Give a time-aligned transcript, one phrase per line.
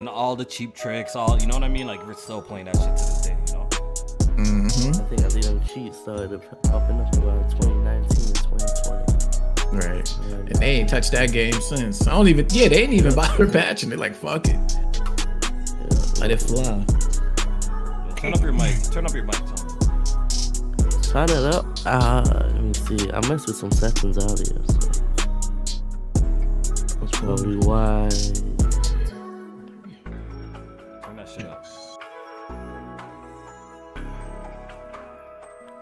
[0.00, 1.88] and all the cheap tricks, all you know what I mean.
[1.88, 3.68] Like we're still playing that shit to this day, you know.
[4.38, 4.90] Mm-hmm.
[4.90, 9.76] I think I think them cheats started popping up around 2019, 2020.
[9.76, 10.16] Right.
[10.28, 12.06] Yeah, And they ain't touched that game since.
[12.06, 12.46] I don't even.
[12.50, 13.98] Yeah, they ain't even bother patching it.
[13.98, 16.20] Like fuck it, yeah.
[16.20, 16.84] let it fly.
[18.14, 18.80] Turn up your mic.
[18.92, 19.74] Turn up your mic, Tony.
[21.02, 21.66] Turn it up.
[21.84, 23.10] Uh, let me see.
[23.10, 24.78] I messed with some settings earlier, so
[27.00, 28.08] that's probably why.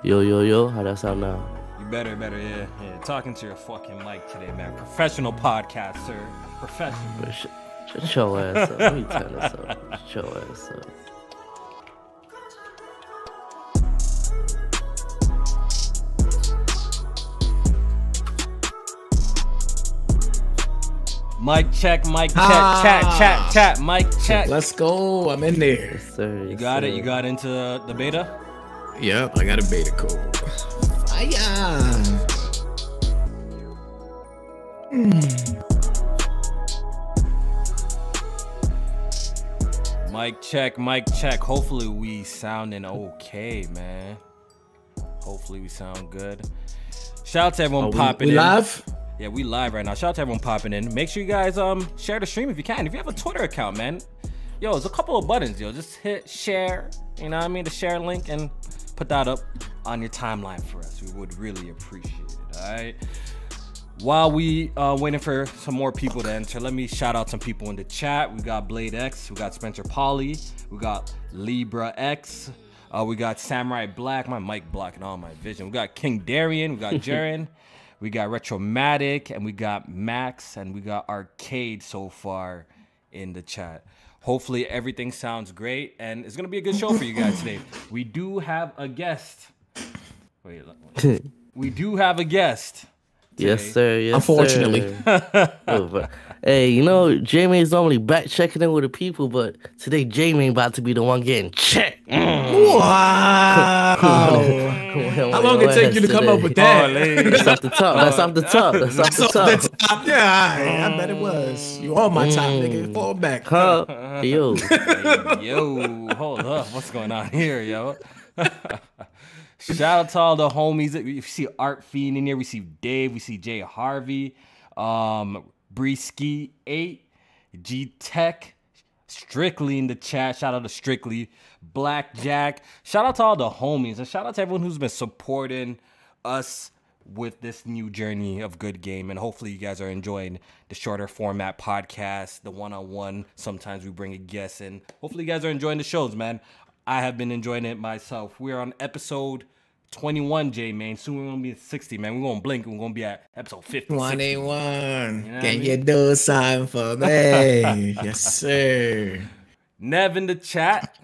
[0.07, 0.69] Yo, yo, yo.
[0.69, 1.37] How that sound now?
[1.81, 2.97] You better, better, yeah, yeah.
[3.01, 4.73] Talking to your fucking mic today, man.
[4.77, 6.17] Professional podcaster.
[6.61, 7.19] Professional.
[7.21, 7.47] Bro, sh-
[7.93, 8.79] shut your ass up.
[8.79, 9.79] Let me turn this up.
[10.09, 10.87] Shut your ass up.
[21.41, 22.81] Mic check, mic check, Ah.
[22.83, 24.49] chat, chat, chat, mic check.
[24.49, 25.31] Let's go.
[25.31, 26.01] I'm in there.
[26.01, 26.95] Sir, You got it.
[26.95, 27.47] You got into
[27.87, 28.41] the beta.
[29.01, 30.37] Yep, I got a beta code.
[31.09, 32.27] Fire.
[40.11, 41.41] Mic check, mic check.
[41.41, 44.17] Hopefully we sounding okay, man.
[45.21, 46.49] Hopefully we sound good.
[47.25, 48.39] Shout out to everyone we, popping we in.
[48.39, 48.83] live?
[49.19, 49.93] Yeah, we live right now.
[49.95, 50.95] Shout out to everyone popping in.
[50.95, 52.87] Make sure you guys um share the stream if you can.
[52.87, 54.01] If you have a Twitter account, man,
[54.61, 55.71] yo, there's a couple of buttons, yo.
[55.71, 56.91] Just hit share.
[57.19, 57.65] You know what I mean?
[57.65, 58.51] The share link and
[58.97, 59.41] put that up
[59.85, 61.03] on your timeline for us.
[61.03, 62.57] We would really appreciate it.
[62.57, 62.97] All right.
[64.01, 67.41] While we uh, waiting for some more people to enter, let me shout out some
[67.41, 68.35] people in the chat.
[68.35, 70.37] We got Blade X, we got Spencer Polly,
[70.71, 72.51] we got Libra X,
[72.91, 75.67] uh, we got Samurai Black, my mic blocking all my vision.
[75.67, 77.49] We got King Darian, we got Jaren,
[78.01, 82.67] we got Retromatic, and we got Max, and we got Arcade so far
[83.13, 83.87] in the chat.
[84.27, 87.61] Hopefully everything sounds great, and it's gonna be a good show for you guys today.
[87.93, 89.47] We do have a guest.
[90.43, 91.23] Wait, let-
[91.55, 92.87] we do have a guest.
[93.37, 94.01] Yes, sir.
[94.01, 94.81] Yes, Unfortunately.
[95.05, 95.53] sir.
[95.69, 96.11] Oh, but-
[96.43, 100.49] hey, you know, Jamie is normally back checking in with the people, but today Jamie
[100.49, 102.09] about to be the one getting checked.
[102.09, 102.79] Mm.
[102.81, 104.83] Wow.
[105.33, 106.93] How long it take you to come up with that?
[106.93, 107.97] That's off the top.
[107.97, 108.75] That's off the top.
[108.75, 109.61] That's off the So top.
[109.61, 110.07] the top.
[110.07, 111.79] Yeah, I, I bet it was.
[111.81, 112.93] You on my top, nigga.
[112.95, 113.47] Fall back.
[113.47, 114.21] Huh?
[114.25, 116.67] Yo, Hey, yo, hold up.
[116.73, 117.97] What's going on here, yo?
[119.59, 120.93] Shout out to all the homies.
[121.03, 122.37] We see Art Fiend in here.
[122.37, 123.13] We see Dave.
[123.13, 124.37] We see Jay Harvey.
[124.77, 127.03] Um, Breeski 8.
[127.63, 128.55] G Tech.
[129.09, 130.37] Strictly in the chat.
[130.37, 131.31] Shout out to Strictly.
[131.73, 132.63] Blackjack.
[132.83, 133.99] Shout out to all the homies.
[133.99, 135.79] And shout out to everyone who's been supporting
[136.25, 136.71] us
[137.15, 140.39] with this new journey of good game and hopefully you guys are enjoying
[140.69, 145.45] the shorter format podcast the one-on-one sometimes we bring a guest in hopefully you guys
[145.45, 146.41] are enjoying the shows man
[146.87, 149.45] i have been enjoying it myself we're on episode
[149.93, 152.93] 21 j man soon we're gonna be at 60 man we're gonna blink we're gonna
[152.93, 153.95] be at episode 50 60.
[153.95, 155.23] 21.
[155.23, 157.07] know what Can I you do something for me?
[158.03, 159.23] yes, sir.
[159.79, 160.99] nev in the chat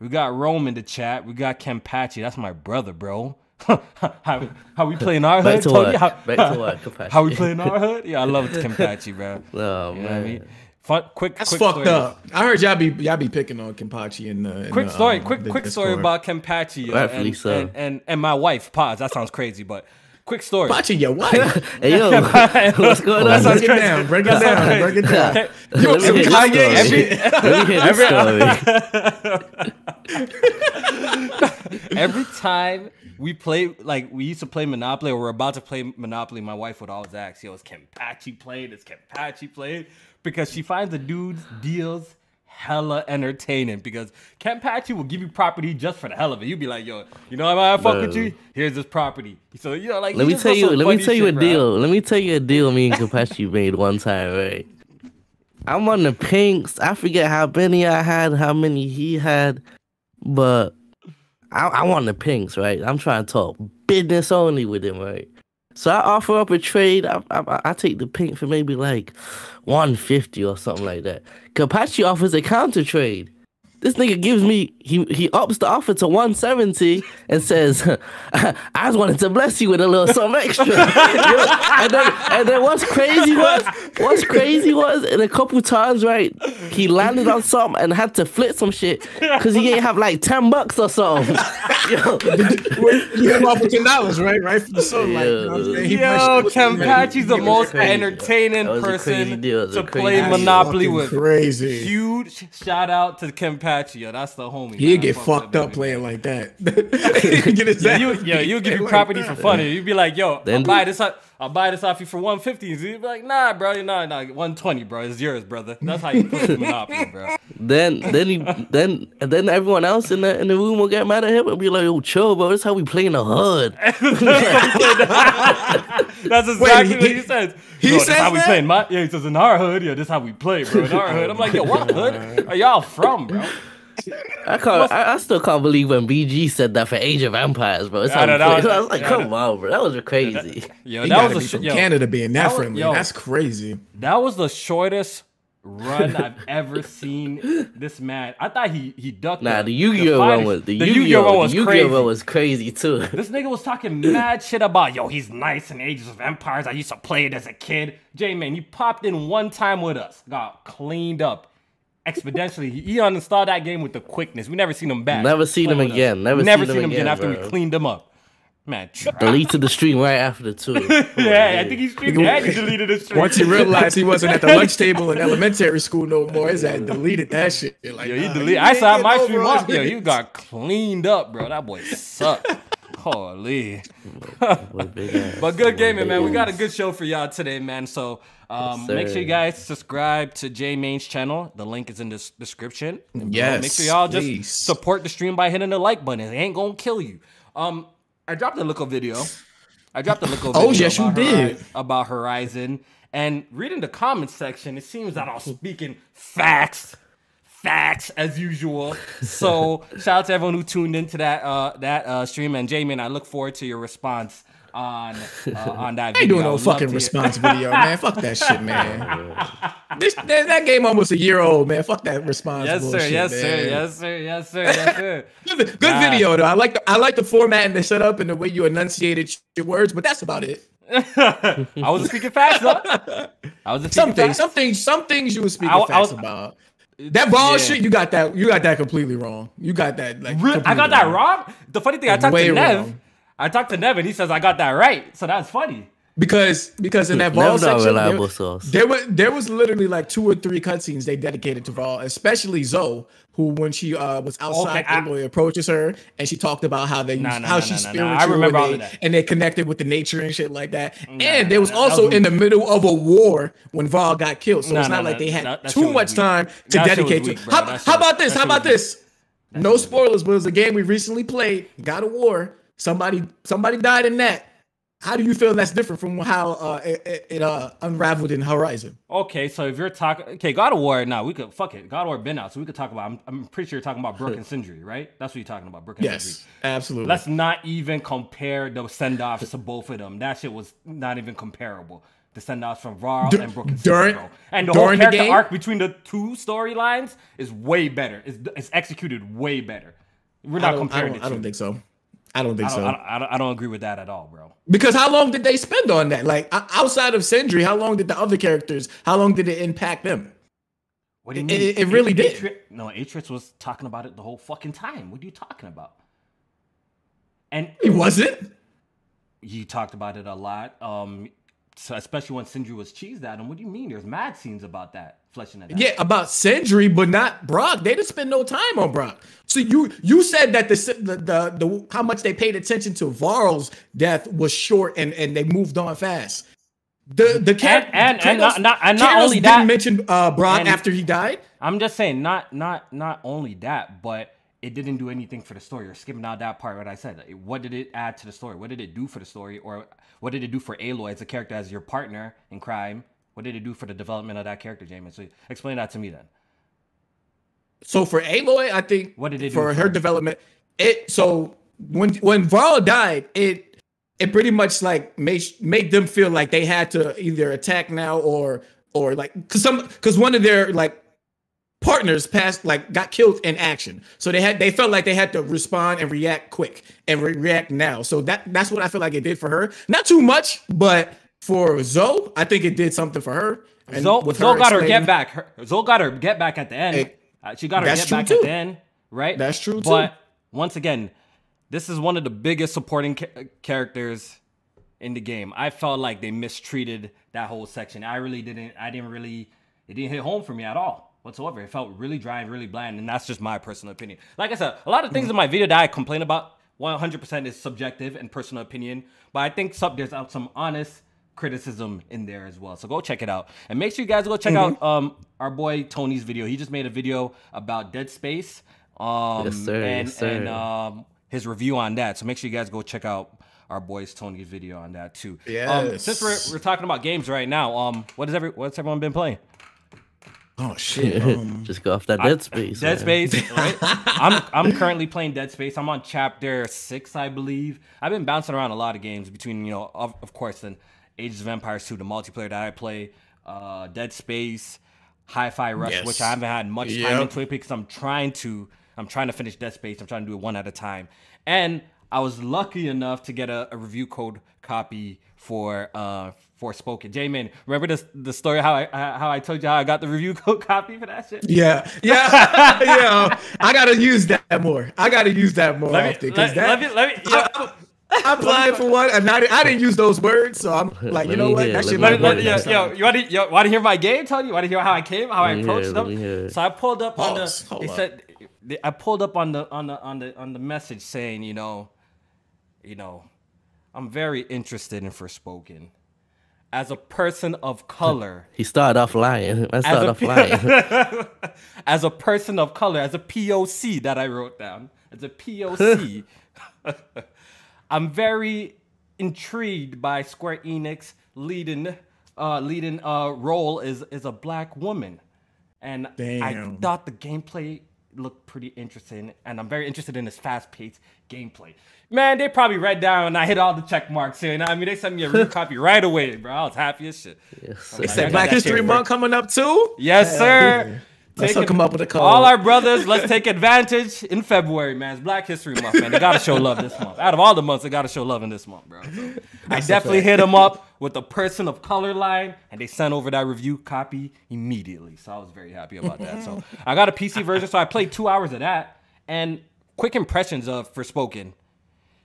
[0.00, 3.36] we got rome in the chat we got kempachi that's my brother bro
[3.66, 5.54] how, how we playing our hood?
[5.54, 5.84] back to Tony?
[5.92, 5.96] what?
[5.96, 6.82] How, Back to what?
[6.82, 7.10] Compassion.
[7.10, 10.20] how we playing our hood yeah i love kempachi bro Oh You know what I
[10.22, 10.44] mean?
[10.82, 11.88] Fun, quick, That's quick fucked story.
[11.88, 12.22] up.
[12.32, 15.24] I heard y'all be y'all be picking on Kempachi and the in Quick story, um,
[15.24, 17.50] quick, the quick story about Kempachi yo, and, so.
[17.50, 18.70] and, and and my wife.
[18.70, 19.00] Pause.
[19.00, 19.84] That sounds crazy, but
[20.26, 20.68] quick story.
[20.68, 21.78] Kempachi, your wife.
[21.80, 22.10] Hey yo,
[22.76, 23.42] what's going on?
[23.42, 24.06] break it down.
[24.06, 24.80] Break it down.
[24.82, 25.36] Break it down.
[25.36, 25.48] Okay.
[25.76, 26.88] You Let me some hear this Kanye story.
[26.88, 27.32] shit.
[27.32, 28.06] Let me hear this
[31.80, 31.96] story.
[31.96, 35.82] Every time we play, like we used to play Monopoly, or we're about to play
[35.96, 38.72] Monopoly, my wife would always ask, "Yo, is Kempachi played?
[38.72, 39.86] Is Kempachi played?"
[40.22, 42.15] Because she finds the dude's deals
[42.56, 43.78] hella entertaining.
[43.80, 46.46] Because Kempachi will give you property just for the hell of it.
[46.46, 48.34] You'd be like, "Yo, you know I fuck with you?
[48.54, 50.70] Here's this property." So you know, like Let me tell you.
[50.70, 51.40] Let me tell you a shit, bro.
[51.40, 51.78] deal.
[51.78, 52.72] Let me tell you a deal.
[52.72, 54.34] Me and Kempachi made one time.
[54.34, 54.66] Right.
[55.66, 56.78] I'm on the pinks.
[56.78, 59.60] I forget how many I had, how many he had,
[60.24, 60.74] but
[61.50, 62.56] I, I want the pinks.
[62.56, 62.82] Right.
[62.82, 64.98] I'm trying to talk business only with him.
[64.98, 65.28] Right.
[65.76, 67.04] So I offer up a trade.
[67.04, 69.14] I, I, I take the pink for maybe like
[69.64, 71.22] 150 or something like that.
[71.54, 73.30] Kempachi offers a counter trade.
[73.80, 77.82] This nigga gives me he he ups the offer to 170 and says,
[78.32, 78.54] "I
[78.86, 80.66] just wanted to bless you with a little something extra."
[81.78, 83.62] And then and then what's crazy was
[83.98, 86.34] what's crazy was in a couple times right
[86.72, 90.22] he landed on something and had to flip some shit because he didn't have like
[90.22, 91.36] 10 bucks or something.
[91.90, 92.18] Yo,
[93.16, 94.42] You came off with ten dollars, right?
[94.42, 95.14] Right from the sun.
[95.14, 95.88] Like, you know what I'm saying?
[95.88, 96.00] He Yo,
[96.42, 96.60] punched it.
[96.60, 99.60] Kempachi's the most crazy, entertaining That was a crazy person deal.
[99.60, 100.28] That was to play.
[100.28, 101.10] Monopoly with.
[101.10, 101.84] Crazy.
[101.84, 103.65] Huge shout out to Kempachi.
[103.96, 104.76] Yo, that's the homie.
[104.76, 105.00] He'd man.
[105.00, 106.56] get fuck fucked with up playing like that.
[106.62, 109.36] Get his Yeah, you, beat yeah, you give you like property that.
[109.36, 109.60] for fun.
[109.60, 111.00] You'd be like, yo, I'll Then- buy this.
[111.00, 112.66] off- I'll buy this off you for 150.
[112.66, 115.02] You'd be like, nah, bro, nah, nah, 120, bro.
[115.02, 115.76] It's yours, brother.
[115.82, 117.36] That's how you play Monopoly, bro.
[117.60, 118.38] then then he
[118.70, 121.46] then and then everyone else in the in the room will get mad at him
[121.48, 122.48] and be like, "Yo, chill, bro.
[122.48, 123.74] This how we play in the hood."
[126.24, 127.54] That's exactly he- what he says.
[127.80, 128.46] he Yo, this says how we that?
[128.46, 129.02] play in my yeah.
[129.04, 129.94] He says in our hood, yeah.
[129.94, 130.84] This is how we play, bro.
[130.84, 133.44] In our hood, I'm like, yo, what hood are y'all from, bro?
[134.46, 134.90] I can't.
[134.92, 138.02] I, I still can't believe when BG said that for Age of Empires, bro.
[138.02, 139.70] It's Yeah, how no, that was- I was like, yeah, come on, bro.
[139.70, 140.64] That was crazy.
[140.84, 142.80] Yo, He that gotta was a sh- from yo, Canada being that, that was- friendly.
[142.80, 142.92] yo.
[142.92, 143.78] That's crazy.
[143.96, 145.24] That was the shortest
[145.68, 147.40] run I've ever seen
[147.74, 148.34] this man.
[148.38, 149.42] I thought he he ducked.
[149.42, 151.88] Nah, the, the Yu-Gi-Oh one was the, the Yu-Gi-Oh one was the Yu-Gi-Oh crazy.
[151.88, 152.98] one was crazy too.
[153.12, 156.68] This nigga was talking mad shit about yo, he's nice in Ages of Empires.
[156.68, 157.98] I used to play it as a kid.
[158.14, 161.52] J man, he popped in one time with us, got cleaned up
[162.06, 162.70] exponentially.
[162.72, 164.48] He, he uninstalled that game with the quickness.
[164.48, 165.24] We never seen him back.
[165.24, 165.94] Never seen him playing with us.
[165.94, 166.22] again.
[166.22, 168.12] Never never seen seen him him again again, after we cleaned him up.
[168.68, 169.14] Man, trash.
[169.20, 170.72] Deleted the stream right after too.
[171.16, 173.20] yeah, I think he streamed and he deleted his stream.
[173.20, 176.64] Once he realized he wasn't at the lunch table in elementary school no more, his
[176.64, 177.78] ass deleted that shit.
[177.94, 178.58] Like, Yo, he nah, deleted.
[178.58, 179.68] I saw my stream off.
[179.68, 179.88] Yo, it.
[179.88, 181.48] you got cleaned up, bro.
[181.48, 182.48] That boy sucked.
[183.06, 183.82] Holy.
[184.72, 185.36] With big ass.
[185.40, 186.24] But good gaming, man.
[186.24, 187.86] We got a good show for y'all today, man.
[187.86, 188.20] So
[188.50, 191.52] um, Yes, make sure you guys subscribe to J Main's channel.
[191.54, 192.98] The link is in the description.
[193.14, 194.48] And, bro, Yes, Make sure y'all just please.
[194.50, 196.18] support the stream by hitting the like button.
[196.18, 197.20] It ain't gonna kill you.
[197.54, 197.86] Um,
[198.26, 199.22] I dropped a little video.
[199.94, 200.68] I dropped a little video.
[200.68, 201.64] Oh, yes, you did.
[201.76, 202.80] About Horizon.
[203.12, 206.96] And reading the comments section, it seems that I'm speaking facts
[207.66, 208.94] facts as usual.
[209.22, 213.00] So shout out to everyone who tuned into that uh that uh stream and Jamin,
[213.00, 216.34] I look forward to your response on uh, on that I ain't video.
[216.36, 217.96] doing no fucking response video, man.
[218.06, 219.34] Fuck that shit, man.
[219.98, 221.82] This, that, that game almost a year old, man.
[221.82, 222.66] Fuck that response.
[222.66, 223.08] Yes, sir.
[223.08, 223.40] Yes, man.
[223.40, 223.56] sir.
[223.70, 224.16] Yes, sir.
[224.18, 224.62] Yes, sir.
[224.64, 225.24] Yes, sir.
[225.46, 226.00] Good, good Nah.
[226.10, 226.44] video though.
[226.44, 229.34] I like the I like the format and the setup and the way you enunciated
[229.56, 230.62] your words, but that's about it.
[230.88, 233.28] I wasn't speaking fast, though.
[233.64, 234.36] I was Some speaking things, fast.
[234.38, 236.56] some things, some things you were speaking I- I was- about.
[236.98, 237.56] That Varl yeah.
[237.58, 238.34] shit, you got that.
[238.34, 239.50] You got that completely wrong.
[239.58, 240.38] You got that like.
[240.38, 241.52] I got that wrong.
[241.70, 242.78] The funny thing, I talked Way to Nev.
[242.78, 243.00] wrong.
[243.38, 245.14] I talked to Nev, and he says I got that right.
[245.14, 245.90] So that's funny.
[246.18, 248.16] Because because in that Never ball section, there,
[248.70, 252.64] there was there was literally like two or three cutscenes they dedicated to Varl, especially
[252.64, 256.64] Zoe, who when she uh was outside, Okay, I- Aloy approaches her and she talked
[256.64, 258.20] about how they Nah, nah, how nah, she's nah, nah, spiritual nah.
[258.20, 258.98] I remember all and, of they, that.
[259.02, 260.96] and they connected with the nature and shit like that.
[261.06, 264.16] Nah, and there was nah, also was in the middle of a war when Varl
[264.16, 266.16] got killed, so Nah, it's nah, not like they had that- that too much weak.
[266.16, 267.44] time to That dedicate weak, to.
[267.44, 267.54] bro.
[267.56, 268.32] How, how about this?
[268.32, 269.02] How about this?
[269.52, 271.68] No spoilers, but it was a game we recently played.
[271.82, 272.56] God of War.
[272.78, 274.46] Somebody somebody died in that.
[275.00, 278.98] How do you feel that's different from how uh, it, it- uh, unraveled in Horizon?
[279.10, 281.88] Okay, so if you're talking, okay, God of War, now we could fuck it.
[281.88, 283.04] God of War been out, so we could talk about.
[283.10, 285.10] I'm, I'm pretty sure you're talking about Brok and Sindri, right?
[285.18, 286.18] That's what you're talking about, Brok and Sindri.
[286.28, 287.08] Yes, absolutely.
[287.08, 290.18] Let's not even compare the send offs to both of them.
[290.18, 292.02] That shit was not even comparable.
[292.34, 294.30] The send offs from Varl Dur- and Brok and during- Sindri, bro.
[294.50, 298.22] And the whole during the arc between the two storylines is way better.
[298.24, 299.94] It's, it's executed way better.
[300.42, 301.82] We're not don't, I comparing don't, I don't think so.
[302.38, 302.86] I don't think I don't, so.
[302.88, 304.52] I, don't, I, don't, I don't agree with that at all, bro.
[304.68, 306.24] Because how long did they spend on that?
[306.24, 308.88] Like outside of Sindri, how long did the other characters?
[309.04, 310.32] How long did it impact them?
[311.22, 311.60] What do you It- mean?
[311.60, 312.36] it- it really did.
[312.36, 315.10] Atri- no, Atreus was talking about it the whole fucking time.
[315.10, 315.92] What are you talking about?
[317.50, 318.52] And He wasn't.
[319.40, 320.80] he talked about it a lot.
[320.82, 321.28] Um,
[321.76, 323.48] so especially when Sindri was cheesed at him.
[323.48, 323.90] What do you mean?
[323.90, 325.78] There's mad scenes about that, fleshing it out.
[325.78, 327.82] Yeah, about Sindri, but not Brok.
[327.84, 329.22] They didn't spend no time on Brok.
[329.46, 333.06] So you you said that the the the, the how much they paid attention to
[333.10, 336.46] Varl's death was short and and they moved on fast.
[337.08, 340.66] The the cat and- and not- not- and not only didn't that- mention uh, Brok
[340.66, 341.38] after he died.
[341.60, 345.60] I'm just saying, not not not only that, but it didn't do anything for the
[345.60, 345.84] story.
[345.84, 346.76] You're skipping out that part.
[346.78, 347.22] What I said.
[347.44, 348.56] What did it add to the story?
[348.56, 349.58] What did it do for the story?
[349.58, 349.86] Or
[350.20, 353.04] what did it do for Aloy as a character, as your partner in crime?
[353.34, 355.12] What did it do for the development of that character, Jamin?
[355.12, 356.24] So explain that to me then.
[357.82, 359.88] So for Aloy, I think What did it do for for her her?
[359.88, 360.38] development?
[360.78, 361.56] It so
[361.90, 363.82] when when Varl died, it
[364.18, 368.18] it pretty much like made made them feel like they had to either attack now
[368.18, 368.62] or
[368.94, 371.02] or like because some because one of their like
[371.80, 374.02] partners passed like got killed in action.
[374.18, 377.34] So they had they felt like they had to respond and react quick and re-
[377.36, 378.02] react now.
[378.02, 379.72] So that that's what I feel like it did for her.
[379.88, 383.64] Not too much, but for Zoe, I think it did something for her.
[383.88, 385.28] And Zoe, with Zoe got her get back.
[385.30, 386.96] Her, Zoe got her get back at the end.
[386.96, 388.34] Hey, Uh, she got her get back too.
[388.36, 388.78] at the end,
[389.10, 389.38] right?
[389.38, 389.88] That's true too.
[389.88, 390.14] But
[390.50, 391.10] once again,
[391.70, 394.36] this is one of the biggest supporting ca- characters
[394.98, 395.52] in the game.
[395.56, 398.02] I felt like they mistreated that whole section.
[398.02, 398.72] I really didn't.
[398.80, 399.50] I didn't really.
[399.86, 401.60] It didn't hit home for me at all whatsoever.
[401.60, 404.18] It felt really dry and really bland, and that's just my personal opinion.
[404.38, 407.46] Like I said, a lot of things in my video that I complain about, 100%
[407.46, 409.04] is subjective and personal opinion.
[409.32, 411.02] But I think some, there's out some honest
[411.34, 412.76] criticism in there as well.
[412.76, 415.50] So go check it out, and make sure you guys go check out um our
[415.50, 416.46] boy Tony's video.
[416.46, 418.62] He just made a video about Dead Space.
[418.98, 419.82] Um, Yes, sir.
[419.84, 420.28] And, Yes, sir.
[420.28, 422.16] and um his review on that.
[422.16, 423.36] So make sure you guys go check out
[423.68, 425.32] our boys Tony's video on that too.
[425.32, 426.02] Um, Yes.
[426.04, 429.12] since we're, we're talking about games right now, um, what is every what's everyone been
[429.12, 429.38] playing?
[430.58, 431.22] Oh shit.
[431.22, 432.80] Um, Just go off that dead space.
[432.80, 433.28] Dead man.
[433.28, 433.76] Space, right?
[433.82, 435.76] I'm I'm currently playing Dead Space.
[435.76, 437.78] I'm on chapter six, I believe.
[438.00, 440.76] I've been bouncing around a lot of games between, you know, of, of course, then
[441.18, 443.10] Ages of Empires 2, the multiplayer that I play,
[443.44, 444.78] uh, Dead Space,
[445.26, 446.06] Hi-Fi Rush, Yes.
[446.06, 447.20] which I haven't had much time Yep.
[447.22, 450.00] into it because I'm trying to I'm trying to finish Dead Space.
[450.00, 451.08] I'm trying to do it one at a time.
[451.46, 457.10] And I was lucky enough to get a, a review code copy for uh Forspoken.
[457.10, 460.08] J-Man, remember this the story how I how I told you how I got the
[460.08, 461.48] review code copy for that shit?
[461.50, 463.38] yeah, yeah, yeah.
[463.60, 464.90] I gotta use that more.
[464.96, 466.80] I gotta use that more Let often me, because let, that.
[466.80, 467.48] let me, let me, yeah.
[467.54, 467.72] I,
[468.24, 471.28] I applied for one, and I, didn't- I didn't use those words, so I'm like,
[471.28, 471.64] you know what?
[471.64, 472.52] hear, That let shit me Let might me, hear.
[472.56, 474.24] let, yo, yo, you want to you want to hear my game?
[474.26, 476.06] Tell you want to hear how I came, how I Let me approached hear, them.
[476.06, 476.48] let me hear.
[476.48, 477.68] So I pulled up on Pause, the.
[477.68, 477.96] hold They up.
[477.96, 478.22] said
[478.62, 481.52] they- I pulled up on the on the on the on the message saying, you
[481.52, 481.90] know,
[482.84, 483.24] you know,
[483.92, 485.88] I'm very interested in Forspoken.
[486.76, 489.66] As a person of color, He started off lying.
[489.72, 491.26] I as started a, off lying.
[491.86, 496.24] as a person of color, as a POC that I wrote down, as a POC,
[497.90, 498.76] I'm very
[499.18, 501.96] intrigued by Square Enix leading
[502.36, 505.22] uh leading uh role is is a black woman.
[505.80, 507.80] And I thought the gameplay
[508.14, 511.74] looked pretty interesting, and I'm very interested in this fast-paced gameplay.
[512.08, 514.52] Man, they probably read down and I hit all the check marks here.
[514.52, 516.52] You know I mean, they sent me a review copy right away, bro.
[516.52, 517.38] I was happy as shit.
[517.66, 517.96] Yes, sir.
[517.98, 519.06] They I said Black History Month right.
[519.06, 519.94] coming up too.
[519.98, 521.00] Yes, sir.
[521.38, 522.22] Let's Take hook 'em it- up with a code.
[522.22, 525.16] All our brothers, let's take advantage in February, man.
[525.16, 526.10] It's Black History Month, man.
[526.10, 527.18] They gotta show love this month.
[527.18, 529.02] Out of all the months, they gotta show love in this month, bro.
[529.02, 529.34] So,
[529.68, 533.12] I a definitely hit them up with the person of color line, and they sent
[533.12, 535.16] over that review copy immediately.
[535.16, 536.42] So I was very happy about that.
[536.42, 538.96] So I got a PC version, so I played two hours of that.
[539.28, 539.60] And
[539.98, 541.52] quick impressions of Forspoken.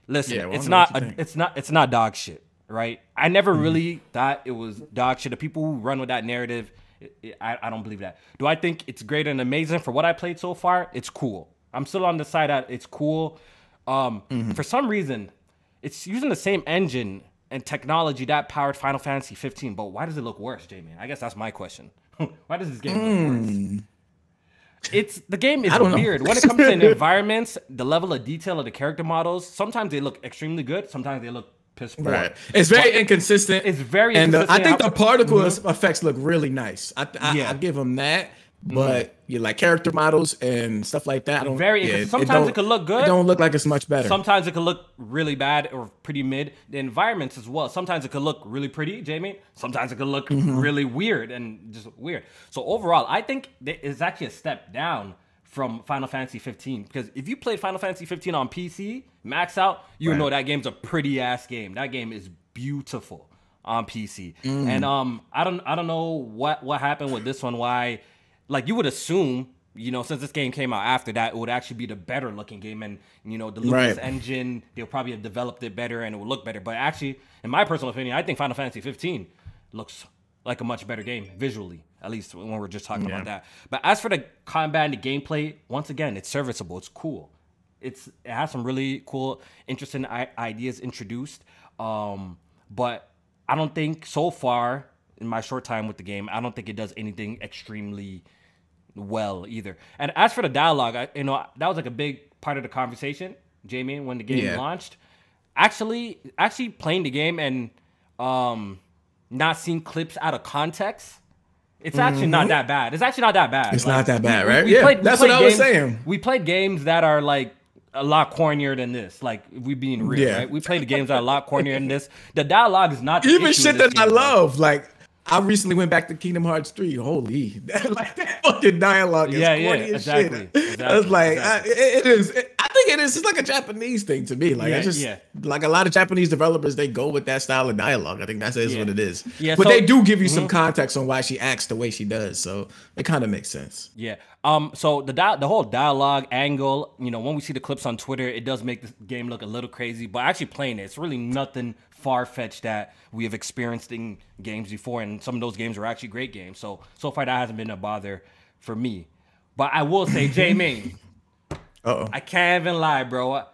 [0.08, 2.42] Listen, Yeah, well, it's I know what not a, it's not it's not dog shit,
[2.68, 3.00] right?
[3.16, 3.62] I never mm-hmm.
[3.62, 5.30] really thought it was dog shit.
[5.30, 8.18] The people who run with that narrative, it, it- I, I don't believe that.
[8.38, 10.90] Do I think it's great and amazing for what I played so far?
[10.92, 11.48] It's cool.
[11.74, 13.38] I'm still on the side that it's cool.
[13.86, 14.52] Um, mm-hmm.
[14.52, 15.30] For some reason,
[15.82, 19.74] it's using the same engine and technology that powered Final Fantasy 15.
[19.74, 20.92] But why does it look worse, Jamie?
[20.98, 21.90] I guess that's my question.
[22.46, 23.56] why does this game look worse?
[23.56, 23.78] Hmm.
[24.92, 27.56] It's the game is weird when it comes to environments.
[27.70, 29.46] The level of detail of the character models.
[29.46, 30.90] Sometimes they look extremely good.
[30.90, 32.06] Sometimes they look piss poor.
[32.12, 32.36] Right.
[32.54, 33.64] It's very inconsistent.
[33.64, 35.04] It's very and uh, I think the how- Mm-hmm.
[35.04, 36.92] particle effects look really nice.
[36.96, 37.50] I I, Yeah.
[37.50, 38.30] I give them that.
[38.64, 41.40] But you like character models and stuff like that.
[41.42, 42.04] I don't, Very yeah.
[42.04, 43.02] Sometimes it don't- could look good.
[43.02, 44.06] It don't look like it's much better.
[44.06, 46.52] Sometimes it could look really bad or pretty mid.
[46.68, 47.68] The environments as well.
[47.68, 49.40] Sometimes it could look really pretty, Jamie.
[49.54, 50.58] Sometimes it could look Mm-hmm.
[50.58, 52.22] really weird and just weird.
[52.50, 57.28] So overall, I think it's actually a step down from Final Fantasy 15 because if
[57.28, 60.18] you played Final Fantasy 15 on PC, max out, you Right.
[60.18, 61.74] know that game's a pretty ass game.
[61.74, 63.28] That game is beautiful
[63.64, 64.34] on PC.
[64.44, 64.66] Mm.
[64.66, 67.56] And um, I don't I don't know what what happened with this one.
[67.58, 68.00] Why,
[68.52, 69.48] like you would assume.
[69.74, 72.30] You know, since this game came out after that, it would actually be the better
[72.30, 74.04] looking game, and you know the Luminous Right.
[74.06, 76.60] engine, they'll probably have developed it better and it would look better.
[76.60, 79.26] But actually, in my personal opinion, I think Final Fantasy 15
[79.72, 80.04] looks
[80.44, 83.46] like a much better game visually, at least when we're just talking about that.
[83.70, 86.76] But as for the combat and the gameplay, once again, it's serviceable.
[86.76, 87.30] It's cool.
[87.80, 91.44] It's it has some really cool, interesting I- ideas introduced.
[91.80, 92.36] Um,
[92.70, 93.08] but
[93.48, 96.68] I don't think so far in my short time with the game, I don't think
[96.68, 98.22] it does anything extremely
[98.94, 99.76] well either.
[99.98, 102.62] And as for the dialogue, I, you know that was like a big part of
[102.62, 103.34] the conversation,
[103.66, 104.56] Jamie, when the game Yeah.
[104.56, 104.96] launched.
[105.56, 107.70] Actually, actually playing the game and
[108.18, 108.78] um,
[109.30, 111.14] not seeing clips out of context.
[111.80, 112.94] It's actually not that bad.
[112.94, 113.66] It's actually not that bad.
[113.66, 113.74] Mm-hmm.
[113.74, 114.64] It's not that bad, right?
[114.64, 115.98] we Yeah, played- that's what I was saying.
[116.06, 117.54] We played games that are like
[117.92, 119.20] a lot cornier than this.
[119.22, 120.38] Like we being real, Yeah.
[120.38, 120.50] right?
[120.50, 122.08] We played the games that are a lot cornier than this.
[122.34, 124.14] The dialogue is not Even shit that I game, bro.
[124.14, 124.88] love, like
[125.26, 126.96] I recently went back to Kingdom Hearts 3.
[126.96, 130.50] Holy, that, like that fucking dialogue is Yeah, yeah, corny as exactly, shit.
[130.56, 131.72] exactly, I was like, exactly.
[131.72, 132.30] I, it- it is.
[132.58, 133.16] I think it is.
[133.18, 134.54] It's like a Japanese thing to me.
[134.54, 135.18] Like Yeah, I just yeah.
[135.42, 138.22] like a lot of Japanese developers, they go with that style of dialogue.
[138.22, 138.80] I think that's is Yeah.
[138.80, 139.24] what it is.
[139.38, 139.80] Yeah, but so- Mm-hmm.
[139.80, 142.68] they do give you some context on why she acts the way she does, so
[142.96, 143.90] it kind of makes sense.
[143.94, 144.16] Yeah.
[144.44, 144.72] Um.
[144.74, 147.96] So the di- the whole dialogue angle, you know, when we see the clips on
[147.96, 150.06] Twitter, it does make the game look a little crazy.
[150.06, 154.70] But actually playing it, it's really nothing far fetched that we have experienced in games
[154.70, 156.58] before, and some of those games are actually great games.
[156.58, 158.22] So so far that hasn't been a bother
[158.58, 159.06] for me.
[159.56, 160.98] But I will say, J Main,
[161.84, 162.08] oh.
[162.12, 163.32] I can't even lie, bro.
[163.32, 163.44] Uh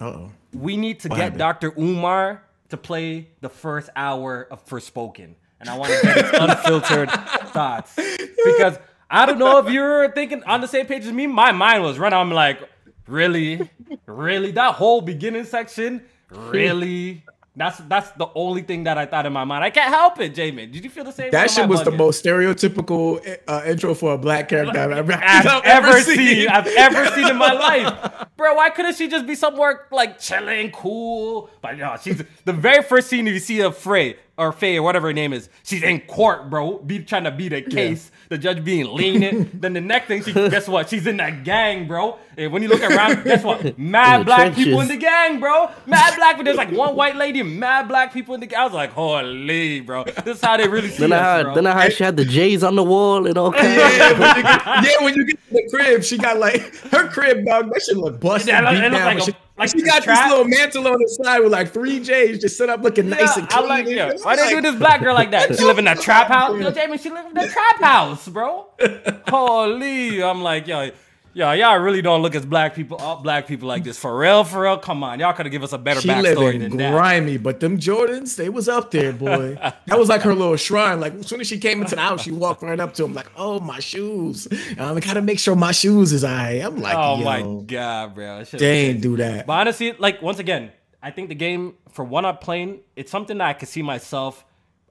[0.00, 0.32] oh.
[0.52, 1.38] We need to get happened?
[1.38, 1.72] Dr.
[1.78, 5.34] Umar to play the first hour of Forspoken.
[5.60, 7.10] And I want to get his unfiltered
[7.52, 7.94] thoughts.
[7.96, 8.78] Because
[9.10, 11.26] I don't know if you're thinking on the same page as me.
[11.26, 12.18] My mind was running.
[12.18, 12.60] I'm like,
[13.08, 13.70] really?
[14.06, 14.52] Really?
[14.52, 16.02] That whole beginning section?
[16.30, 17.24] Really?
[17.58, 19.64] That's that's the only thing that I thought in my mind.
[19.64, 20.70] I can't help it, Jamin.
[20.70, 21.32] Did you feel the same?
[21.32, 25.46] That shit was the most stereotypical uh, intro for a black character I've ever, I've
[25.46, 28.26] I've ever seen, I've ever seen in my life.
[28.36, 31.50] Bro, why couldn't she just be somewhere like chilling, cool?
[31.60, 35.08] But no, she's the very first scene you see of Frey or Faye or whatever
[35.08, 38.10] her name is, she's in court, bro, be trying to beat a case.
[38.28, 39.60] The judge being lenient.
[39.60, 40.88] then the next thing, she guess what?
[40.88, 42.18] She's in that gang, bro.
[42.36, 43.78] And when you look around, guess what?
[43.78, 45.70] Mad the black people in the gang, bro.
[45.86, 46.44] Mad black people.
[46.44, 48.60] There's like one white lady, and mad black people in the gang.
[48.60, 50.04] I was like, holy, bro.
[50.04, 51.54] This is how they really see Then us, I bro.
[51.54, 53.76] then I how she had the J's on the wall and all kinds.
[53.76, 56.60] Yeah, when you get, yeah, when you get to the crib, she got like
[56.92, 57.72] her crib dog.
[57.72, 60.02] That shit look busted, Yeah, it look- it look like a- she, like she got
[60.02, 60.24] trap.
[60.24, 63.36] this little mantle on the side with like three J's, just set up looking nice
[63.36, 63.68] and I clean.
[63.68, 64.10] like, and yeah.
[64.10, 64.20] shit.
[64.22, 65.56] Why they do this black girl like that?
[65.56, 66.58] She live in that trap house.
[66.60, 68.66] Yo, Jamie, she live in that trap house, bro.
[69.28, 70.90] Holy, I'm like, yo,
[71.38, 73.96] yo, y'all really don't look as black people, all black people like this.
[73.96, 74.76] For real, for real.
[74.76, 76.92] Come on, y'all could have give us a better She backstory than that.
[76.92, 79.54] grimy, but them Jordans, they was up there, boy.
[79.86, 80.98] that was like her little shrine.
[81.00, 83.14] Like as soon as she came into the house, she walked right up to him,
[83.14, 86.62] like, "Oh, my shoes." And I'm gotta make sure my shoes is alright.
[86.62, 88.44] I'm like, Oh my god, bro.
[88.44, 89.46] That they ain't do that.
[89.46, 93.38] But honestly, like once again, I think the game for one I'm playing, it's something
[93.38, 94.44] that I could see myself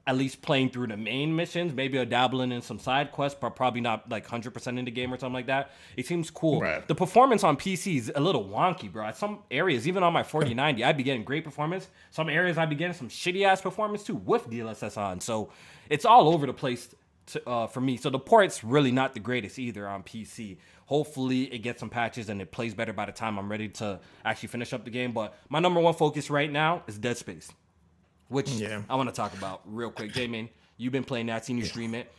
[0.08, 3.54] at least playing through the main missions, maybe a dabbling in some side quests, but
[3.54, 5.70] probably not like 100% in the game or something like that.
[5.98, 6.62] It seems cool.
[6.62, 6.88] Right.
[6.88, 9.04] The performance on PC is a little wonky, bro.
[9.04, 11.88] At some areas, even on my 4090, I'd be getting great performance.
[12.10, 15.20] Some areas I'd be getting some shitty ass performance too with DLSS on.
[15.20, 15.50] So
[15.90, 16.94] it's all over the place
[17.26, 17.98] to, uh, for me.
[17.98, 20.56] So the port's really not the greatest either on PC.
[20.86, 24.00] Hopefully it gets some patches and it plays better by the time I'm ready to
[24.24, 25.12] actually finish up the game.
[25.12, 27.52] But my number one focus right now is Dead Space,
[28.28, 28.82] which Yeah.
[28.88, 30.12] I want to talk about real quick.
[30.12, 32.10] J-Man, you've been playing that, seen you stream it.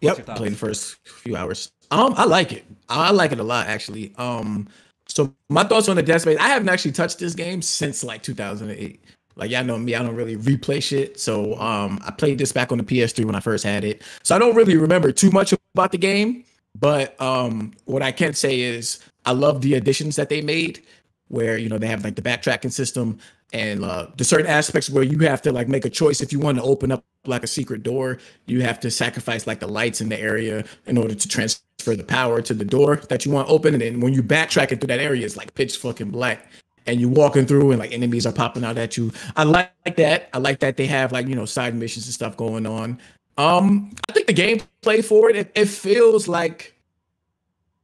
[0.00, 0.38] Yep, your thoughts?
[0.40, 1.72] played the first few hours.
[1.90, 2.64] Um, I like it.
[2.88, 4.14] I like it a lot actually.
[4.16, 4.68] Um,
[5.06, 6.38] so my thoughts on the Dead Space.
[6.38, 9.04] I haven't actually touched this game since like 2008.
[9.36, 11.18] Like y'all know me, I don't really replay shit.
[11.18, 14.02] So um, I played this back on the PS3 when I first had it.
[14.22, 16.44] So I don't really remember too much about the game.
[16.78, 20.84] But um, what I can say is I love the additions that they made,
[21.28, 23.18] where you know they have like the backtracking system
[23.52, 26.38] and uh, the certain aspects where you have to like make a choice if you
[26.38, 30.00] want to open up like a secret door, you have to sacrifice like the lights
[30.00, 33.48] in the area in order to transfer the power to the door that you want
[33.48, 33.74] open.
[33.74, 36.50] And then when you backtrack into that area, it's like pitch fucking black.
[36.86, 39.12] And you're walking through and like enemies are popping out at you.
[39.36, 40.30] I like that.
[40.32, 42.98] I like that they have like, you know, side missions and stuff going on.
[43.36, 46.74] Um, I think the gameplay for it, it, it feels like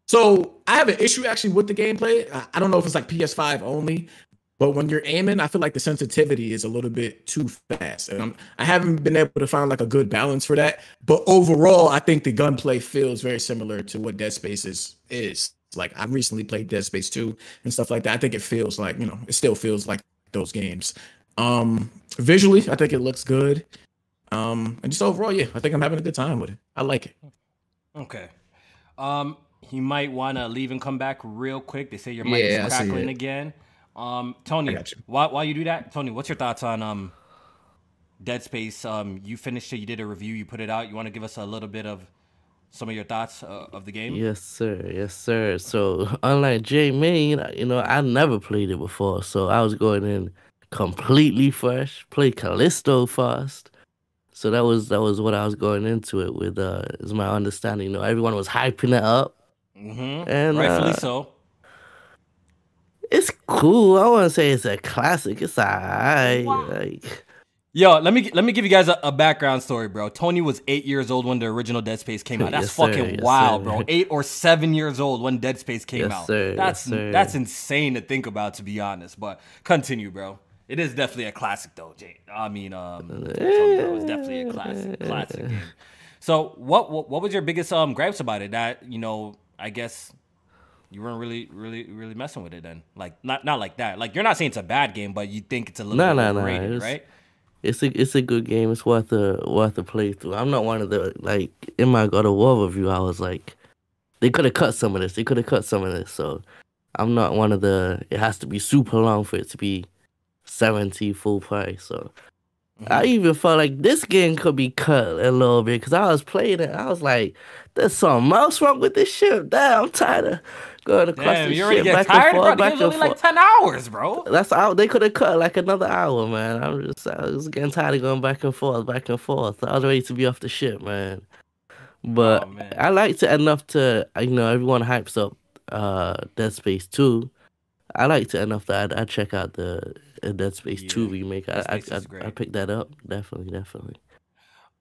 [0.07, 2.31] so I have an issue actually with the gameplay.
[2.55, 4.09] I don't know if it's like PS5 only,
[4.59, 8.09] but when you're aiming, I feel like the sensitivity is a little bit too fast,
[8.09, 10.81] and I'm, I haven't been able to find like a good balance for that.
[11.05, 14.97] But overall, I think the gunplay feels very similar to what Dead Space is.
[15.11, 18.15] Is like I recently played Dead Space 2 and stuff like that.
[18.15, 20.01] I think it feels like you know it still feels like
[20.33, 20.95] those games.
[21.39, 23.65] Um, visually, I think it looks good.
[24.33, 26.59] Um, and just overall, yeah, I think I'm having a good time with it.
[26.75, 27.17] I like it.
[27.95, 28.29] Okay.
[28.99, 29.37] Um,
[29.71, 31.91] you might want to leave and come back real quick.
[31.91, 33.13] They say your mic Yeah, is see crackling it.
[33.13, 33.53] again.
[33.97, 34.85] Um, Tony, I you.
[35.07, 37.13] while, while you do that, Tony, what's your thoughts on um,
[38.23, 38.85] Dead Space?
[38.85, 39.79] Um, you finished it.
[39.79, 40.35] You did a review.
[40.35, 40.89] You put it out.
[40.89, 42.07] You want to give us a little bit of
[42.71, 44.15] some of your thoughts uh, of the game?
[44.15, 44.91] Yes, sir.
[44.93, 45.57] Yes, sir.
[45.57, 50.05] So, unlike J Main, you know, I never played it before, so I was going
[50.05, 50.31] in
[50.71, 52.07] completely fresh.
[52.11, 53.71] Play Callisto first,
[54.33, 56.59] so that was that was what I was going into it with.
[56.59, 57.87] Uh, is my understanding.
[57.87, 59.37] You know, everyone was hyping it up.
[59.75, 60.29] Mm-hmm.
[60.29, 61.29] And, Rightfully uh, so.
[63.11, 63.99] It's cool.
[63.99, 65.41] I want to say it's a classic.
[65.43, 66.47] It's alright.
[66.47, 67.25] Like,
[67.73, 70.09] Yo, let me let me give you guys a, a background story, bro.
[70.09, 72.51] Tony was eight years old when the original Dead Space came out.
[72.53, 73.65] That's Yes, fucking Yes, wild, sir.
[73.65, 73.83] bro.
[73.87, 76.27] Eight or seven years old when Dead Space came Yes, out.
[76.27, 76.49] sir.
[76.49, 77.13] Yes, That's sir.
[77.13, 79.21] that's insane to think about, to be honest.
[79.21, 80.39] But continue, bro.
[80.69, 82.21] It is definitely a classic though, Jay.
[82.35, 85.61] I mean, um, it was definitely a classic, classic game.
[86.19, 88.53] So, what, what what was your biggest um gripes about it?
[88.53, 90.11] That you know, I guess
[90.91, 92.83] you weren't really, really, really messing with it then.
[92.95, 93.99] Like, not not like that.
[93.99, 96.11] Like, you're not saying it's a bad game, but you think it's a little No,
[96.11, 97.07] bit no, overrated, it's- right?
[97.63, 98.71] It's a it's a good game.
[98.71, 100.37] It's worth a worth a playthrough.
[100.37, 102.89] I'm not one of the like in my God of War review.
[102.91, 103.57] I was like,
[104.21, 105.15] they could have cut some of this.
[105.15, 106.13] They could have cut some of this.
[106.13, 106.43] So
[106.97, 108.03] I'm not one of the.
[108.11, 109.85] It has to be super long for it to be
[110.45, 111.83] seventy full price.
[111.85, 112.13] So
[112.89, 113.07] I Mm-hmm.
[113.07, 116.61] even felt like this game could be cut a little bit because I was playing
[116.61, 116.71] it.
[116.71, 117.35] I was like,
[117.75, 119.49] there's something else wrong with this shit.
[119.49, 120.41] Damn, I'm tired of
[120.87, 122.43] going across Damn, you already shit get back tired, bro.
[122.43, 124.25] forth, back and only like ten hours, bro.
[124.31, 124.79] That's out.
[124.79, 126.63] They could have cut like another hour, man.
[126.63, 129.63] I'm just, I was getting tired of going back and forth, back and forth.
[129.63, 131.21] I was ready to be off the ship, man.
[132.05, 132.73] But Oh, man.
[132.79, 135.37] I liked it enough to, you know, everyone hypes up
[135.73, 137.29] uh Dead Space Two.
[137.95, 141.49] I liked it enough that I'd, I'd check out the uh, Dead Space Two remake.
[141.49, 142.91] I I I, I picked that up.
[143.07, 143.97] Definitely, definitely.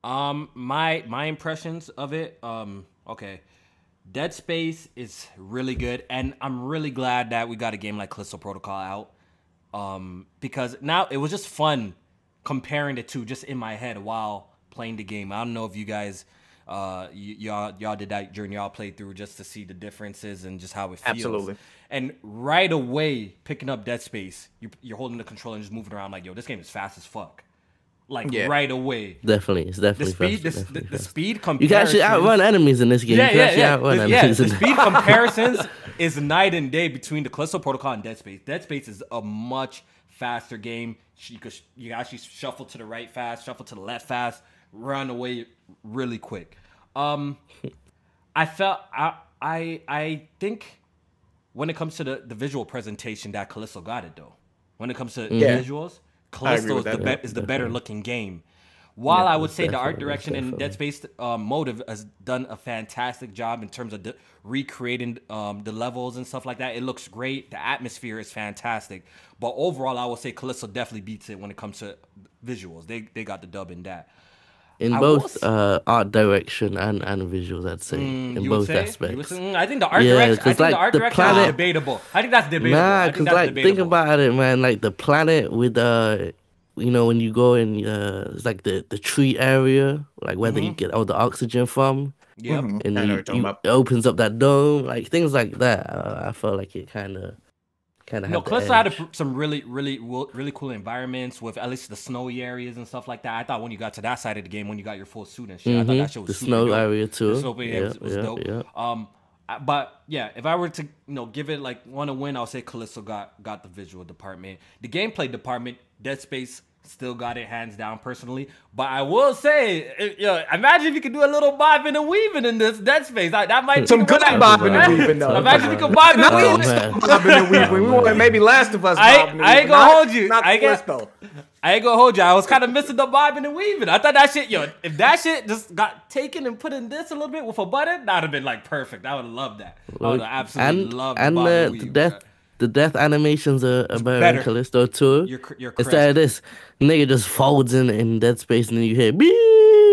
[0.04, 2.38] Um, my my impressions of it.
[2.44, 3.42] Um, okay,
[4.10, 8.10] Dead Space is really good, and I'm really glad that we got a game like
[8.10, 9.12] Callisto Protocol out.
[9.74, 11.96] Um, because now it was just fun
[12.46, 15.32] comparing the two just in my head while playing the game.
[15.34, 16.24] I don't know if you guys,
[16.68, 20.60] uh, y- y'all y'all did that during y'all playthrough just to see the differences and
[20.60, 21.18] just how it feels.
[21.18, 21.56] Absolutely.
[21.90, 25.94] And right away, picking up Dead Space, you, you're holding the controller and just moving
[25.94, 27.44] around like, yo, this game is fast as fuck.
[28.08, 28.46] Like Yeah.
[28.46, 31.10] right away Definitely, it's the definitely speed, the, faster, the, definitely the faster.
[31.10, 33.18] speed You can actually outrun enemies in this game.
[33.18, 33.78] Yeah, you yeah, yeah.
[33.78, 35.60] The, yeah, the speed comparisons
[35.98, 38.42] is night and day between the Callisto Protocol and Dead Space.
[38.46, 40.98] Dead Space is a much faster game.
[41.18, 44.44] You could you can actually shuffle to the right fast, shuffle to the left fast,
[44.72, 45.46] run away
[45.84, 46.58] really quick.
[46.96, 47.38] Um,
[48.36, 50.80] I felt I I I think
[51.54, 54.34] when it comes to the, the visual presentation that Callisto got it though.
[54.78, 55.58] When it comes to Yeah.
[55.60, 56.00] visuals,
[56.36, 58.44] Callisto is the, be- is the better looking game.
[58.96, 60.74] While I would say the art definitely, direction in Dead.
[60.74, 65.74] Space um, Motive has done a fantastic job in terms of the, recreating um, the
[65.74, 66.78] levels and stuff like that.
[66.78, 67.52] It looks great.
[67.52, 69.06] The atmosphere is fantastic.
[69.40, 71.98] But overall, I would say Callisto definitely beats it when it comes to
[72.46, 72.88] visuals.
[72.88, 74.10] They they got the dub in that.
[74.80, 77.98] In I both uh, art direction and, and visuals, I'd say.
[77.98, 78.84] in Mm, You would both say?
[78.84, 79.30] Aspects.
[79.30, 80.34] say- mm, I think the art Yeah, direction.
[80.34, 82.02] I 'cause, think like, the art the direction is planet- debatable.
[82.14, 82.78] I think that's debatable.
[82.82, 84.62] Nah, think because that's like think about it, man.
[84.62, 86.32] Like the planet with uh,
[86.78, 90.52] you know, when you go in, uh, it's like the the tree area, like where
[90.52, 90.64] Mm-hmm.
[90.64, 92.64] you get all the oxygen from, Yep.
[92.64, 92.82] Mhm.
[92.86, 93.60] and I know you, you're talking you- about.
[93.64, 95.90] it opens up that dome, like things like that.
[95.90, 97.36] Uh, I felt like it kind of,
[98.08, 98.32] kind of.
[98.32, 102.42] No, Callisto had a, some really, really, really cool environments with at least the snowy
[102.44, 103.34] areas and stuff like that.
[103.34, 105.06] I thought when you got to that side of the game, when you got your
[105.06, 106.76] full suit and shit, I thought that shit was the snow dope.
[106.78, 107.34] area too.
[107.36, 108.40] The snow area Yeah, was, was yeah, dope.
[108.46, 108.62] yeah.
[108.76, 109.08] Um,
[109.62, 112.48] but yeah, if I were to you know give it like one to win, I'll
[112.48, 114.60] say Callisto got got the visual department.
[114.82, 118.50] The gameplay department, Dead Space still got it hands down personally.
[118.74, 122.08] But I will say, it, yo, imagine if you could do a little bobbing and
[122.08, 123.32] weaving in this Dead Space.
[123.32, 125.36] That, that might Some good bobbing and weaving, though.
[125.38, 126.66] Imagine if you could bob and Not weave.
[126.68, 127.72] Oh, bobbing and weaving.
[127.72, 130.28] We want maybe Last of Us I- bobbing and I ain't gonna Not- hold you.
[130.28, 131.10] Not I get- Callisto.
[131.64, 132.22] I ain't gonna hold you.
[132.22, 133.90] I was kind of missing the bobbing and weaving.
[133.90, 137.10] I thought that shit, yo, if that shit just got taken and put in this
[137.10, 139.04] a little bit with a button, that'd have been like perfect.
[139.04, 139.78] I would have loved that.
[140.00, 142.20] I would have absolutely and loved and the the, the and weave, death bro.
[142.58, 144.38] The death animations are, are better, better.
[144.40, 145.26] in Callisto too.
[145.28, 146.42] You're you're Instead of this,
[146.80, 149.34] nigga just folds in in Dead Space and then you hear beep.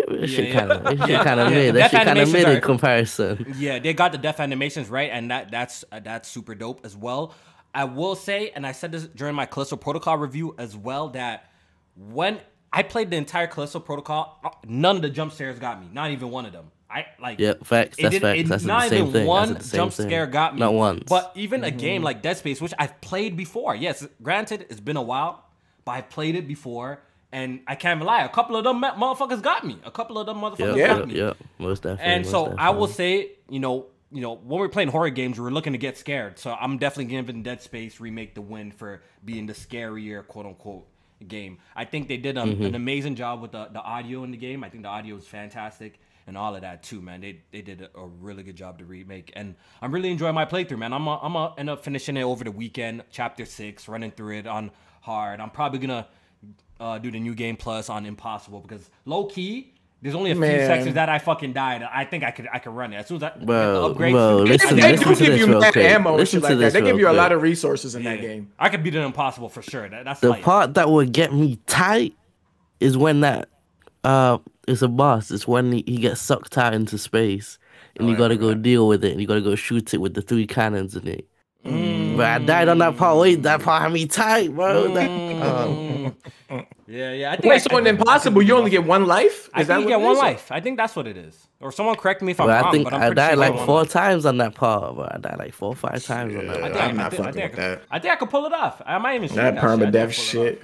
[0.09, 0.59] That shit yeah.
[0.59, 3.55] kind of Yeah, kind of yeah, made the that shit kind of are- in comparison.
[3.59, 6.96] Yeah, they got the death animations right, and that that's uh, that's super dope as
[6.96, 7.35] well.
[7.75, 11.51] I will say, and I said this during my Callisto Protocol review as well, that
[11.96, 12.40] when
[12.72, 15.88] I played the entire Callisto Protocol, uh, none of the jump scares got me.
[15.92, 16.70] Not even one of them.
[16.93, 17.39] I like.
[17.41, 17.97] Yeah, facts.
[18.01, 18.41] That's didn't- facts.
[18.41, 19.21] it- That's the not same even thing.
[19.23, 20.07] That's one the same jump thing.
[20.09, 20.61] scare got me.
[20.61, 21.05] Not once.
[21.09, 24.97] But even a game like Dead Space, which I've played before, yes, granted it's been
[24.99, 25.45] a while,
[25.85, 27.01] but I've played it before,
[27.33, 28.23] and I can't even lie.
[28.25, 29.79] A couple of them ma- motherfuckers got me.
[29.85, 31.19] A couple of them motherfuckers Yeah, got yeah, me.
[31.19, 32.05] yeah, most definitely.
[32.13, 35.41] And most so I will say, you know, you know, when we're playing horror games,
[35.41, 36.39] we're looking to get scared.
[36.39, 40.87] So I'm definitely giving Dead Space remake the win for being the scarier quote unquote
[41.27, 41.57] game.
[41.75, 42.63] I think they did a, Mm-hmm.
[42.65, 44.63] an amazing job with the, the audio in the game.
[44.65, 47.21] I think the audio is fantastic and all of that too, man.
[47.21, 50.45] They they did a, a really good job to remake, and I'm really enjoying my
[50.45, 50.93] playthrough, man.
[50.93, 54.39] I'm a, I'm gonna end up finishing it over the weekend, chapter six, running through
[54.39, 55.41] it on hard.
[55.41, 56.07] I'm probably gonna
[56.81, 59.69] uh, do the new game plus on impossible because low key.
[60.01, 61.85] There's only a few sections that I fucking died.
[61.85, 63.91] I think I could I could run it as soon as I get the Bro,
[63.93, 64.13] upgrade.
[64.13, 66.73] bro, to- listen, They listen do to give you mad ammo and shit like that.
[66.73, 67.19] They give you a quick.
[67.19, 68.51] lot of resources in Yeah, that game.
[68.59, 69.89] I could beat an impossible for sure.
[69.89, 72.17] That, that's The like part that would get me tight
[72.81, 73.49] is when that
[74.03, 75.31] uh it's a boss.
[75.31, 77.59] It's when he, he gets sucked out into space
[77.96, 79.98] and Oh, you gotta go remember deal with it and you gotta go shoot it
[79.98, 81.29] with the three cannons in it.
[82.16, 83.18] But I died on that part.
[83.18, 84.92] Wait, that part had me tight, bro.
[84.94, 85.11] That,
[85.42, 86.16] um,
[86.51, 86.66] Mm.
[86.87, 87.31] yeah, yeah.
[87.33, 89.48] I think I, Wait, so in Impossible, you only get one life?
[89.55, 90.18] I Is that think you get one is?
[90.18, 90.53] life.
[90.53, 91.48] I think that's what it is.
[91.61, 92.64] Or someone correct me if I'm but wrong.
[92.66, 93.87] I think but I'm I died sure like four one.
[93.88, 95.09] times on that part, bro.
[95.11, 96.57] I died like four or five times on that.
[96.57, 96.61] Yeah.
[96.61, 96.64] part.
[96.64, 97.79] I think, I'm I not I fucking think, with I that.
[97.79, 98.83] could- I think I could pull it off.
[98.85, 99.46] I might even That.
[99.46, 100.11] I think permadeath could pull
[100.44, 100.62] shit.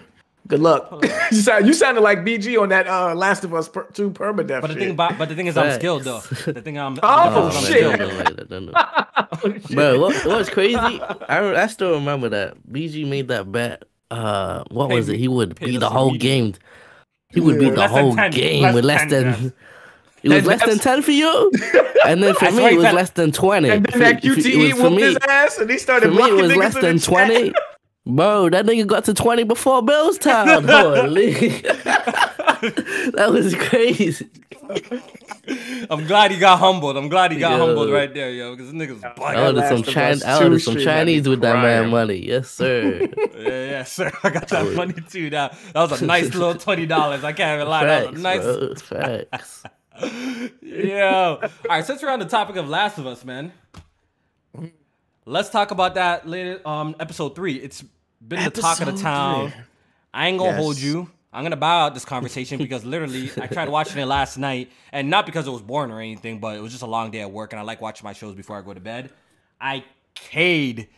[0.48, 0.50] Off.
[0.50, 1.04] Good luck.
[1.32, 4.61] you, sound, you sounded like BG on that uh, Last of Us per, 2 permadeath
[4.62, 4.78] But the shit.
[4.78, 6.20] thing about, but the thing is, I'm skilled though.
[6.20, 7.80] The thing I'm, Oh, I'm, Oh, I'm shit.
[7.82, 9.74] don't know like that, don't know.
[9.74, 10.76] Bro, what, what's crazy?
[10.76, 13.84] I, I still remember that BG made that bet.
[14.11, 15.18] Uh, what Pay was me- it?
[15.18, 16.52] He would pay beat the whole immediately.
[16.52, 16.54] game.
[17.30, 19.24] He would beat the Less whole 10, game less with less 10 than.
[19.24, 19.52] deaths.
[20.20, 21.52] It was less than ten for you,
[22.04, 23.68] and then for me it was less than twenty.
[23.68, 26.42] and then For- that QTE whooped his ass and he started for me blocking it
[26.42, 27.52] was less than twenty.
[28.09, 30.64] Bro, that nigga got to twenty before Bill's time.
[30.64, 31.33] Holy,
[33.12, 34.29] that was crazy.
[35.90, 36.97] I'm glad he got humbled.
[36.97, 37.66] I'm glad he got Yo.
[37.66, 38.57] humbled right there, yo.
[38.57, 39.47] Because this nigga's I bugging.
[39.47, 40.23] ordered some Last of Chinese.
[40.23, 42.27] Us I ordered 2 some stream had Chinese with that man money.
[42.27, 43.09] Yes, sir.
[43.38, 44.11] Yeah, yeah, sir.
[44.25, 45.31] I got that money too.
[45.31, 47.25] That that was a nice little twenty dollars.
[47.25, 47.85] I can't even lie.
[47.85, 48.42] That was a nice.
[48.42, 48.75] bro.
[48.75, 49.62] Facts.
[50.62, 51.38] Yo.
[51.42, 53.53] All right, since we're on the topic of Last of Us, man,
[55.25, 56.61] let's talk about that later.
[56.66, 57.57] Um, episode three.
[57.57, 57.85] It's
[58.20, 59.50] been the talk of the town.
[59.50, 59.61] three.
[60.12, 61.11] I ain't gonna hold you.
[61.33, 65.11] I'm gonna bow out this conversation because literally I tried watching it last night, and
[65.11, 67.31] not because it was boring or anything, but it was just a long day at
[67.31, 69.11] work, and I like watching my shows before I go to bed.
[69.61, 70.88] I cade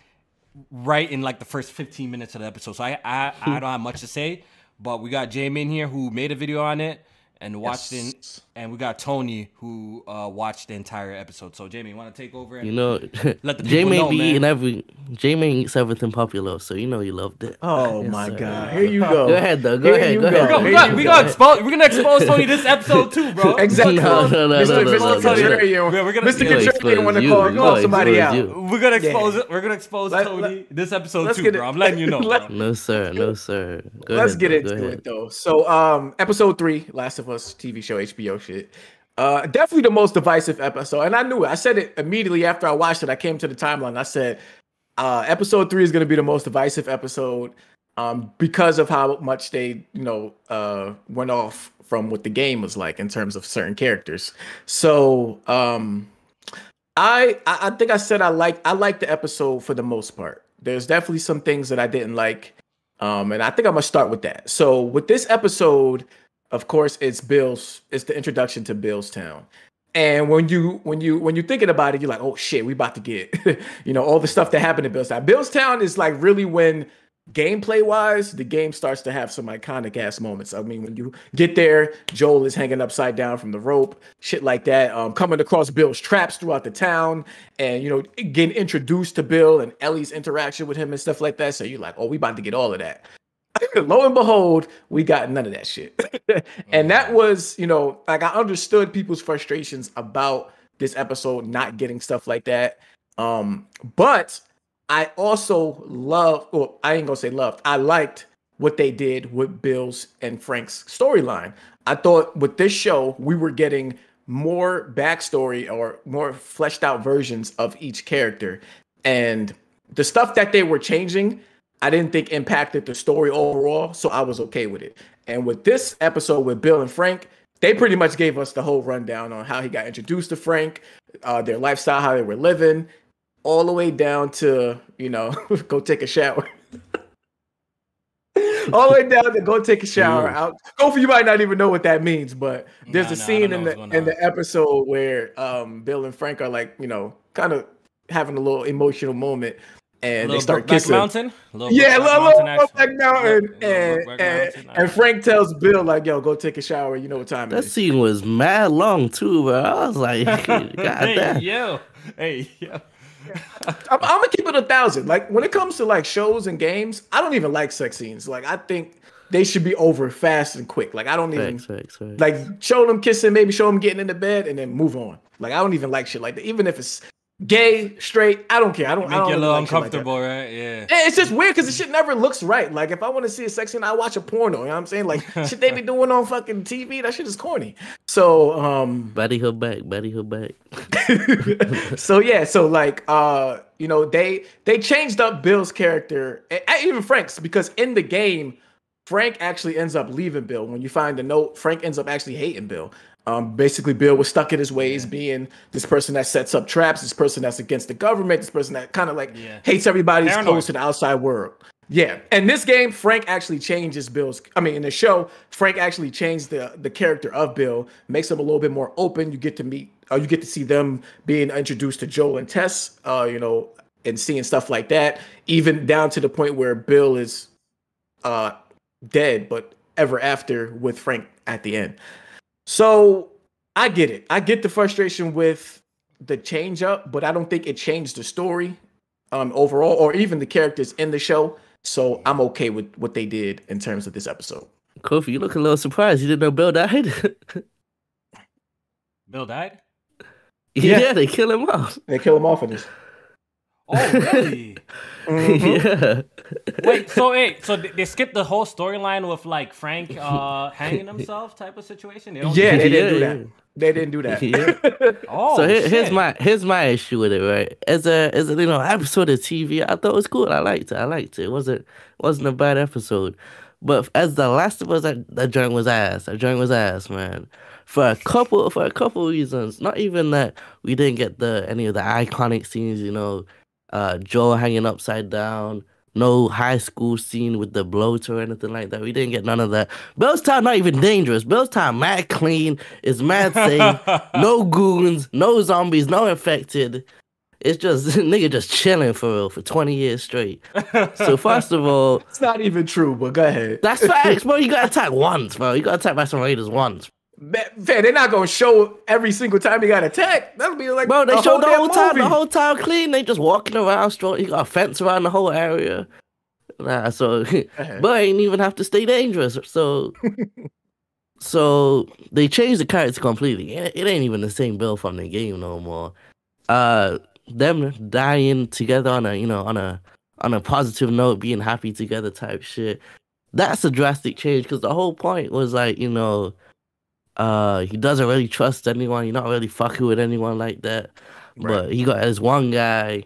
[0.70, 3.70] right in like the first 15 minutes of the episode, so I I, I don't
[3.70, 4.44] have much to say.
[4.78, 7.04] But we got Jamie in here who made a video on it
[7.40, 8.40] and watched it, Yes.
[8.60, 11.56] And we got Tony who uh, watched the entire episode.
[11.56, 12.58] So Jamie, you want to take over?
[12.58, 12.92] And You know,
[13.42, 14.26] Let the J people May know, be man.
[14.28, 17.56] eating every J May eats everything popular, so you know you loved it.
[17.62, 18.36] Oh Yes, my sir.
[18.38, 18.72] god.
[18.74, 19.28] Here you go.
[19.28, 19.78] Go ahead, though.
[19.78, 20.48] Go Here ahead, you go ahead.
[20.48, 20.58] go.
[20.58, 21.10] we Here got, you we go.
[21.10, 21.62] gonna expose.
[21.62, 23.54] We're gonna expose Tony this episode too, bro.
[23.70, 23.94] Exactly.
[23.96, 24.68] No, no, no, Mr.
[24.68, 24.98] no, no, Mr.
[25.00, 26.04] no, no, Contrarian.
[26.04, 26.40] We're gonna- Mr.
[26.40, 28.34] we're Contrarian want to call, call somebody out.
[28.56, 29.42] We're gonna expose Yeah.
[29.48, 31.66] We're gonna expose Tony this episode too, bro.
[31.68, 32.20] I'm letting you know.
[32.50, 33.82] No sir, no sir.
[34.08, 35.28] Let's get into it though.
[35.28, 38.74] So, um, episode three, Last of Us TV show, HBO shit.
[39.16, 41.48] Uh, definitely the most divisive episode, and I knew it.
[41.48, 43.10] I said it immediately after I watched it.
[43.10, 43.98] I came to the timeline.
[43.98, 44.38] I said,
[44.96, 47.52] uh, episode three is going to be the most divisive episode,
[47.96, 52.62] um, because of how much they, you know, uh, went off from what the game
[52.62, 54.32] was like in terms of certain characters.
[54.64, 56.08] So, um,
[56.96, 60.44] I, I think I said I like I like the episode for the most part.
[60.62, 62.54] There's definitely some things that I didn't like.
[63.00, 64.48] Um, and I think I'm gonna start with that.
[64.50, 66.04] So with this episode,
[66.50, 69.42] of course, it's Bill's, it's the introduction to Billstown.
[69.94, 72.74] And when you when you when you're thinking about it, you're like, oh shit, we
[72.74, 73.34] about to get,
[73.84, 75.26] you know, all the stuff that happened in Billstown.
[75.26, 76.86] Billstown is like really when
[77.32, 80.54] gameplay wise, the game starts to have some iconic ass moments.
[80.54, 84.42] I mean, when you get there, Joel is hanging upside down from the rope, shit
[84.42, 84.92] like that.
[84.92, 87.24] Um, coming across Bill's traps throughout the town,
[87.58, 91.36] and you know, getting introduced to Bill and Ellie's interaction with him and stuff like
[91.38, 91.54] that.
[91.54, 93.06] So you're like, oh, we about to get all of that.
[93.76, 95.98] Lo and behold, we got none of that shit.
[96.72, 102.00] and that was, you know, like I understood people's frustrations about this episode not getting
[102.00, 102.78] stuff like that.
[103.18, 104.40] Um, but
[104.88, 108.26] I also love, well, I ain't gonna say loved, I liked
[108.58, 111.52] what they did with Bill's and Frank's storyline.
[111.86, 117.52] I thought with this show, we were getting more backstory or more fleshed out versions
[117.58, 118.60] of each character.
[119.04, 119.54] And
[119.92, 121.40] the stuff that they were changing,
[121.82, 124.98] I didn't think impacted the story overall, so I was okay with it.
[125.26, 127.28] And with this episode with Bill and Frank,
[127.60, 130.82] they pretty much gave us the whole rundown on how he got introduced to Frank,
[131.22, 132.88] uh, their lifestyle, how they were living,
[133.42, 135.30] all the way down to you know
[135.68, 136.48] go take a shower.
[138.72, 140.28] all the way down to go take a shower.
[140.28, 140.34] Mm.
[140.34, 140.56] Out.
[140.76, 143.52] Go for you might not even know what that means, but there's Nah, a scene
[143.52, 147.52] in the in the episode where um, Bill and Frank are like you know kind
[147.52, 147.66] of
[148.08, 149.56] having a little emotional moment,
[150.02, 150.92] and they start Brokeback kissing.
[150.92, 151.32] Mountain.
[151.52, 152.76] Little Yeah, Brokeback little, Mountain little action.
[152.76, 154.10] back mountain, Little and, Brokeback
[154.56, 156.96] and, Mountain and Frank tells Bill like, "Yo, go take a shower.
[156.96, 159.60] You know what time it That scene was mad long too, bro.
[159.62, 161.40] I was like, God hey, damn.
[161.40, 161.80] yo.
[162.16, 162.80] Hey, yo.
[163.66, 165.06] I'm, I'm gonna keep it a thousand.
[165.06, 168.26] Like when it comes to like shows and games, I don't even like sex scenes.
[168.28, 170.94] Like I think they should be over fast and quick.
[170.94, 172.20] Like I don't even Facts, facts, facts.
[172.20, 175.18] like show them kissing, maybe show them getting into bed, and then move on.
[175.38, 176.44] Like I don't even like shit like that.
[176.44, 177.02] Even if it's
[177.46, 178.88] gay, straight, I don't care.
[178.88, 179.04] I don't.
[179.04, 180.46] I Make don't you a little like shit like uncomfortable, right?
[180.46, 180.86] Yeah.
[180.90, 182.72] Yeah, It's just weird because the shit never looks right.
[182.72, 184.58] Like if I want to see a sex scene, I watch a porno.
[184.58, 185.06] You know what I'm saying?
[185.06, 187.74] Like shit they be doing on fucking TV, that shit is corny.
[188.08, 190.52] So um Betty her back, Betty her back.
[191.98, 196.86] so yeah, so like uh, you know, they they changed up Bill's character, and and
[196.86, 198.56] even Frank's, because in the game,
[199.06, 200.66] Frank actually ends up leaving Bill.
[200.66, 202.92] When you find the note, Frank ends up actually hating Bill.
[203.26, 207.02] Um, basically, Bill was stuck in his ways, being this person that sets up traps,
[207.02, 209.58] this person that's against the government, this person that kind of like Yeah.
[209.62, 211.52] hates everybody who's close to the outside world.
[211.92, 214.40] Yeah, and this game, Frank actually changes Bill's.
[214.54, 218.38] I mean, in the show, Frank actually changed the the character of Bill, makes him
[218.38, 219.32] a little bit more open.
[219.32, 222.48] You get to meet, uh, you get to see them being introduced to Joel and
[222.48, 222.98] Tess.
[223.04, 223.68] Uh, you know,
[224.04, 227.48] and seeing stuff like that, even down to the point where Bill is
[228.24, 228.52] uh
[229.08, 231.96] dead, but ever after with Frank at the end.
[232.70, 233.30] So
[233.74, 234.26] I get it.
[234.30, 235.82] I get the frustration with
[236.20, 238.76] the change up, but I don't think it changed the story
[239.32, 241.58] um overall or even the characters in the show.
[241.82, 244.68] So I'm okay with what they did in terms of this episode.
[245.00, 246.22] Kofi, you look a little surprised.
[246.22, 247.12] You didn't know Bill died?
[249.30, 249.80] Bill died.
[250.76, 251.00] yeah.
[251.00, 251.12] Yeah.
[251.12, 251.98] they kill him off.
[252.06, 252.86] They kill him off in this.
[253.88, 254.76] Oh really?
[255.26, 255.84] Mhm.
[255.84, 256.22] yeah.
[256.84, 261.06] Wait, so wait, so they they skipped the whole storyline with like Frank uh hanging
[261.06, 262.34] himself type of situation.
[262.34, 263.46] They don't Yeah, they didn't do that.
[263.76, 264.42] They didn't do that.
[264.42, 265.12] Yeah.
[265.28, 267.76] Oh, so here, here's my here's my issue with it, right?
[267.86, 270.48] As a as a you know episode of TV, I thought it was cool.
[270.50, 270.96] I liked it.
[270.96, 271.44] I liked it.
[271.44, 271.86] It wasn't
[272.18, 273.36] wasn't a bad episode.
[273.82, 276.24] But as the Last of Us, that, that joint was ass.
[276.26, 277.46] That joint was ass, man.
[277.86, 279.80] For a couple for a couple reasons.
[279.80, 283.00] Not even that we didn't get the any of the iconic scenes.
[283.00, 283.46] You know,
[283.92, 285.84] uh, Joel hanging upside down.
[286.16, 289.00] No high school scene with the bloater or anything like that.
[289.00, 289.88] We didn't get none of that.
[290.18, 291.44] Bill's Town not even dangerous.
[291.44, 292.80] Bill's Town mad clean.
[293.04, 294.00] It's mad safe
[294.34, 297.04] no goons, no zombies, no infected.
[297.60, 300.60] It's just nigga just chilling for real for 20 years straight.
[301.14, 303.78] So first of all, It's not even true, but go ahead.
[303.80, 304.56] that's facts, bro.
[304.56, 305.74] You got attacked once, bro.
[305.74, 307.08] You got attacked by some raiders once.
[307.42, 310.58] Man, they're not gonna show every single time they got attacked.
[310.58, 313.12] That'll be like Bro, they a showed the whole time, the whole time clean.
[313.12, 314.44] They just walking around, strolling.
[314.44, 316.06] You got a fence around the whole area.
[316.78, 317.44] Nah, so
[318.00, 319.58] but ain't even have to stay dangerous.
[319.64, 320.12] So
[321.40, 323.74] so they changed the character completely.
[323.74, 326.12] It, it ain't even the same Bill from the game no more.
[326.68, 329.98] Uh them dying together on a you know on a
[330.42, 333.00] on a positive note, being happy together type shit.
[333.54, 336.54] That's a drastic change because the whole point was like, you know,
[337.40, 341.10] uh he doesn't really trust anyone, he's not really fucking with anyone like that.
[341.56, 343.24] But he got this one guy,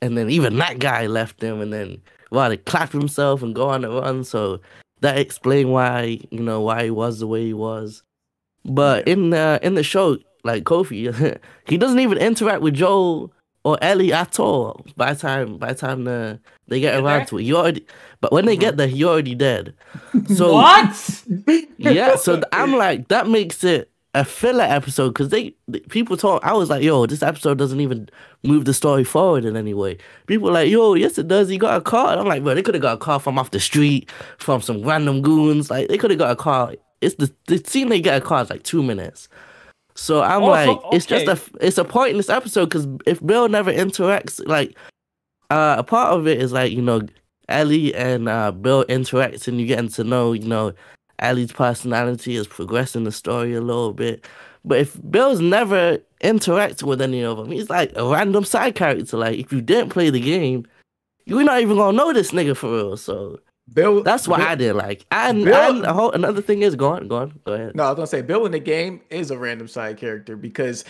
[0.00, 2.00] and then even that guy left him, and then
[2.30, 4.24] well, he clapped himself and go on the run.
[4.24, 4.60] So
[5.00, 8.02] that explained why you know why he was the way he was.
[8.64, 13.32] But in the in the show, like Kofi, he doesn't even interact with Joel
[13.64, 14.84] or Ellie at all.
[14.96, 17.86] By the time by the time the, they get Get around to it, you already.
[18.24, 19.74] But when they get there, he already dead.
[20.34, 21.22] So what?
[21.76, 25.50] yeah, so I'm like, that makes it a filler episode because they,
[25.90, 26.42] people talk.
[26.42, 28.08] I was like, yo, this episode doesn't even
[28.42, 29.98] move the story forward in any way.
[30.26, 31.50] People like, yo, yes, it does.
[31.50, 32.12] He got a car.
[32.12, 34.62] And I'm like, bro, they could have got a car from off the street, from
[34.62, 35.68] some random goons.
[35.70, 36.72] Like, they could have got a car.
[37.02, 39.28] It's the, the scene they get a car is like two minutes.
[39.96, 41.42] So I'm Oh, like, it's just a okay.
[41.60, 44.78] it's a pointless episode because if Bill never interacts, like,
[45.50, 47.02] uh, a part of it is like you know,
[47.48, 50.72] Ellie and uh, Bill interacts and you getting to know you know
[51.18, 54.26] Ellie's personality is progressing the story a little bit.
[54.64, 59.16] But if Bill's never interacting with any of them, he's like a random side character.
[59.16, 60.66] Like if you didn't play the game,
[61.26, 62.96] you're not even gonna know this nigga for real.
[62.96, 63.40] So
[63.72, 64.02] Bill.
[64.02, 67.16] that's what Bill, I didn't Like and, Bill- and another thing is go on, go
[67.16, 67.76] on, go ahead.
[67.76, 70.84] No, I was gonna say Bill in the game is a random side character because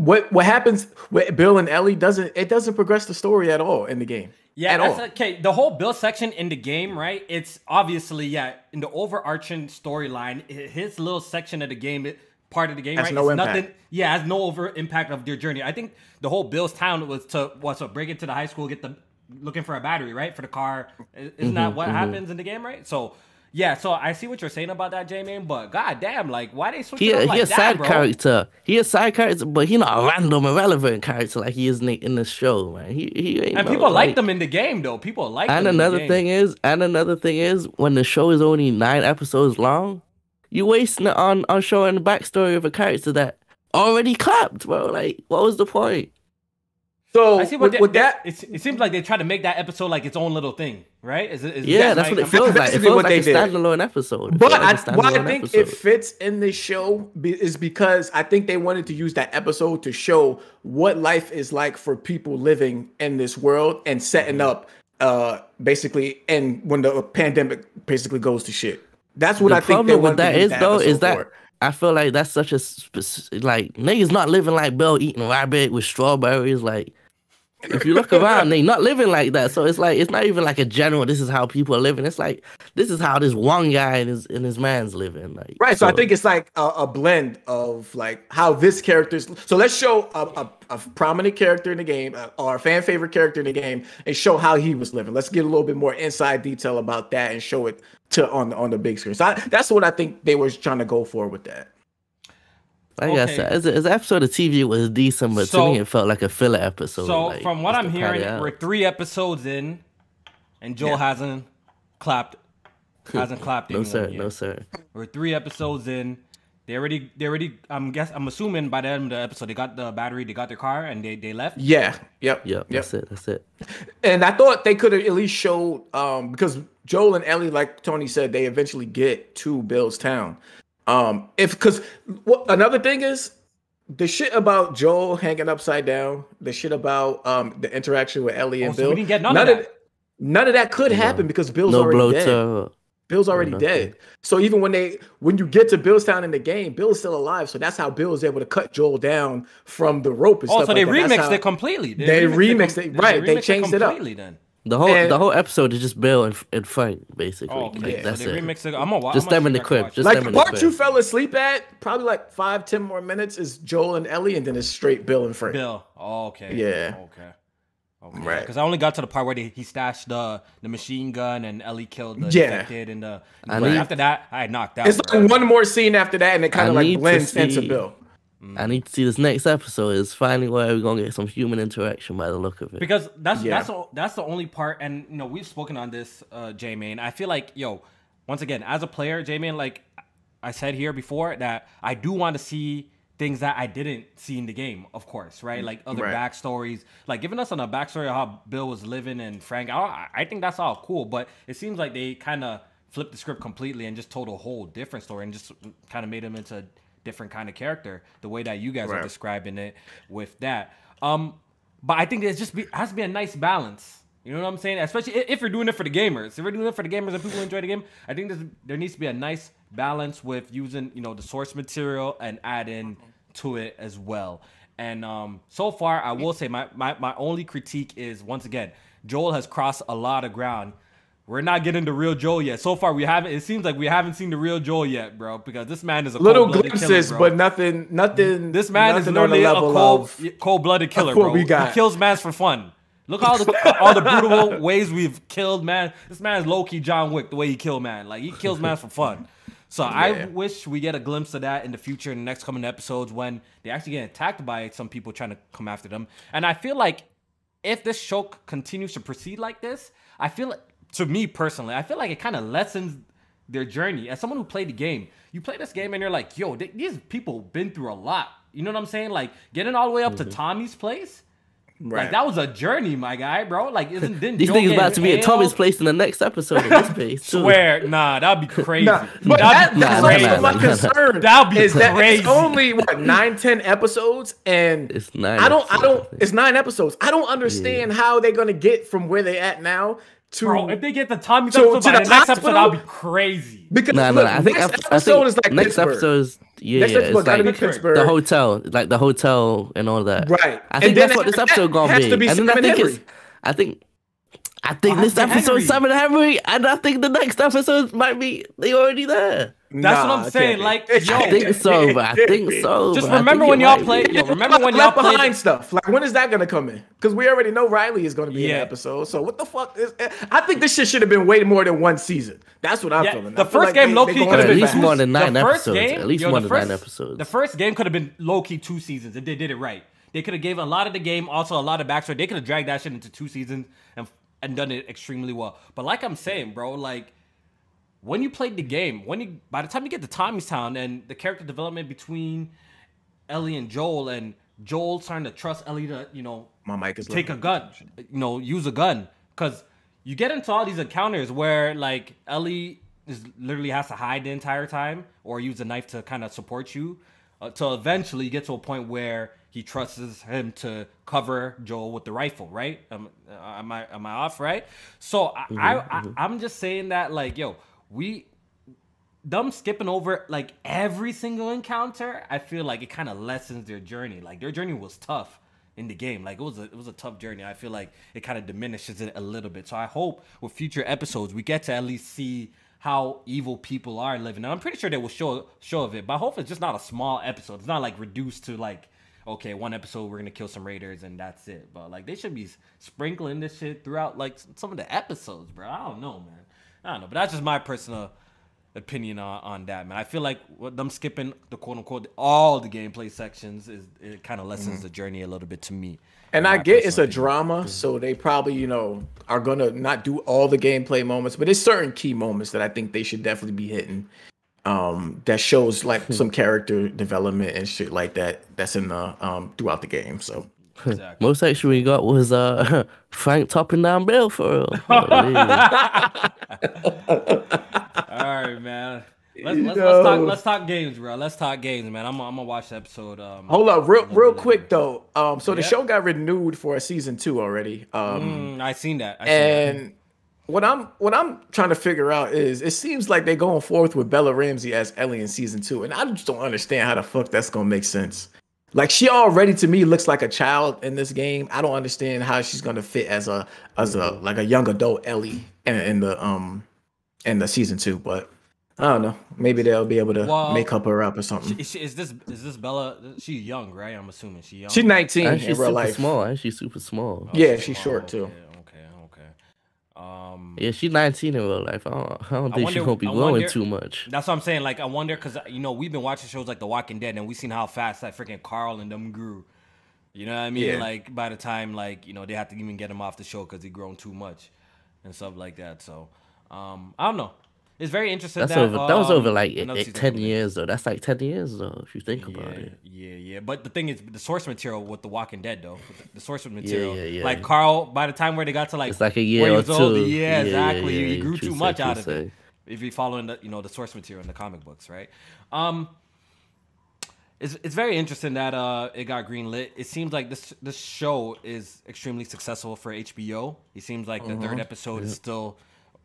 [0.00, 3.84] what what happens with Bill and Ellie doesn't it doesn't progress the story at all
[3.84, 4.32] in the game.
[4.54, 5.06] Yeah, at that's all.
[5.06, 5.40] okay.
[5.40, 7.24] The whole Bill section in the game, right?
[7.28, 10.50] It's obviously yeah in the overarching storyline.
[10.50, 13.14] His little section of the game, it, part of the game, Has right?
[13.14, 13.56] no it's impact.
[13.56, 13.74] nothing.
[13.90, 15.62] Yeah, has no over impact of their journey.
[15.62, 18.68] I think the whole Bill's town was to was to break into the high school,
[18.68, 18.96] get the
[19.40, 20.88] looking for a battery, right, for the car.
[21.14, 21.96] Isn't that mm-hmm, what mm-hmm.
[21.96, 22.86] happens in the game, right?
[22.86, 23.16] So.
[23.52, 26.70] Yeah, so I see what you're saying about that, J man, but goddamn, like, why
[26.70, 27.86] they switch He, it up a- like he a that, side bro?
[27.88, 28.48] character.
[28.62, 31.86] He a side character, but he not a random irrelevant character like he is in,
[31.86, 32.92] the, in the show, man.
[32.92, 34.98] He he ain't And no, people like like- them in the game, though.
[34.98, 35.50] People like.
[35.50, 36.08] And them in the another game.
[36.08, 40.00] thing is, and another thing is, when the show is only nine episodes long,
[40.50, 43.38] you wasting it on on showing the backstory of a character that
[43.74, 44.86] already clapped, bro.
[44.86, 46.12] Like, what was the point?
[47.12, 49.24] So I see what with, they, with that, It's, it seems like they try to
[49.24, 51.30] make that episode like its own little thing, right?
[51.30, 51.56] Is it?
[51.56, 52.74] Is Yeah, that's what it feels like.
[52.74, 53.36] It feels what like they a did.
[53.36, 54.34] standalone episode.
[54.34, 55.58] It but I, like why I think episode.
[55.58, 59.34] it fits in the show be, is because I think they wanted to use that
[59.34, 64.40] episode to show what life is like for people living in this world and setting
[64.40, 64.68] up
[65.00, 68.82] uh basically and when the pandemic basically goes to shit.
[69.16, 71.32] That's what the I think they problem with that is though is that for.
[71.62, 72.56] I feel like that's such a
[73.40, 76.62] like niggas not living like Bill eating rabbit with strawberries.
[76.62, 76.94] Like
[77.62, 79.50] if you look around, they're not living like that.
[79.50, 81.04] So it's like it's not even like a general.
[81.04, 82.06] This is how people are living.
[82.06, 82.44] It's like
[82.74, 85.34] this is how this one guy and his and his man's living.
[85.34, 85.78] Like Right.
[85.78, 89.28] So, I think it's like a, a blend of like how this character's.
[89.46, 92.82] So let's show a, a, a prominent character in the game uh, or a fan
[92.82, 95.12] favorite character in the game and show how he was living.
[95.12, 97.80] Let's get a little bit more inside detail about that and show it
[98.10, 99.14] to on the on the big screen.
[99.14, 101.68] So I, that's what I think they were trying to go for with that.
[103.00, 103.36] Like I okay.
[103.36, 106.06] said, as, as an episode of TV was decent, but So- to me it felt
[106.08, 107.06] like a filler episode.
[107.06, 109.80] So like, from what I'm hearing, we're three episodes in,
[110.60, 110.96] and Joel Yeah.
[110.98, 111.44] hasn't
[111.98, 112.36] clapped.
[113.12, 114.18] Hasn't clapped no sir, yet.
[114.18, 114.64] no sir.
[114.94, 116.18] We're three episodes in.
[116.66, 117.58] They already, they already.
[117.68, 120.32] I'm guess, I'm assuming by the end of the episode, they got the battery, they
[120.32, 121.58] got their car, and they they left.
[121.58, 121.96] Yeah.
[122.20, 122.46] Yep.
[122.46, 122.66] Yep, Yep.
[122.68, 123.44] that's it, that's it.
[124.04, 127.82] And I thought they could have at least showed um because Joel and Ellie, like
[127.82, 130.36] Tony said, they eventually get to Bill's town.
[130.90, 131.80] Um, if because
[132.24, 133.32] what another thing is
[133.88, 138.62] the shit about Joel hanging upside down, the shit about um the interaction with Ellie
[138.62, 138.88] and Oh, so Bill.
[138.90, 139.72] we didn't get none of that.
[140.18, 142.24] none of that could happen because Bill's No already dead.
[142.26, 142.70] bloater.
[143.08, 143.66] Bill's already nothing.
[143.68, 143.96] dead.
[144.22, 147.50] So even when they when you get to Billstown in the game, Bill's still alive.
[147.50, 150.58] So that's how Bill is able to cut Joel down from the rope and Oh,
[150.58, 151.18] stuff so they like that.
[151.18, 151.94] Remixed how- it completely.
[151.94, 153.98] They remixed it, right, they remixed changed it up.
[154.00, 154.38] Then.
[154.66, 157.56] The whole And- the whole episode is just Bill and, and Frank basically.
[157.56, 158.02] Oh, Like, okay.
[158.02, 158.44] that's so it.
[158.44, 158.74] remixed it.
[158.74, 159.14] I'm gonna watch.
[159.14, 161.34] Just them in the crib, just like them the in the part you fell asleep
[161.34, 165.06] at, probably like five, ten more minutes is Joel and Ellie, and then it's straight
[165.06, 165.54] Bill and Frank.
[165.54, 165.84] Bill.
[165.96, 166.54] Oh, okay.
[166.54, 166.94] Yeah.
[167.04, 167.28] Okay.
[168.02, 168.20] Okay.
[168.20, 168.40] Right.
[168.40, 171.44] Because I only got to the part where they, he stashed the the machine gun
[171.44, 172.44] and Ellie killed the Yeah.
[172.52, 173.22] infected and the.
[173.48, 174.88] I need- after that, I knocked out.
[174.88, 177.68] It's like one more scene after that, and it kind of like blends into see-
[178.40, 178.54] Bill.
[178.58, 179.90] I need to see this next episode.
[179.90, 182.80] Is finally where we're gonna get some human interaction by the look of it.
[182.80, 183.56] because that's Yeah.
[183.56, 186.74] that's the, that's the only part and you know we've spoken on this uh j
[186.76, 187.82] man i feel like yo
[188.26, 189.82] once again as a player j man like
[190.42, 194.38] i said here before that i do want to see things that i didn't see
[194.38, 196.14] in the game of course right like other Right.
[196.14, 200.06] backstories like giving us on a backstory of how bill was living and frank i,
[200.14, 203.40] I think that's all cool but it seems like they kind of flipped the script
[203.42, 205.52] completely and just told a whole different story and just
[205.90, 206.64] kind of made him into a
[207.04, 209.74] different kind of character the way that you guys are describing it
[210.08, 211.34] with that um
[211.82, 213.98] but I think it's just be, has to be a nice balance.
[214.24, 214.78] You know what I'm saying?
[214.78, 216.38] Especially if you're doing it for the gamers.
[216.38, 218.32] If you're doing it for the gamers and people enjoy the game, I think
[218.66, 222.38] there needs to be a nice balance with using you know the source material and
[222.44, 222.96] adding
[223.34, 224.42] to it as well.
[224.76, 228.72] And um, so far, I will say my, my my only critique is once again,
[229.06, 230.74] Joel has crossed a lot of ground.
[231.30, 232.58] We're not getting the real Joel yet.
[232.58, 233.30] So far, we haven't.
[233.30, 235.38] It seems like we haven't seen the real Joel yet, bro.
[235.38, 238.50] Because this man is a Little glimpses, killer, but nothing, nothing.
[238.50, 240.10] This man is nothing the literally a cold,
[240.40, 241.30] cold-blooded killer, bro.
[241.30, 241.68] we got.
[241.68, 242.72] He kills mans for fun.
[243.06, 245.92] Look all the all the brutal ways we've killed man.
[246.08, 248.08] This man's low key John Wick the way he killed man.
[248.08, 249.28] Like he kills man for fun.
[249.68, 252.42] So I wish we get a glimpse of that in the future in the next
[252.42, 256.08] coming episodes when they actually get attacked by some people trying to come after them.
[256.32, 257.04] And I feel like
[257.62, 260.60] if this show continues to proceed like this, I feel like,
[260.92, 262.96] to me personally, I feel like it kind of lessens
[263.48, 264.08] their journey.
[264.08, 266.72] As someone who played the game, you play this game and you're like, yo, th-
[266.74, 268.28] these people been through a lot.
[268.52, 269.10] You know what I'm saying?
[269.10, 270.32] Like getting all the way up to mm-hmm.
[270.32, 271.22] Tommy's place.
[271.82, 272.02] Right.
[272.02, 273.70] Like that was a journey, my guy, bro.
[273.70, 276.20] Like isn't didn't These Joe niggas about to be at Tommy's place in the next
[276.20, 277.24] episode of this space.
[277.24, 278.84] Swear, nah, that'd be crazy.
[278.84, 280.24] Nah, but that'd that, be that's crazy.
[280.26, 280.66] nah, also my nah, nah.
[280.66, 281.20] concern.
[281.20, 282.18] That'd be is that crazy.
[282.18, 286.02] it's only what nine, ten episodes, and It's nine I don't, I don't.
[286.02, 286.16] I.
[286.20, 286.98] It's nine episodes.
[287.00, 290.00] I don't understand how they're gonna get from where they at now
[290.32, 292.70] to Bro, if they get the Tommy's So, episode to the the next episode, hospital?
[292.70, 293.66] that'd be crazy.
[293.72, 295.66] because Nah, nah, look, nah, I think next ep- I episode think is like next
[295.68, 295.88] Pittsburgh.
[295.92, 297.96] episode is yeah, Next yeah, episode it's gotta like be Pittsburgh.
[297.96, 300.28] the hotel, like the hotel and all that.
[300.30, 300.62] Right.
[300.70, 302.10] I And think then that's what this that episode gonna has be.
[302.10, 303.00] to be and then I think it's,
[303.42, 303.82] I think,
[304.62, 305.62] I think Oh, this Sam episode Henry.
[305.64, 309.54] Simon Henry, and I think the next episode might be they already there.
[309.72, 311.16] That's what I'm saying, can't like, It yo.
[311.16, 312.92] I think so, but I think so.
[312.94, 314.08] Just remember when y'all might played.
[314.10, 314.16] be.
[314.16, 315.12] Yo, remember when y'all left played.
[315.12, 315.72] behind stuff.
[315.72, 316.82] Like when is that gonna come in?
[316.96, 319.04] Because we already know Riley is gonna be in the episode.
[319.04, 319.94] So what the fuck is?
[320.30, 322.42] I think this shit should have been way more than one season.
[322.60, 323.34] That's what I'm Yeah, feeling.
[323.34, 325.36] the I feel first like game they- low-key could've going At least more than nine
[325.36, 325.74] episodes.
[325.78, 327.18] game, At least yo, more the than nine first- episodes.
[327.18, 329.84] The first game could have been low key two seasons if they did it right.
[330.12, 332.18] They could have gave a lot of the game, also a lot of backstory.
[332.18, 334.08] They could have dragged that shit into two seasons and
[334.42, 335.58] and done it extremely well.
[335.74, 337.12] But like I'm saying, bro, like
[338.00, 340.76] when you played the game, when you by the time you get to Tommy's Town
[340.76, 342.50] and the character development between
[343.28, 347.06] Ellie and Joel and Joel starting to trust Ellie to, you know, My mic is
[347.06, 349.64] take a gun, you know, use a gun, because
[350.04, 354.30] you get into all these encounters where like Ellie is literally has to hide the
[354.30, 356.98] entire time or use a knife to kind of support you,
[357.40, 361.92] uh, till eventually you get to a point where he trusts him to cover Joel
[361.92, 362.80] with the rifle, right?
[362.90, 364.66] Um, am I am I off right?
[364.98, 367.56] So I, I, I I'm just saying that like yo,
[367.90, 368.26] we
[369.24, 373.80] them skipping over like every single encounter, I feel like it kind of lessens their
[373.80, 374.20] journey.
[374.20, 375.40] Like their journey was tough
[375.76, 376.24] in the game.
[376.24, 377.44] Like it was a it was a tough journey.
[377.44, 379.68] I feel like it kind of diminishes it a little bit.
[379.68, 383.98] So I hope with future episodes we get to at least see how evil people
[383.98, 384.44] are living.
[384.44, 386.60] And I'm pretty sure they will show show of it, but I hope it's just
[386.60, 387.56] not a small episode.
[387.56, 388.88] It's not like reduced to like
[389.26, 391.68] okay, one episode we're gonna kill some raiders and that's it.
[391.72, 392.48] But like they should be
[392.78, 395.68] sprinkling this shit throughout like some of the episodes, bro.
[395.68, 396.38] I don't know, man.
[396.84, 398.10] I don't know, but that's just my personal
[398.74, 399.98] opinion on, on that, man.
[399.98, 404.22] I feel like what them skipping the quote unquote all the gameplay sections is it
[404.22, 404.82] kind of lessens mm-hmm.
[404.84, 405.98] the journey a little bit to me.
[406.32, 407.14] And I get it's a opinion.
[407.14, 411.48] drama, so they probably you know are gonna not do all the gameplay moments, but
[411.48, 414.08] it's certain key moments that I think they should definitely be hitting.
[414.64, 416.12] Um, that shows like hmm.
[416.12, 418.42] some character development and shit like that.
[418.56, 420.20] That's in the um throughout the game.
[420.20, 420.50] So
[420.86, 421.26] Exactly.
[421.26, 424.68] Most action we got was uh Frank topping down Bill for real.
[424.88, 425.04] All
[428.08, 429.04] right, man.
[429.42, 430.20] Let's, let's, let's, talk.
[430.20, 431.14] Let's talk games, bro.
[431.16, 432.04] Let's talk games, man.
[432.04, 433.20] I'm, I'm gonna watch the episode.
[433.20, 435.04] Um, Hold up, real real quick though.
[435.14, 437.86] Um, so the show got renewed for a season two already.
[437.92, 439.16] Um, mm, I seen that.
[439.20, 439.94] I seen and that.
[440.50, 443.94] What I'm what I'm trying to figure out is it seems like they're going forth
[443.94, 447.02] with Bella Ramsey as Ellie in season two, and I just don't understand how the
[447.02, 448.28] fuck that's gonna make sense.
[448.72, 451.48] Like she already to me looks like a child in this game.
[451.50, 453.46] I don't understand how she's gonna fit as a
[453.76, 456.64] as a like a young adult Ellie in, in the um
[457.24, 458.30] in the season two, but
[458.80, 459.16] I don't know.
[459.36, 461.58] Maybe they'll be able to well, make up her up or something.
[461.58, 462.96] Is, is, this is this Bella?
[463.18, 463.94] She's young, right?
[463.94, 464.70] I'm assuming she young.
[464.70, 465.96] She's 19 and she's super life.
[465.96, 466.22] small.
[466.22, 467.28] And she's super small.
[467.28, 468.24] Oh, yeah, she's short too.
[468.24, 468.49] Okay, okay.
[470.00, 471.86] Um, yeah, she's 19 in real life.
[471.86, 474.08] I don't, I don't think she's gonna be growing too much.
[474.10, 474.62] That's what I'm saying.
[474.62, 477.26] Like, I wonder because you know we've been watching shows like The Walking Dead, and
[477.26, 479.44] we've seen how fast that freaking Carl and them grew.
[480.14, 480.64] You know what I mean?
[480.64, 480.80] Yeah.
[480.80, 483.24] Like by the time like you know they have to even get him off the
[483.24, 484.50] show because he grown too much
[485.04, 485.82] and stuff like that.
[485.82, 486.08] So
[486.50, 487.32] um, I don't know.
[487.80, 488.40] It's very interesting.
[488.40, 488.76] That's that, over.
[488.76, 489.54] Um, that was over like
[489.94, 490.66] ten years though.
[490.66, 492.78] That's like ten years though, if you think yeah, about it.
[492.84, 493.40] Yeah, yeah.
[493.40, 495.78] But the thing is, the source material with The Walking Dead though,
[496.14, 497.24] the source material, yeah, yeah, yeah.
[497.24, 497.86] like Carl.
[497.86, 499.72] By the time where they got to like, it's like a year or two.
[499.72, 501.00] Old, yeah, exactly.
[501.00, 502.24] Yeah, he grew too much out of say.
[502.24, 502.32] it.
[502.66, 505.08] If you're following the, you know, the source material in the comic books, right?
[505.50, 505.88] Um,
[507.40, 509.70] it's it's very interesting that uh it got greenlit.
[509.74, 513.56] It seems like this this show is extremely successful for HBO.
[513.74, 514.48] It seems like the uh-huh.
[514.48, 515.56] third episode is still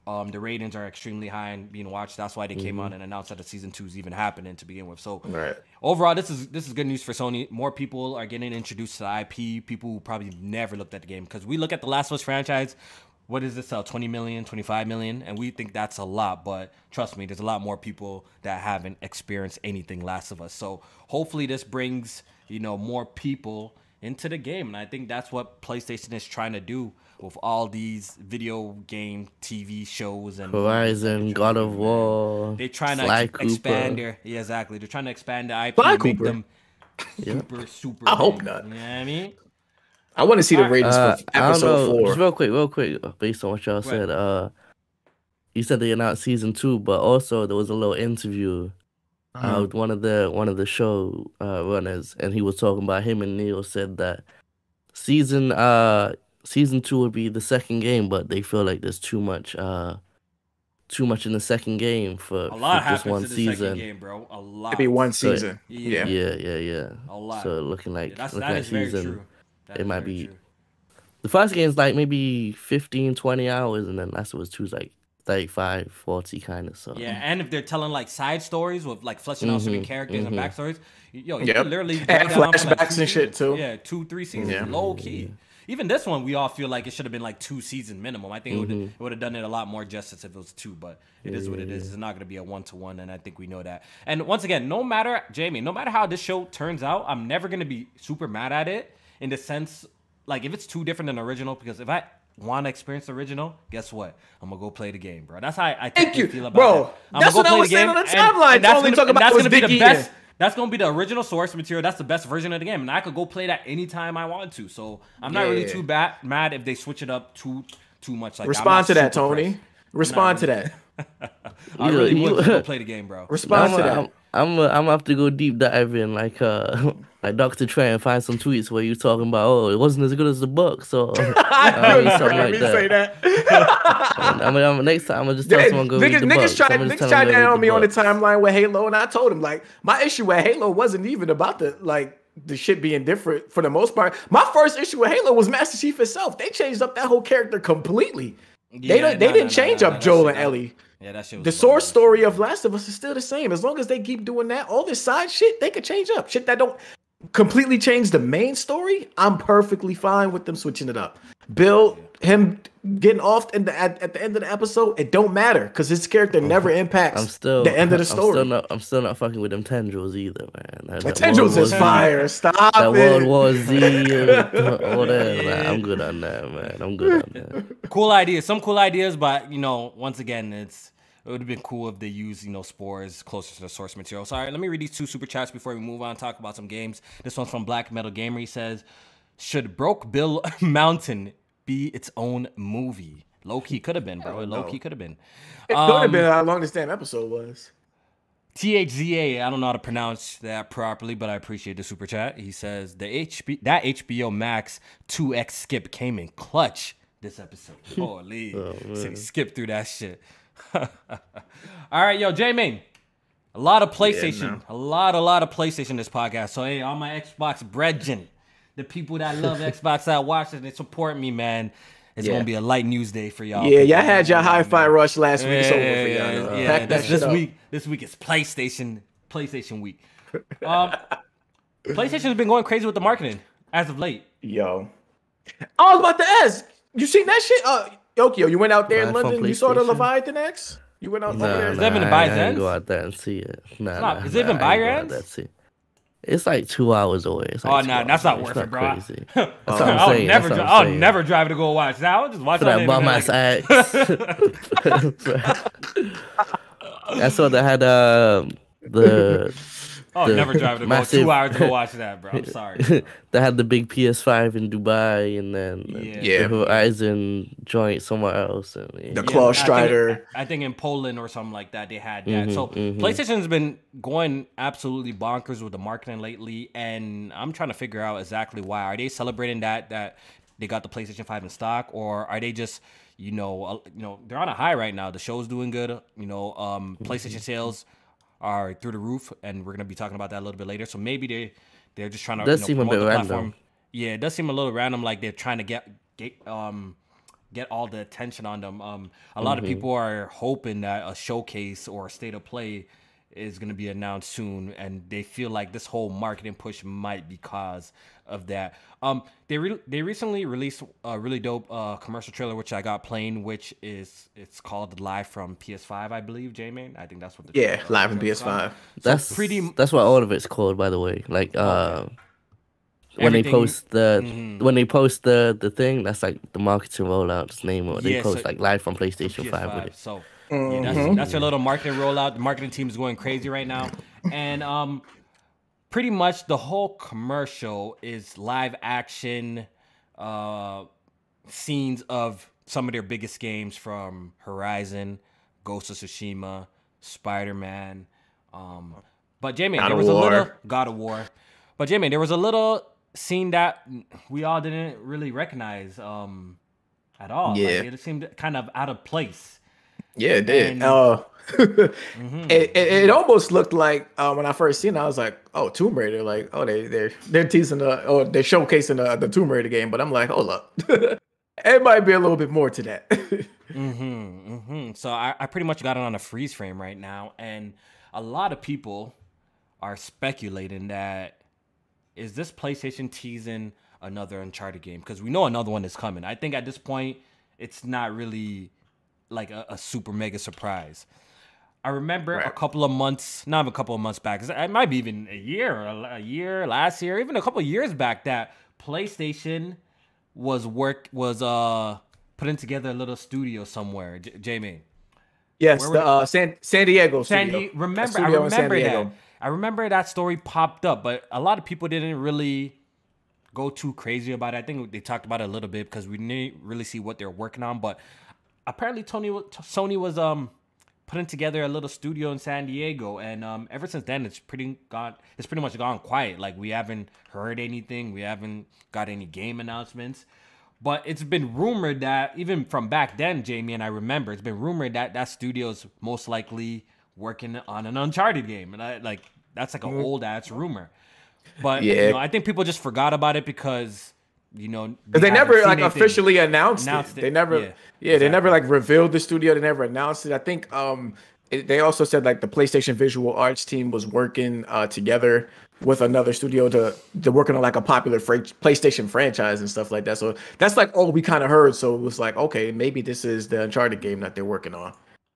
[0.07, 2.15] um, the ratings are extremely high and being watched.
[2.15, 2.79] That's why they came mm-hmm.
[2.81, 4.99] on and announced that the season two is even happening to begin with.
[4.99, 5.55] So right.
[5.81, 7.49] overall, this is this is good news for Sony.
[7.49, 9.65] More people are getting introduced to the IP.
[9.65, 12.15] People who probably never looked at the game because we look at the Last of
[12.15, 12.75] Us franchise.
[13.27, 13.83] What does this sell?
[13.83, 15.23] 20 million, 25 million?
[15.23, 18.61] And we think that's a lot, but trust me, there's a lot more people that
[18.61, 20.53] haven't experienced anything Last of Us.
[20.53, 24.67] So hopefully this brings, you know, more people into the game.
[24.67, 29.27] And I think that's what PlayStation is trying to do with all these video game
[29.41, 32.55] TV shows and Horizon, God of War.
[32.55, 34.77] They're trying to ex- expand their yeah, exactly.
[34.77, 36.25] They're trying to expand the IP Sly and make Cooper.
[36.25, 36.45] them
[37.23, 38.09] super, super.
[38.09, 38.63] I hope not.
[38.65, 39.33] You know what I mean?
[40.17, 42.07] I want to see the ratings uh, for episode four.
[42.07, 43.85] Just real quick, real quick, based on what y'all right.
[43.85, 44.09] said.
[44.09, 44.49] Uh,
[45.53, 48.71] you said they announced season two, but also there was a little interview
[49.35, 52.83] uh, with one of the one of the show uh, runners, and he was talking
[52.83, 54.23] about him and Neil said that
[54.93, 56.13] season uh
[56.45, 59.97] season two would be the second game, but they feel like there's too much uh
[60.87, 63.77] too much in the second game for, a lot for just one season.
[63.77, 64.27] game, bro.
[64.29, 64.73] A lot.
[64.73, 65.55] Maybe one season.
[65.55, 66.05] So, yeah.
[66.05, 66.89] yeah, yeah, yeah.
[67.09, 67.43] A lot.
[67.43, 69.21] So looking like yeah, that's, looking that like season,
[69.75, 70.27] it might be.
[70.27, 70.35] True.
[71.23, 74.71] The first game is like maybe 15, 20 hours, and then last was two is
[74.71, 74.91] like
[75.23, 76.77] 35, 40 kind of.
[76.77, 79.83] So yeah, and if they're telling like side stories with like fleshing out mm-hmm, certain
[79.83, 80.37] characters mm-hmm.
[80.37, 80.77] and backstories,
[81.11, 81.65] yo, you yep.
[81.65, 83.55] literally and flashbacks like and shit too.
[83.57, 84.65] Yeah, two, three seasons, yeah.
[84.65, 85.31] low key.
[85.67, 88.31] Even this one, we all feel like it should have been like two season minimum.
[88.31, 88.83] I think mm-hmm.
[88.83, 91.33] it would have done it a lot more justice if it was two, but it
[91.33, 91.87] is what it is.
[91.87, 93.83] It's not going to be a one to one, and I think we know that.
[94.05, 97.47] And once again, no matter Jamie, no matter how this show turns out, I'm never
[97.47, 99.85] going to be super mad at it in the sense
[100.25, 101.55] like if it's too different than original.
[101.55, 102.03] Because if I
[102.37, 104.17] want to experience original, guess what?
[104.41, 105.39] I'm gonna go play the game, bro.
[105.39, 106.83] That's how I, I Thank you, feel about bro.
[106.83, 107.19] it.
[107.19, 108.55] That's what I was saying on the timeline.
[108.55, 110.11] And, and that's gonna, talk about that's gonna be the best.
[110.37, 111.81] That's gonna be the original source material.
[111.81, 114.25] That's the best version of the game, and I could go play that anytime I
[114.25, 114.67] want to.
[114.67, 115.51] So I'm not yeah.
[115.51, 117.63] really too bad mad if they switch it up too
[118.01, 118.39] too much.
[118.39, 119.59] Like respond to that, Tony.
[119.93, 120.73] Respond to that.
[121.79, 123.27] I really you, would play the game, bro.
[123.29, 124.11] Respond I'm, to that.
[124.35, 127.65] I'm, I'm, I'm gonna have to go deep dive in, like uh, like Dr.
[127.65, 130.39] Trey, and find some tweets where you're talking about, oh, it wasn't as good as
[130.39, 132.71] the book, so I mean, something like that.
[132.71, 133.17] Say that.
[133.23, 136.25] I mean, I'm, next time I'm gonna just tell yeah, someone go niggas, read the
[136.25, 136.67] niggas book.
[136.67, 139.41] Tried, niggas tried that on me on the timeline with Halo, and I told him
[139.41, 143.63] like my issue with Halo wasn't even about the like the shit being different for
[143.63, 144.15] the most part.
[144.29, 146.37] My first issue with Halo was Master Chief itself.
[146.37, 148.35] They changed up that whole character completely.
[148.81, 150.73] Yeah, they don't, they didn't change up Joel and Ellie.
[150.99, 151.43] Yeah, that shit.
[151.43, 153.51] the source story of Last of Us is still the same.
[153.51, 156.29] As long as they keep doing that, all this side shit they could change up.
[156.29, 156.79] Shit that don't
[157.33, 161.17] completely change the main story, I'm perfectly fine with them switching it up.
[161.53, 162.59] Bill, him
[162.99, 165.89] getting off in the at, at the end of the episode, it don't matter because
[165.89, 168.19] his character never impacts I'm still the end of the story.
[168.19, 168.33] I'm story.
[168.33, 168.65] still not.
[168.71, 170.79] I'm still not fucking with them tendrils either, man.
[170.87, 172.27] That, the that tendrils World is War Z- fire.
[172.27, 173.27] Stop That World it.
[173.27, 173.77] War Z,
[174.83, 175.45] all that.
[175.45, 176.77] man, I'm good on that, man.
[176.81, 177.89] I'm good on that.
[177.89, 180.91] cool ideas, some cool ideas, but you know, once again, it's
[181.25, 183.97] it would have been cool if they used you know spores closer to the source
[183.97, 184.25] material.
[184.25, 186.15] So, all right, let me read these two super chats before we move on.
[186.15, 187.01] Talk about some games.
[187.23, 188.39] This one's from Black Metal Gamer.
[188.39, 188.83] He says,
[189.37, 191.33] "Should Broke Bill Mountain
[191.65, 194.43] be its own movie?" Low key could have been, bro.
[194.43, 195.17] Low key could have been.
[195.69, 197.71] It could Um, have been how long this damn episode was.
[198.55, 202.39] THZA, I don't know how to pronounce that properly, but I appreciate the super chat.
[202.39, 207.75] He says the HB that HBO Max 2X skip came in clutch this episode.
[207.97, 210.21] Holy, so he skipped through that shit.
[210.73, 210.89] All
[211.91, 212.81] right, yo, J Main.
[213.53, 216.49] A lot of PlayStation, a lot, a lot of PlayStation this podcast.
[216.49, 218.27] So hey, all my Xbox brethren,
[218.75, 221.71] the people that love Xbox that watch it, they support me, man.
[222.17, 222.33] It's Yeah.
[222.33, 223.65] gonna be a light news day for y'all.
[223.65, 225.51] Yeah, y'all had your hi-fi rush last week.
[225.53, 226.59] It's over for Yeah, y'all.
[226.59, 229.99] yeah, this, week, this week is PlayStation, PlayStation week.
[230.65, 230.93] Um,
[231.85, 233.39] PlayStation has been going crazy with the marketing
[233.71, 234.23] as of late.
[234.41, 234.89] Yo,
[235.79, 236.65] I was about to ask.
[236.93, 237.61] You seen that shit?
[237.65, 239.43] Uh, Yokio, you went out there in London.
[239.43, 240.79] You saw the Leviathan Axe.
[241.01, 241.71] You went out Nah, there.
[241.71, 243.61] Is nah, that even I, by I go out there and see it.
[243.79, 245.09] Nah, not- nah, is it even by I ain't your go out ends?
[245.11, 245.51] there and see it.
[246.23, 247.45] It's like two hours away.
[247.49, 248.63] It's Oh no, two that's not hours worth away.
[248.63, 248.91] it, bro.
[248.93, 249.25] It's crazy.
[249.35, 250.99] That's what I'm I'll saying, never, that's dri- what I'm I'll saying.
[250.99, 252.15] never drive to go watch that.
[252.15, 253.69] I'll just watch For on that the bum internet.
[253.69, 253.95] ass
[255.25, 255.75] act.
[257.17, 257.83] That's what they had.
[257.83, 258.51] Um,
[258.81, 259.53] the
[260.15, 262.31] I'll the never drive to go massive- two hours to go watch that, bro.
[262.31, 262.77] I'm sorry.
[262.79, 263.01] bro.
[263.31, 266.19] they had the big PS5 in Dubai, and then Yeah.
[266.21, 266.47] Yeah.
[266.47, 268.75] the Horizon joint somewhere else.
[268.75, 269.13] And, yeah.
[269.13, 270.27] The Yeah, Claw I think- Strider.
[270.33, 272.47] I think in Poland or something like that they had that.
[272.47, 272.97] Mhm, so mhm.
[272.99, 278.17] PlayStation's been going absolutely bonkers with the marketing lately, and I'm trying to figure out
[278.19, 278.83] exactly why.
[278.83, 280.17] Are they celebrating that that
[280.59, 282.81] they got the PlayStation Five in stock, or are they just
[283.17, 285.11] you know uh, you know they're on a high right now?
[285.11, 285.99] The show's doing good.
[286.17, 287.85] You know, um, PlayStation sales
[288.41, 290.85] are through the roof, and we're gonna be talking about that a little bit later.
[290.85, 291.53] So maybe they
[291.95, 293.27] they're just trying to Does you know, seem a promote bit random.
[293.27, 293.53] platform.
[293.91, 295.03] Yeah, it does seem a little random.
[295.03, 296.95] Like they're trying to get get um
[297.53, 298.81] get all the attention on them.
[298.81, 299.65] Um, a lot Mm-hmm.
[299.65, 302.87] of people are hoping that a showcase or a state of play
[303.35, 307.27] is going to be announced soon, and they feel like this whole marketing push might
[307.29, 307.91] be cause
[308.27, 308.73] of that.
[309.03, 313.03] Um, they re- they recently released a really dope uh, commercial trailer, which I got
[313.03, 316.53] playing, which is it's called Live from PS5, I believe.
[316.53, 318.19] J Man, I think that's what the Yeah, live from.
[318.19, 318.71] PS5.
[319.01, 321.23] That's pretty- That's what all of it's called, by the way.
[321.27, 322.05] Like uh,
[323.17, 324.59] when they post the Mhm.
[324.61, 327.87] when they post the the thing, that's like the marketing rollout's name.
[327.87, 329.95] Or they Yeah, post so- like live from PlayStation Five with it.
[329.95, 330.21] So
[330.51, 332.33] yeah, that's, that's your little marketing rollout.
[332.33, 333.89] The marketing team is going crazy right now,
[334.31, 335.01] and um,
[335.89, 339.67] pretty much the whole commercial is live action
[340.17, 340.85] uh
[341.47, 345.19] scenes of some of their biggest games from Horizon,
[345.63, 346.67] Ghost of Tsushima,
[347.01, 348.07] Spider Man.
[348.53, 348.95] Um,
[349.41, 351.25] but Jamie, God there was a little God of War.
[351.77, 353.87] But Jamie, there was a little scene that
[354.29, 356.57] we all didn't really recognize um
[357.19, 357.57] at all.
[357.57, 357.81] Yeah.
[357.81, 359.59] Like, it seemed kind of out of place.
[360.15, 360.71] Yeah, it did.
[360.73, 361.93] And- Uh, Mhm.
[362.51, 365.37] it, it, it almost looked like uh, when I first seen it, I was like,
[365.53, 369.27] "Oh, Tomb Raider!" Like, oh, they they're they're teasing the or they're showcasing the, the
[369.31, 369.91] Tomb Raider game.
[369.91, 373.09] But I'm like, hold up, it might be a little bit more to that.
[373.73, 374.53] Mm-hmm.
[374.53, 374.91] Mm-hmm.
[374.93, 377.73] So I, I pretty much got it on a freeze frame right now, and
[378.13, 379.13] a lot of people
[379.81, 381.41] are speculating that
[382.15, 383.71] is this PlayStation teasing
[384.01, 386.23] another Uncharted game because we know another one is coming.
[386.23, 387.17] I think at this point
[387.57, 388.69] it's not really
[389.29, 391.05] like a, a super mega surprise.
[391.83, 394.97] I remember a couple of months, not a couple of months back, it might be
[394.97, 398.55] even a year, a, a year, last year, even a couple of years back, that
[398.79, 399.77] PlayStation
[400.33, 401.97] was work was uh
[402.37, 404.19] putting together a little studio somewhere.
[404.19, 404.81] J- Jamie,
[405.59, 407.21] yes, the uh, San San Diego.
[407.23, 407.69] San studio.
[407.69, 409.11] Di- remember, I studio San remember that.
[409.41, 412.75] I remember that story popped up, but a lot of people didn't really
[413.53, 414.57] go too crazy about it.
[414.57, 417.17] I think they talked about it a little bit because we didn't really see what
[417.19, 417.79] they're working on.
[417.79, 417.99] But
[418.67, 420.49] apparently, Tony Sony was um
[421.07, 424.77] putting together a little studio in San Diego, and um ever since then, it's pretty
[424.89, 425.15] gone.
[425.37, 426.39] It's pretty much gone quiet.
[426.39, 428.11] Like we haven't heard anything.
[428.13, 430.25] We haven't got any game announcements.
[430.81, 434.59] But it's been rumored that even from back then, Jamie and I remember, it's been
[434.59, 436.85] rumored that that studio's most likely
[437.15, 439.21] working on an Uncharted game, and I like
[439.55, 440.91] that's like an old ass rumor.
[441.61, 441.87] But Mm-hmm.
[441.87, 442.05] Yeah.
[442.07, 444.13] you know, I think people just forgot about it because
[444.55, 447.19] you know Because they never like officially announced, Announced it.
[447.19, 447.21] it.
[447.21, 449.53] They never, Yeah, yeah, they never like revealed the studio.
[449.53, 450.31] They never announced it.
[450.31, 451.13] I think um,
[451.51, 455.49] it, they also said like the PlayStation Visual Arts team was working uh together
[455.81, 459.91] with another studio to to working on like a popular fr- PlayStation franchise and stuff
[459.91, 460.17] like that.
[460.17, 461.75] So that's like all we kind of heard.
[461.75, 464.93] So it was like, okay, maybe this is the Uncharted game that they're working on.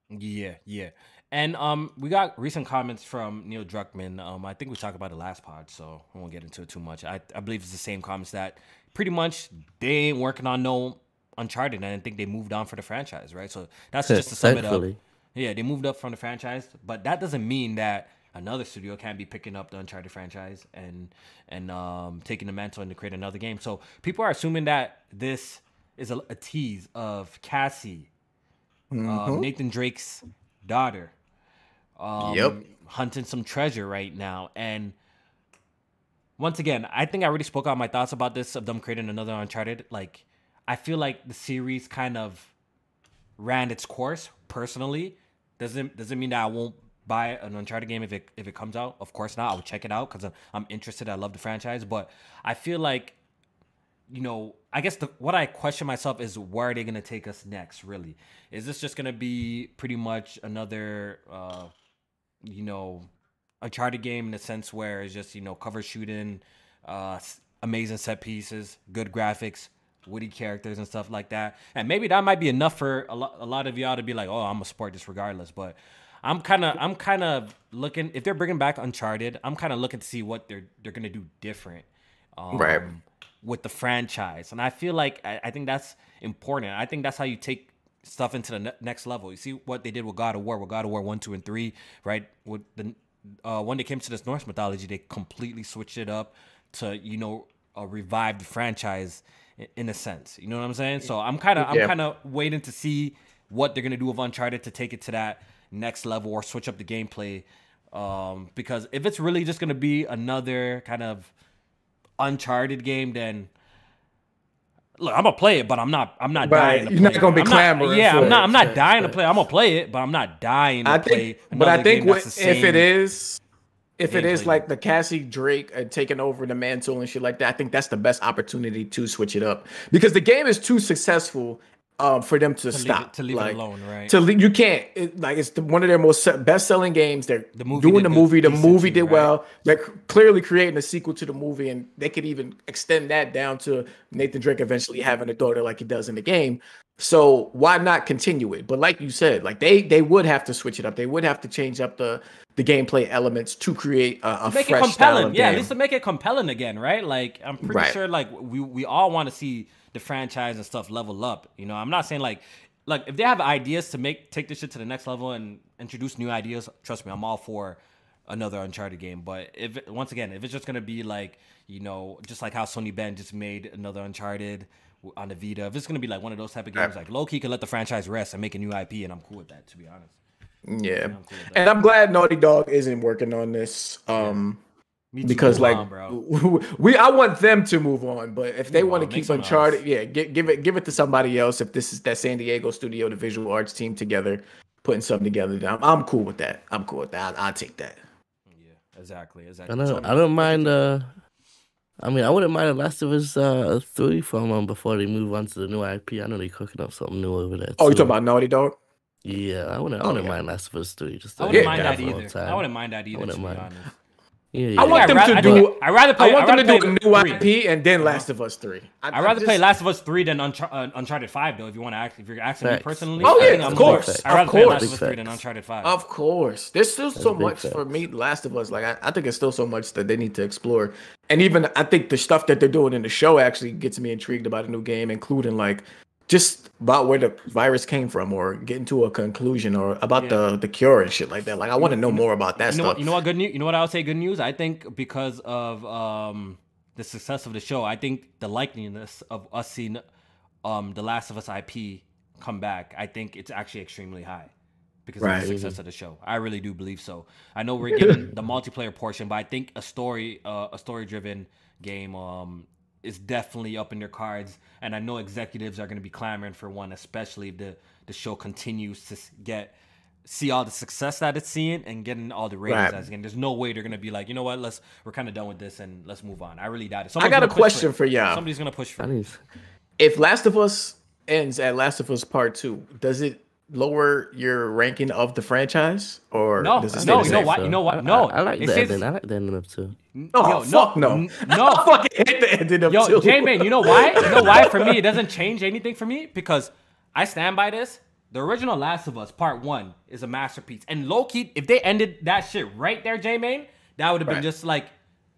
[0.09, 0.89] Yeah, yeah.
[1.31, 4.19] And um, we got recent comments from Neil Druckmann.
[4.19, 6.69] Um, I think we talked about the last pod, so I won't get into it
[6.69, 7.03] too much.
[7.03, 8.57] I, I believe it's the same comments that
[8.99, 10.97] pretty much they ain't working on no
[11.37, 13.49] Uncharted, and I think they moved on for the franchise, right?
[13.49, 14.71] So that's just to sum it up.
[14.71, 14.97] Thankfully.
[15.35, 19.17] Yeah, they moved up from the franchise, but that doesn't mean that another studio can't
[19.17, 21.15] be picking up the Uncharted franchise and
[21.47, 23.57] and um, taking the mantle and to create another game.
[23.61, 25.61] So people are assuming that this
[25.95, 28.09] is a, a tease of Cassie,
[28.91, 30.25] um, Nathan Drake's
[30.65, 31.13] daughter,
[31.97, 32.53] um, Yep.
[32.85, 34.49] hunting some treasure right now.
[34.57, 34.91] And
[36.39, 39.09] once again, I think I already spoke out my thoughts about this of them creating
[39.09, 39.85] another Uncharted.
[39.91, 40.25] Like,
[40.67, 42.53] I feel like the series kind of
[43.37, 45.17] ran its course personally.
[45.59, 46.75] Doesn't doesn't mean that I won't
[47.05, 48.95] buy an Uncharted game if it if it comes out.
[49.01, 49.51] Of course not.
[49.51, 51.09] I'll check it out because I'm, I'm interested.
[51.09, 52.09] I love the franchise, but
[52.43, 53.15] I feel like
[54.11, 57.27] you know, I guess the what I question myself is where are they gonna take
[57.27, 57.83] us next?
[57.83, 58.15] Really,
[58.49, 61.65] is this just gonna be pretty much another, uh,
[62.43, 63.03] you know,
[63.61, 66.41] Uncharted game in the sense where it's just you know cover shooting,
[66.85, 67.19] uh,
[67.61, 69.69] amazing set pieces, good graphics,
[70.07, 73.35] witty characters and stuff like that, and maybe that might be enough for a lot
[73.39, 75.75] a lot of y'all to be like, oh, I'm gonna support this regardless, but.
[76.21, 79.39] I'm kind of I'm kind of looking if they're bringing back Uncharted.
[79.41, 81.85] I'm kind of looking to see what they're they're gonna do different,
[82.37, 82.81] um, Right.
[83.41, 86.73] With the franchise, and I feel like I, I think that's important.
[86.73, 87.69] I think that's how you take
[88.03, 89.31] stuff into the ne- next level.
[89.31, 91.33] You see what they did with God of War, with God of War one, two,
[91.33, 92.27] and three, right?
[92.43, 92.93] With the
[93.43, 96.35] uh, when they came to this Norse mythology, they completely switched it up
[96.73, 97.47] to you know
[97.77, 99.23] uh, revive the franchise
[99.57, 100.37] in, in a sense.
[100.41, 101.01] You know what I'm saying?
[101.01, 101.87] So I'm kind of I'm Yeah.
[101.87, 103.15] kind of waiting to see
[103.49, 105.41] what they're gonna do with Uncharted to take it to that
[105.71, 107.43] next level or switch up the gameplay.
[107.91, 111.31] Um, because if it's really just gonna be another kind of
[112.19, 113.49] Uncharted game, then
[114.99, 116.15] look, I'm gonna play it, but I'm not.
[116.19, 116.77] I'm not Right.
[116.83, 116.85] dying.
[116.87, 117.47] To You're play not gonna be it.
[117.47, 118.43] I'm clamoring yeah, for I'm not.
[118.43, 119.25] I'm not dying to play.
[119.25, 121.33] I'm gonna play it, but I'm not dying to I play.
[121.33, 123.39] think, but I think what, if it is,
[123.97, 127.39] if it is like the Cassie Drake uh, taking over the mantle and shit like
[127.39, 130.59] that, I think that's the best opportunity to switch it up because the game is
[130.59, 131.59] too successful
[131.99, 133.13] um, for them to, leave it- stop.
[133.13, 134.09] to leave it alone, right?
[134.09, 137.27] To le- you can't it, like it's the, one of their most best selling games.
[137.27, 138.39] They're The movie doing the movie.
[138.41, 139.11] The movie did right?
[139.11, 139.45] well.
[139.65, 143.33] They're c- clearly creating a sequel to the movie, and they could even extend that
[143.33, 146.61] down to Nathan Drake eventually having a daughter like he does in the game.
[147.01, 148.67] So why not continue it?
[148.67, 150.95] But like you said, like they they would have to switch it up.
[150.97, 152.21] They would have to change up the
[152.57, 155.35] the gameplay elements to create a, a make it fresh style compelling.
[155.35, 157.03] Yeah, at least to make it compelling again, right?
[157.05, 157.93] Like I'm pretty Right.
[157.93, 161.51] sure like we we all want to see the franchise and stuff level up.
[161.57, 162.41] You know, I'm not saying like
[162.85, 165.59] like if they have ideas to make take this shit to the next level and
[165.79, 167.77] introduce new ideas, trust me, I'm all for
[168.27, 169.21] another Uncharted game.
[169.21, 172.65] But if once again, if it's just gonna be like you know, just like how
[172.65, 174.65] Sony Bend just made another Uncharted
[175.15, 177.09] on the Vita, if it's gonna be like one of those type of games, like
[177.09, 179.37] low key can let the franchise rest and make a new IP, and I'm cool
[179.37, 180.13] with that, to be honest.
[180.83, 181.57] yeah, cool with that.
[181.57, 183.99] and I'm glad Naughty Dog isn't working on this.
[184.07, 184.57] Um,
[185.11, 188.83] Me because move like on, we I want them to move on, but if they
[188.83, 190.91] Move want to on, make keep someone Uncharted, yeah, give, give it give it to
[190.91, 191.61] somebody else.
[191.61, 194.43] If this is that San Diego studio, the visual arts team together,
[194.83, 196.61] putting something together, then I'm, I'm cool with that.
[196.69, 197.35] I'm cool with that.
[197.39, 197.97] I'll, I'll take that.
[198.47, 199.75] Yeah, exactly, I exactly.
[199.83, 200.67] don't, I don't mind.
[200.67, 200.99] Uh,
[202.01, 205.07] I mean, I wouldn't mind The Last of Us uh, three from them before they
[205.07, 206.13] move on to the new IP.
[206.23, 207.73] I know they're cooking up something new over there.
[207.79, 208.73] Oh, you talking about Naughty Dog?
[209.23, 210.01] Yeah, I wouldn't.
[210.01, 210.31] I Oh, wouldn't yeah.
[210.31, 211.17] mind Last of Us three.
[211.17, 212.39] Just I wouldn't mind that either.
[212.39, 213.17] I wouldn't mind that either.
[213.17, 213.59] To wouldn't be mind.
[213.59, 213.95] honest.
[214.51, 214.81] Yeah, yeah.
[214.81, 215.75] I want I'd them ra- to do.
[215.79, 217.61] I'd rather play- I want I'd them to do a new three.
[217.61, 218.81] IP and then Last of Us three.
[219.03, 221.67] I, I'd rather play Last of Us three than Unchar- uh, Uncharted five, though.
[221.67, 223.69] If you want to ask, if you're asking me personally, Oh, I yeah, think of
[223.73, 225.85] I'm course, I'd rather play Last of Us three than Uncharted five.
[225.85, 228.07] Of course, there's still so big much for me.
[228.07, 230.41] Last of Us, like I, I think it's still so much that they need to
[230.41, 230.93] explore,
[231.29, 234.11] and even I think the stuff that they're doing in the show actually gets me
[234.11, 235.83] intrigued about a new game, including like
[236.29, 240.55] just about where the virus came from, or getting to a conclusion, or about the
[240.55, 241.57] the cure and shit like that.
[241.57, 242.87] Like I want to know more about that you know stuff.
[242.93, 242.99] what?
[242.99, 243.23] You know what?
[243.25, 243.51] Good news.
[243.51, 244.01] You know what I would say?
[244.03, 244.39] Good news.
[244.39, 246.57] I think because of um,
[246.95, 249.97] the success of the show, I think the likeliness of us seeing
[250.63, 252.01] um, the Last of Us IP
[252.39, 254.49] come back, I think it's actually extremely high
[255.05, 255.41] because Right.
[255.41, 256.17] of the success of the show.
[256.23, 257.25] I really do believe so.
[257.55, 261.47] I know we're getting the multiplayer portion, but I think a story, uh, a story-driven
[261.81, 262.67] game, um,
[263.03, 264.57] is definitely up in their cards.
[264.81, 267.75] And I know executives are going to be clamoring for one, especially if the
[268.07, 269.75] the show continues to get
[270.25, 272.93] see all the success that it's seeing and getting all the ratings Right.
[272.93, 273.21] as again.
[273.21, 275.47] There's no way they're gonna be like, you know what, let's we're kind of done
[275.47, 276.59] with this and let's move on.
[276.59, 277.15] I really doubt it.
[277.17, 277.93] I got a question it.
[277.93, 278.35] for y'all.
[278.35, 279.27] Somebody's gonna push for I it.
[279.97, 280.95] if Last of Us
[281.27, 286.21] ends at Last of Us Part Two, does it lower your ranking of the franchise,
[286.31, 287.45] or No, does it stay no, the you know same?
[287.45, 287.61] what?
[287.63, 288.03] You know what?
[288.03, 289.07] No, I, I like it the says- ending.
[289.07, 289.95] I like the ending of two.
[290.33, 291.71] Oh Yo, fuck no, n- I no.
[291.85, 293.21] fucking hate the ending of Yo, two.
[293.21, 294.11] J Man, you know why?
[294.13, 294.67] You know why?
[294.69, 296.71] For me, it doesn't change anything for me because
[297.15, 297.99] I stand by this.
[298.31, 301.79] The original Last of Us Part One is a masterpiece, and low key, if they
[301.79, 303.65] ended that shit right there, J Man,
[303.97, 304.43] that would have been Right.
[304.43, 304.85] just like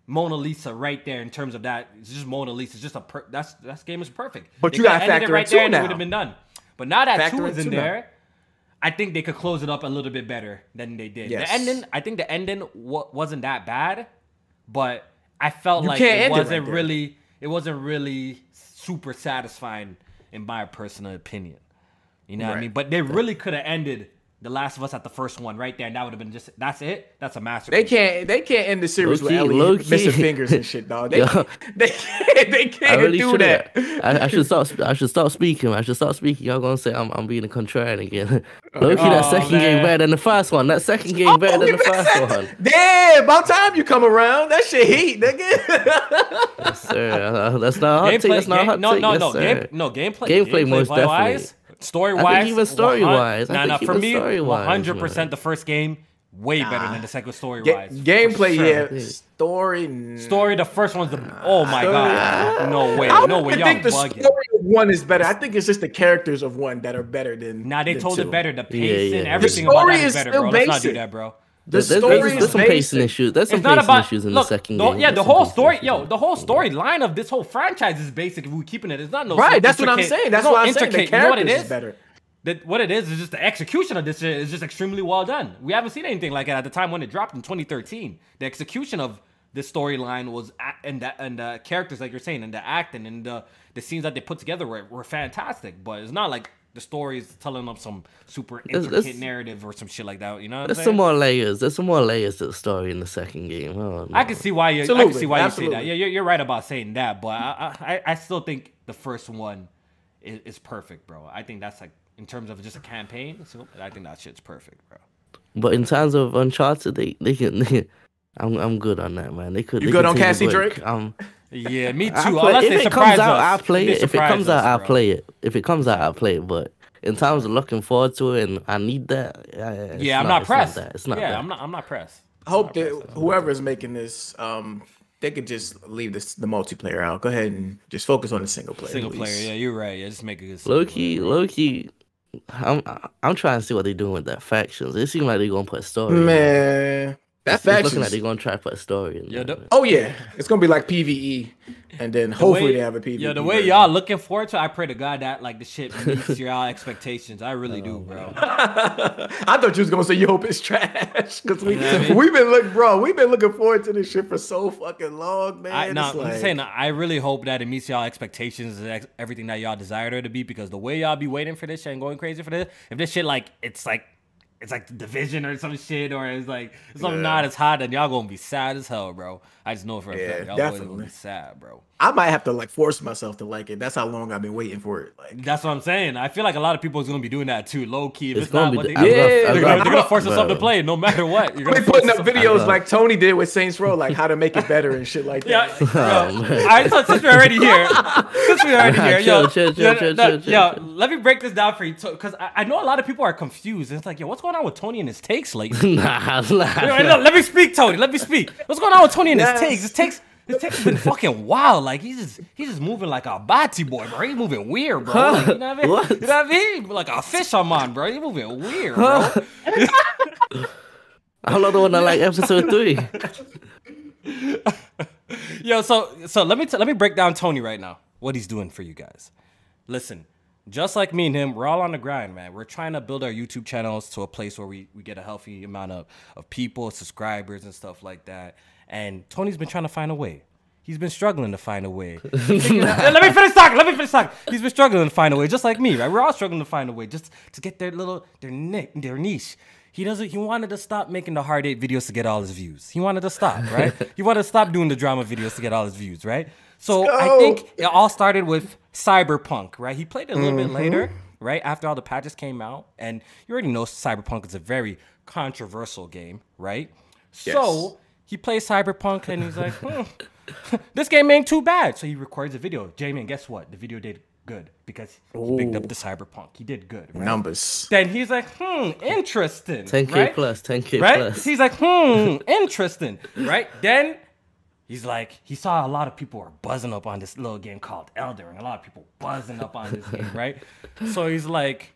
[0.08, 1.90] Mona Lisa right there in terms of that.
[2.00, 2.74] It's just Mona Lisa.
[2.74, 4.48] It's just a per- that's that game is perfect.
[4.62, 6.00] But They you gotta ended factor it in right two there, and it would have
[6.00, 6.34] been done.
[6.78, 7.78] But now that Factor two is in two now.
[7.78, 8.10] there.
[8.84, 11.30] I think they could close it up a little bit better than they did.
[11.30, 11.48] Yes.
[11.48, 14.08] The ending, I think the ending wa- wasn't that bad,
[14.68, 15.08] but
[15.40, 16.74] I felt You like can't it right wasn't there.
[16.74, 19.98] really, it wasn't really super satisfying
[20.32, 21.58] in my personal opinion.
[22.28, 22.72] You know what I mean?
[22.72, 24.08] But they really could have ended
[24.44, 26.32] The Last of Us at the first one right there, and that would have been
[26.32, 27.14] just that's it.
[27.20, 27.78] That's a masterpiece.
[27.78, 28.28] They can't.
[28.28, 31.12] They can't end the series with Low-key, Ellie missing fingers and shit, dog.
[31.12, 31.46] They, Yo.
[31.76, 32.52] they can't.
[32.52, 33.72] They can't really do that.
[34.04, 34.68] I, I should stop.
[34.80, 35.72] I should stop speaking.
[35.76, 36.48] I should stop speaking.
[36.48, 38.44] Y'all gonna say I'm I'm being a contrarian again.
[38.82, 39.62] Look that Oh, second man.
[39.62, 40.66] game better than the first one.
[40.68, 42.48] That second game better than the first missed one.
[42.64, 44.50] Damn, about time you come around.
[44.50, 46.42] That shit heat, nigga.
[46.60, 47.12] Yes, sir.
[47.12, 48.32] Uh, that's not a hot take.
[48.32, 49.02] That's not game- hot no, take.
[49.02, 49.40] no, yes, no, sir.
[49.40, 50.28] game, no gameplay.
[50.28, 53.78] Gameplay most wise, story I think wise, even story-wise, I Nah, nah.
[53.78, 55.98] For me, story-wise, one hundred percent the first game
[56.34, 58.00] way better than the second story Ga- wise.
[58.02, 58.94] gameplay, sure.
[58.98, 59.04] yeah.
[59.42, 61.18] Story, Story, the first one's the.
[61.44, 62.70] Oh my Story- god!
[62.70, 63.10] No way!
[63.10, 63.54] I No way!
[63.54, 64.22] even Y'all think the bugging.
[64.24, 65.26] story of one is better.
[65.26, 67.68] I think it's just the characters of one that are better than.
[67.68, 68.22] Nah, they than told two.
[68.22, 68.52] it better.
[68.54, 69.34] The Yeah, pacing, yeah.
[69.34, 70.52] everything The about story that is is better, still bro.
[70.52, 71.34] Let's not do that, bro.
[71.72, 73.34] The story there's, some pacing issues.
[73.34, 74.46] There's some It's pacing about issues in look.
[74.50, 75.00] the second the- game.
[75.00, 78.46] yeah, the whole story, yo, the whole storyline of this whole franchise is basic.
[78.46, 80.32] If we keeping it, it's not no Right, that's what I'm saying.
[80.32, 80.92] That's no what I'm saying.
[80.92, 81.70] The intricate- you know what it characters is is?
[81.70, 81.96] better.
[82.44, 85.24] that what it is is just the execution of this shit is just extremely well
[85.26, 85.56] done.
[85.62, 88.20] We haven't seen anything like it at the time when it dropped in 2013.
[88.40, 89.22] The execution of
[89.54, 90.52] this storyline was
[90.84, 93.44] and that and the characters like you're saying and the acting and the
[93.76, 95.84] the scenes that they put together were, were fantastic.
[95.84, 99.74] But it's not like the story is telling up some super intricate it's- narrative or
[99.74, 100.42] some shit like that.
[100.42, 101.60] You know what I'm There's some more layers.
[101.60, 103.78] There's some more layers to the story in the second game.
[103.78, 104.84] Oh, I can see why you.
[104.84, 105.86] I can see why you say that.
[105.86, 109.30] Yeah, you're you're right about saying that, but I, I I still think the first
[109.30, 109.68] one
[110.22, 111.30] is, is perfect, bro.
[111.32, 113.46] I think that's like in terms of just a campaign.
[113.46, 114.98] So I think that shit's perfect, bro.
[115.56, 117.60] But in terms of Uncharted, they they can.
[117.60, 117.88] They,
[118.38, 119.52] I'm I'm good on that, man.
[119.54, 119.82] They could.
[119.82, 120.48] You they good on take Cassie.
[120.48, 120.82] Drake?
[120.86, 121.14] Um,
[121.52, 122.16] Yeah, me too.
[122.16, 123.44] I play, Unless if it comes out, us.
[123.44, 123.98] I'll play it.
[123.98, 124.88] If it surprise comes out, us, I'll bro.
[124.88, 125.26] play it.
[125.42, 126.48] If it comes out, I'll play it.
[126.48, 126.74] But
[127.04, 129.46] in terms of looking forward to it, and I need that.
[129.54, 130.76] Yeah, it's Yeah, I'm not, it's pressed.
[130.76, 130.94] that.
[130.96, 131.40] It's not yeah, that.
[131.40, 131.62] I'm not.
[131.62, 132.22] I'm not pressed.
[132.48, 134.82] I hope that whoever is making this, um,
[135.20, 137.22] they could just leave this the multiplayer out.
[137.22, 138.92] Go ahead and just focus on the single player.
[138.92, 139.18] Single please.
[139.20, 139.48] player.
[139.50, 140.00] Yeah, you're right.
[140.00, 140.66] Yeah, just make a good.
[140.66, 141.30] Low single key, player.
[141.30, 141.90] low key.
[142.50, 142.82] I'm
[143.24, 144.96] I'm trying to see what they're doing with that factions.
[144.96, 146.18] It seems like they're gonna put a story.
[146.18, 148.02] Man, that It's looking faction.
[148.02, 149.56] like they're gonna try to put a story in Yeah, there.
[149.56, 151.50] the- oh yeah, it's gonna be like PVE,
[152.00, 153.20] and then The hopefully way- they have a PVE.
[153.20, 153.70] Yeah, the way version.
[153.70, 156.52] y'all looking forward to, it, I pray to God that like the shit meets your
[156.68, 157.42] expectations.
[157.42, 158.32] I really oh, do, bro.
[158.36, 161.98] I thought you was gonna say you hope it's trash because we, you know I
[162.00, 162.16] mean?
[162.16, 163.00] we've been look, bro.
[163.00, 165.72] We've been looking forward to this shit for so fucking long, man.
[165.74, 166.60] I, no, It's I'm saying.
[166.60, 170.22] I really hope that it meets y'all expectations and ex- everything that y'all desired it
[170.24, 170.44] to be.
[170.44, 172.98] Because the way y'all be waiting for this shit and going crazy for this, if
[173.00, 174.06] this shit like it's like
[174.62, 177.24] it's like the division or some shit, or it's like something Yeah.
[177.24, 179.42] not as hot, then y'all gonna be sad as hell, bro.
[179.66, 181.82] I just know for a Yeah, fact y'all boys are gonna be sad, bro.
[182.00, 183.78] I might have to like force myself to like it.
[183.78, 185.14] That's how long I've been waiting for it.
[185.20, 186.18] Like, That's what I'm saying.
[186.18, 188.32] I feel like a lot of people is gonna be doing that too, low key.
[188.32, 189.84] If It's it's, gonna not be what they, I'm Yeah, rough- I'm they're, I'm gonna,
[189.84, 190.60] they're gonna force themselves to bro.
[190.60, 191.56] play no matter what.
[191.56, 194.36] You're gonna be putting up videos like Tony did with Saints Row, like how to
[194.36, 195.80] make it better and shit like Yeah, that.
[195.80, 196.52] yo, Oh, man.
[196.62, 196.90] all right.
[196.90, 197.88] So since we're already here,
[198.48, 201.76] since we're already here, yo, Chill, chill, yo, chill, yo, let me break this down
[201.76, 203.92] for you, because I, I know a lot of people are confused.
[203.92, 205.96] It's like, yo, what's going on with Tony and his takes lately?
[205.96, 207.16] nah, nah, Yo, nah.
[207.18, 207.98] let me speak, Tony.
[207.98, 208.50] Let me speak.
[208.66, 209.82] What's going on with Tony and his takes?
[209.82, 210.22] His takes.
[210.48, 211.84] His takes has been fucking wild.
[211.86, 214.20] Like he's just he's just moving like a bati boy, bro.
[214.22, 215.32] He's moving weird, bro.
[215.32, 215.90] Like, you know what I mean?
[215.92, 216.10] What?
[216.10, 216.88] You know what I mean?
[216.88, 218.12] Like a fish on mine, bro.
[218.12, 219.30] He's moving weird, bro.
[221.44, 222.98] I'm not the one that like episode three.
[225.64, 228.00] Yo, so so let me t- let me break down Tony right now.
[228.20, 229.32] What he's doing for you guys.
[229.88, 230.26] Listen,
[230.70, 232.54] just like me and him, we're all on the grind, man.
[232.54, 235.22] We're trying to build our YouTube channels to a place where we, we get a
[235.22, 236.06] healthy amount of,
[236.36, 238.58] of people, subscribers, and stuff like that.
[238.88, 240.44] And Tony's been trying to find a way.
[240.84, 242.20] He's been struggling to find a way.
[242.34, 243.78] Let me finish talking.
[243.78, 244.36] Let me finish talking.
[244.50, 246.12] He's been struggling to find a way, just like me, right?
[246.12, 249.18] We're all struggling to find a way, just to get their little their nick, their
[249.18, 249.58] niche.
[249.92, 250.30] He doesn't.
[250.30, 252.90] He wanted to stop making the hard eight videos to get all his views.
[252.90, 253.94] He wanted to stop, right?
[254.16, 256.48] he wanted to stop doing the drama videos to get all his views, right?
[256.82, 259.96] So I think it all started with Cyberpunk, right?
[259.96, 260.74] He played it a little Mm-hmm.
[260.74, 264.56] bit later, right after all the patches came out, and you already know Cyberpunk is
[264.56, 266.90] a very controversial game, right?
[267.46, 267.54] Yes.
[267.56, 270.02] So he plays Cyberpunk, and he's like, hmm,
[270.96, 272.92] "This game ain't too bad." So he records a video.
[272.96, 273.70] J-Man, guess what?
[273.72, 276.50] The video did good because he picked up the cyberpunk.
[276.58, 277.10] He did good.
[277.14, 277.24] Right?
[277.24, 277.88] Numbers.
[277.92, 279.86] Then he's like, hmm, interesting.
[279.86, 280.34] 10k right?
[280.34, 281.18] plus, 10k right?
[281.20, 281.44] plus.
[281.44, 283.70] He's like, hmm, interesting, right?
[283.84, 284.18] Then
[284.92, 287.80] he's like, he saw a lot of people were buzzing up on this little game
[287.80, 288.58] called Elden Ring.
[288.58, 290.58] A lot of people buzzing up on this game, right?
[291.14, 291.94] So he's like,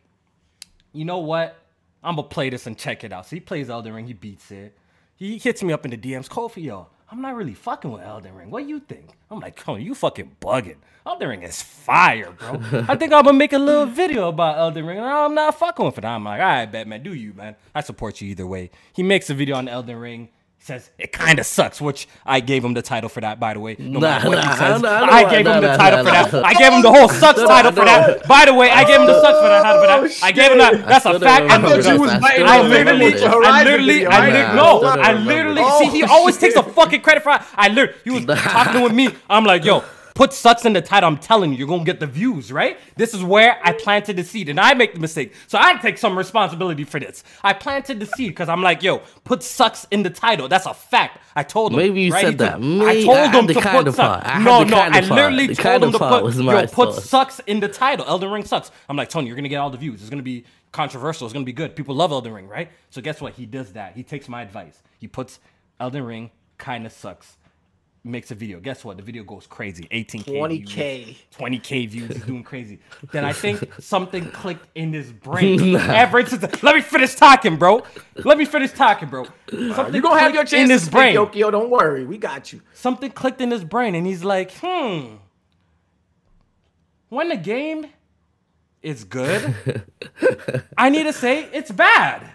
[0.93, 1.58] you know what?
[2.02, 3.26] I'm gonna play this and check it out.
[3.26, 4.78] So he plays Elden Ring, he beats it.
[5.18, 8.34] He hits me up in the DMs, Kofi, yo, I'm not really fucking with Elden
[8.34, 8.50] Ring.
[8.50, 9.10] What you think?
[9.30, 10.78] I'm like, oh, you fucking bugging.
[11.06, 12.62] Elden Ring is fire, bro.
[12.88, 15.02] I think I'm gonna make a little video about Elden Ring.
[15.02, 16.06] I'm not fucking with it.
[16.06, 17.58] I'm like, all right, bet, man, do you, man.
[17.74, 18.72] I support you either way.
[18.93, 20.30] He makes a video on Elden Ring.
[20.66, 23.59] Says it kind of sucks, which I gave him the title for that, by the
[23.59, 23.76] way.
[23.78, 25.78] No Nah, matter what nah, he I says, don't- I I gave him the nah,
[25.78, 26.34] title nah, for that.
[26.41, 26.47] nah.
[26.47, 27.86] I gave him the whole sucks Nah, title for nah.
[27.86, 28.28] that.
[28.28, 30.24] By the way, I gave him the sucks for that for that.
[30.24, 30.88] I gave him that.
[30.88, 31.43] That's a fact.
[31.43, 33.32] remember thought you was I biting still I don't off remember literally, With that.
[33.32, 36.55] your I literally, I literally, Nah, no, I I literally, see, he always Oh, takes
[36.55, 37.39] the fucking credit for.
[37.55, 39.09] I literally, he was talking with me.
[39.30, 39.84] I'm like, yo,
[40.16, 41.07] put sucks in the title.
[41.07, 42.80] I'm telling you, you're gonna get the views, right?
[42.95, 45.36] This is where I planted the seed, and I make the mistake.
[45.45, 47.24] So I take some responsibility for this.
[47.43, 50.47] I planted the seed because I'm like, yo, put sucks in the title.
[50.47, 51.20] That's a fact.
[51.36, 51.78] I told him.
[51.78, 52.26] Maybe you right?
[52.26, 52.55] said that.
[52.55, 53.95] I told I him to put sucks.
[53.97, 54.26] part.
[54.26, 57.59] I had No, no, I literally The told him to put, yo, put sucks in
[57.59, 58.05] the title.
[58.07, 58.72] Elden Ring sucks.
[58.89, 60.01] I'm like, Tony, you're gonna get all the views.
[60.01, 61.28] It's gonna be controversial.
[61.28, 61.76] It's gonna be good.
[61.76, 62.72] People love Elden Ring, right?
[62.89, 63.34] So guess what?
[63.34, 63.93] He does that.
[63.95, 64.82] He takes my advice.
[64.97, 65.39] He puts
[65.80, 67.38] Elden Ring kind of sucks.
[68.08, 68.60] Makes a video.
[68.60, 68.97] Guess what?
[68.97, 69.88] The video goes crazy.
[69.91, 71.06] 18k, 20K.
[71.06, 72.14] views, 20k views.
[72.14, 72.78] He's doing crazy.
[73.12, 75.76] Then I think something clicked in his brain.
[75.76, 77.82] Ever since, let me finish talking, bro.
[78.24, 79.26] Let me finish talking, bro.
[79.49, 81.51] Something You gonna have your chance in his brain Yokio.
[81.51, 82.62] Don't worry, we got you.
[82.76, 85.16] something clicked in his brain and he's like, hmm,
[87.10, 87.88] when the game
[88.84, 89.56] is good,
[90.78, 92.30] I need to say it's bad.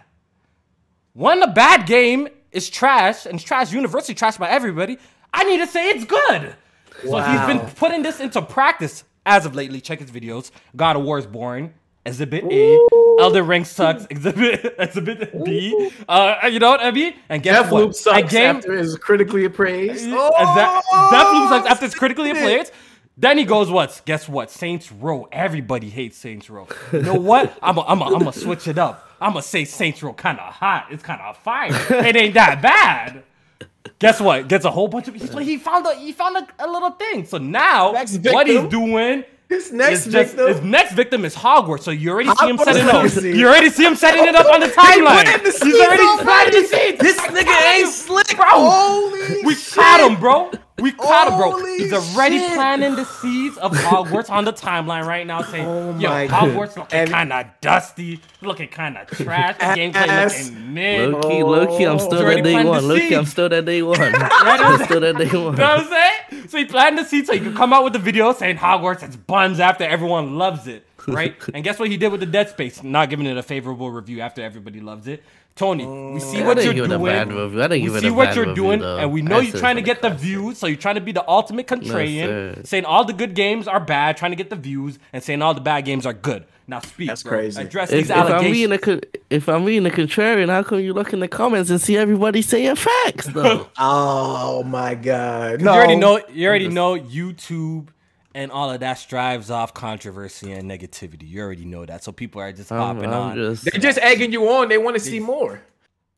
[1.13, 4.99] When a bad game is trash and it's trash universally trash by everybody,
[5.33, 6.55] I need to say it's good.
[7.03, 9.81] So he's been putting this into practice as of lately.
[9.81, 10.51] Check his videos.
[10.77, 11.73] God of War is boring.
[12.05, 12.79] Exhibit A.
[13.21, 14.07] Elden Ring sucks.
[14.09, 15.91] Exhibit Exhibit B.
[16.09, 17.15] Uh, you know what I mean?
[17.29, 17.91] And guess what?
[17.91, 20.07] Deathloop sucks I game, after is critically appraised.
[20.11, 22.73] Oh, that, Deathloop sucks after it's critically appraised.
[23.19, 24.01] Then he goes, what?
[24.07, 24.51] Guess what?
[24.51, 25.29] Saints Row.
[25.31, 26.67] Everybody hates Saints Row.
[26.91, 27.57] You know what?
[27.63, 29.07] I'm going I'm I'm to switch it up.
[29.21, 30.87] I'm going to say Saints Row kind of hot.
[30.91, 31.71] It's kind of fire.
[32.07, 33.23] It ain't that bad.
[33.99, 34.49] Guess what?
[34.49, 35.15] Gets a whole bunch of.
[35.15, 37.25] He, found a he found a, a little thing.
[37.27, 40.47] So now what he's doing His next just victim.
[40.49, 41.81] his next victim is Hogwarts.
[41.83, 43.23] So you already see him setting it up.
[43.23, 45.43] You already see him setting it up on the timeline.
[45.45, 46.99] He's already planted the seeds.
[46.99, 48.29] This nigga ain't slick.
[48.37, 48.47] bro.
[48.49, 49.75] Holy We shit.
[49.75, 50.51] caught him, bro.
[50.81, 51.51] We caught him, bro.
[51.53, 52.55] Holy He's already shit.
[52.55, 56.75] planting the seeds of Hogwarts on the timeline right now, saying, Oh "Yo, my Hogwarts
[56.75, 56.93] God.
[56.93, 60.51] looking kind of dusty, looking kind of trash, the gameplay Ass.
[60.51, 62.89] looking mid." Low key, low key, I'm still already at day one.
[62.89, 64.01] Low key, I'm still at day one.
[64.01, 65.33] I'm I'm still at day one.
[65.33, 66.49] You know what I'm saying?
[66.49, 69.03] So he planted the seed so he could come out with the video saying Hogwarts
[69.03, 71.35] it's buns after everyone loves it, right?
[71.55, 72.83] and guess what he did with the Dead Space?
[72.83, 75.23] Not giving it a favorable review after everybody loves it.
[75.57, 76.21] Tony, we mm.
[76.21, 77.13] see what you're give it a doing.
[77.13, 77.63] bad review.
[77.63, 80.01] I we see what you're review, doing, and we know I you're trying to get
[80.01, 80.59] the the views.
[80.59, 82.63] So you're trying to be the ultimate contrarian, sir.
[82.65, 85.53] saying all the good games are bad, trying to get the views, and saying all
[85.53, 86.47] the bad games are good.
[86.67, 87.09] Now speak.
[87.09, 87.33] That's bro.
[87.33, 87.61] crazy.
[87.61, 88.71] Address If, these if I'm allegations.
[88.87, 91.81] reading a if I'm reading the contrarian, how come you look in the comments and
[91.81, 93.69] see everybody saying facts though?
[93.79, 95.61] Oh my god.
[95.61, 96.21] You already know.
[96.33, 97.89] You already know YouTube
[98.35, 101.29] and all of that strives off controversy and negativity.
[101.29, 102.05] You already know that.
[102.05, 103.37] So people are just I'm, hopping I'm on.
[103.37, 104.69] just They're just egging you on.
[104.69, 105.63] They want to see more.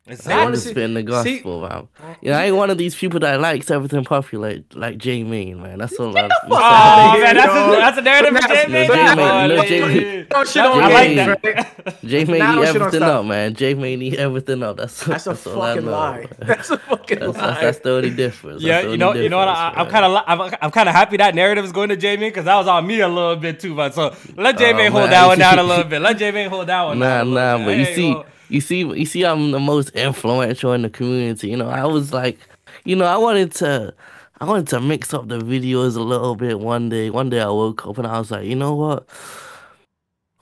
[0.05, 2.16] I'm wanna just see- spitting the see- gospel, man.
[2.22, 5.62] Yeah, I ain't one of these people that likes everything popular like like J Main,
[5.62, 5.78] man.
[5.78, 6.30] That's all I'm saying.
[6.50, 8.86] Oh man, that's a, that's a narrative for oh, oh, Now- J May.
[8.88, 9.68] No, J-May, no, boy.
[9.68, 10.22] J-May.
[10.24, 11.96] Don't shit on I like games, that.
[12.05, 13.55] J May eat everything up, man.
[13.55, 14.76] J May eat everything up.
[14.76, 16.18] That's That's a that's all I fucking know, lie.
[16.18, 16.28] man.
[16.40, 17.46] That's a fucking That's, lie.
[17.46, 18.62] that's, that's the only difference.
[18.62, 19.48] Yeah, the you know, you know what?
[19.48, 22.16] I, I'm kind of, I'm, I'm kind of happy that narrative is going to J
[22.16, 23.92] May because that was on me a little bit too, man.
[23.92, 26.03] So let J May Oh, hold that one down a little bit.
[26.03, 26.98] Let J May hold that one.
[26.98, 29.90] Nah, down a nah, but you see, well, you see, you see, I'm the most
[29.90, 31.49] influential in the community.
[31.49, 32.38] You know, I was like,
[32.84, 33.95] you know, I wanted to,
[34.40, 36.61] I wanted to mix up the videos a little bit.
[36.61, 39.09] One day, one day I woke up and I was like, you know what?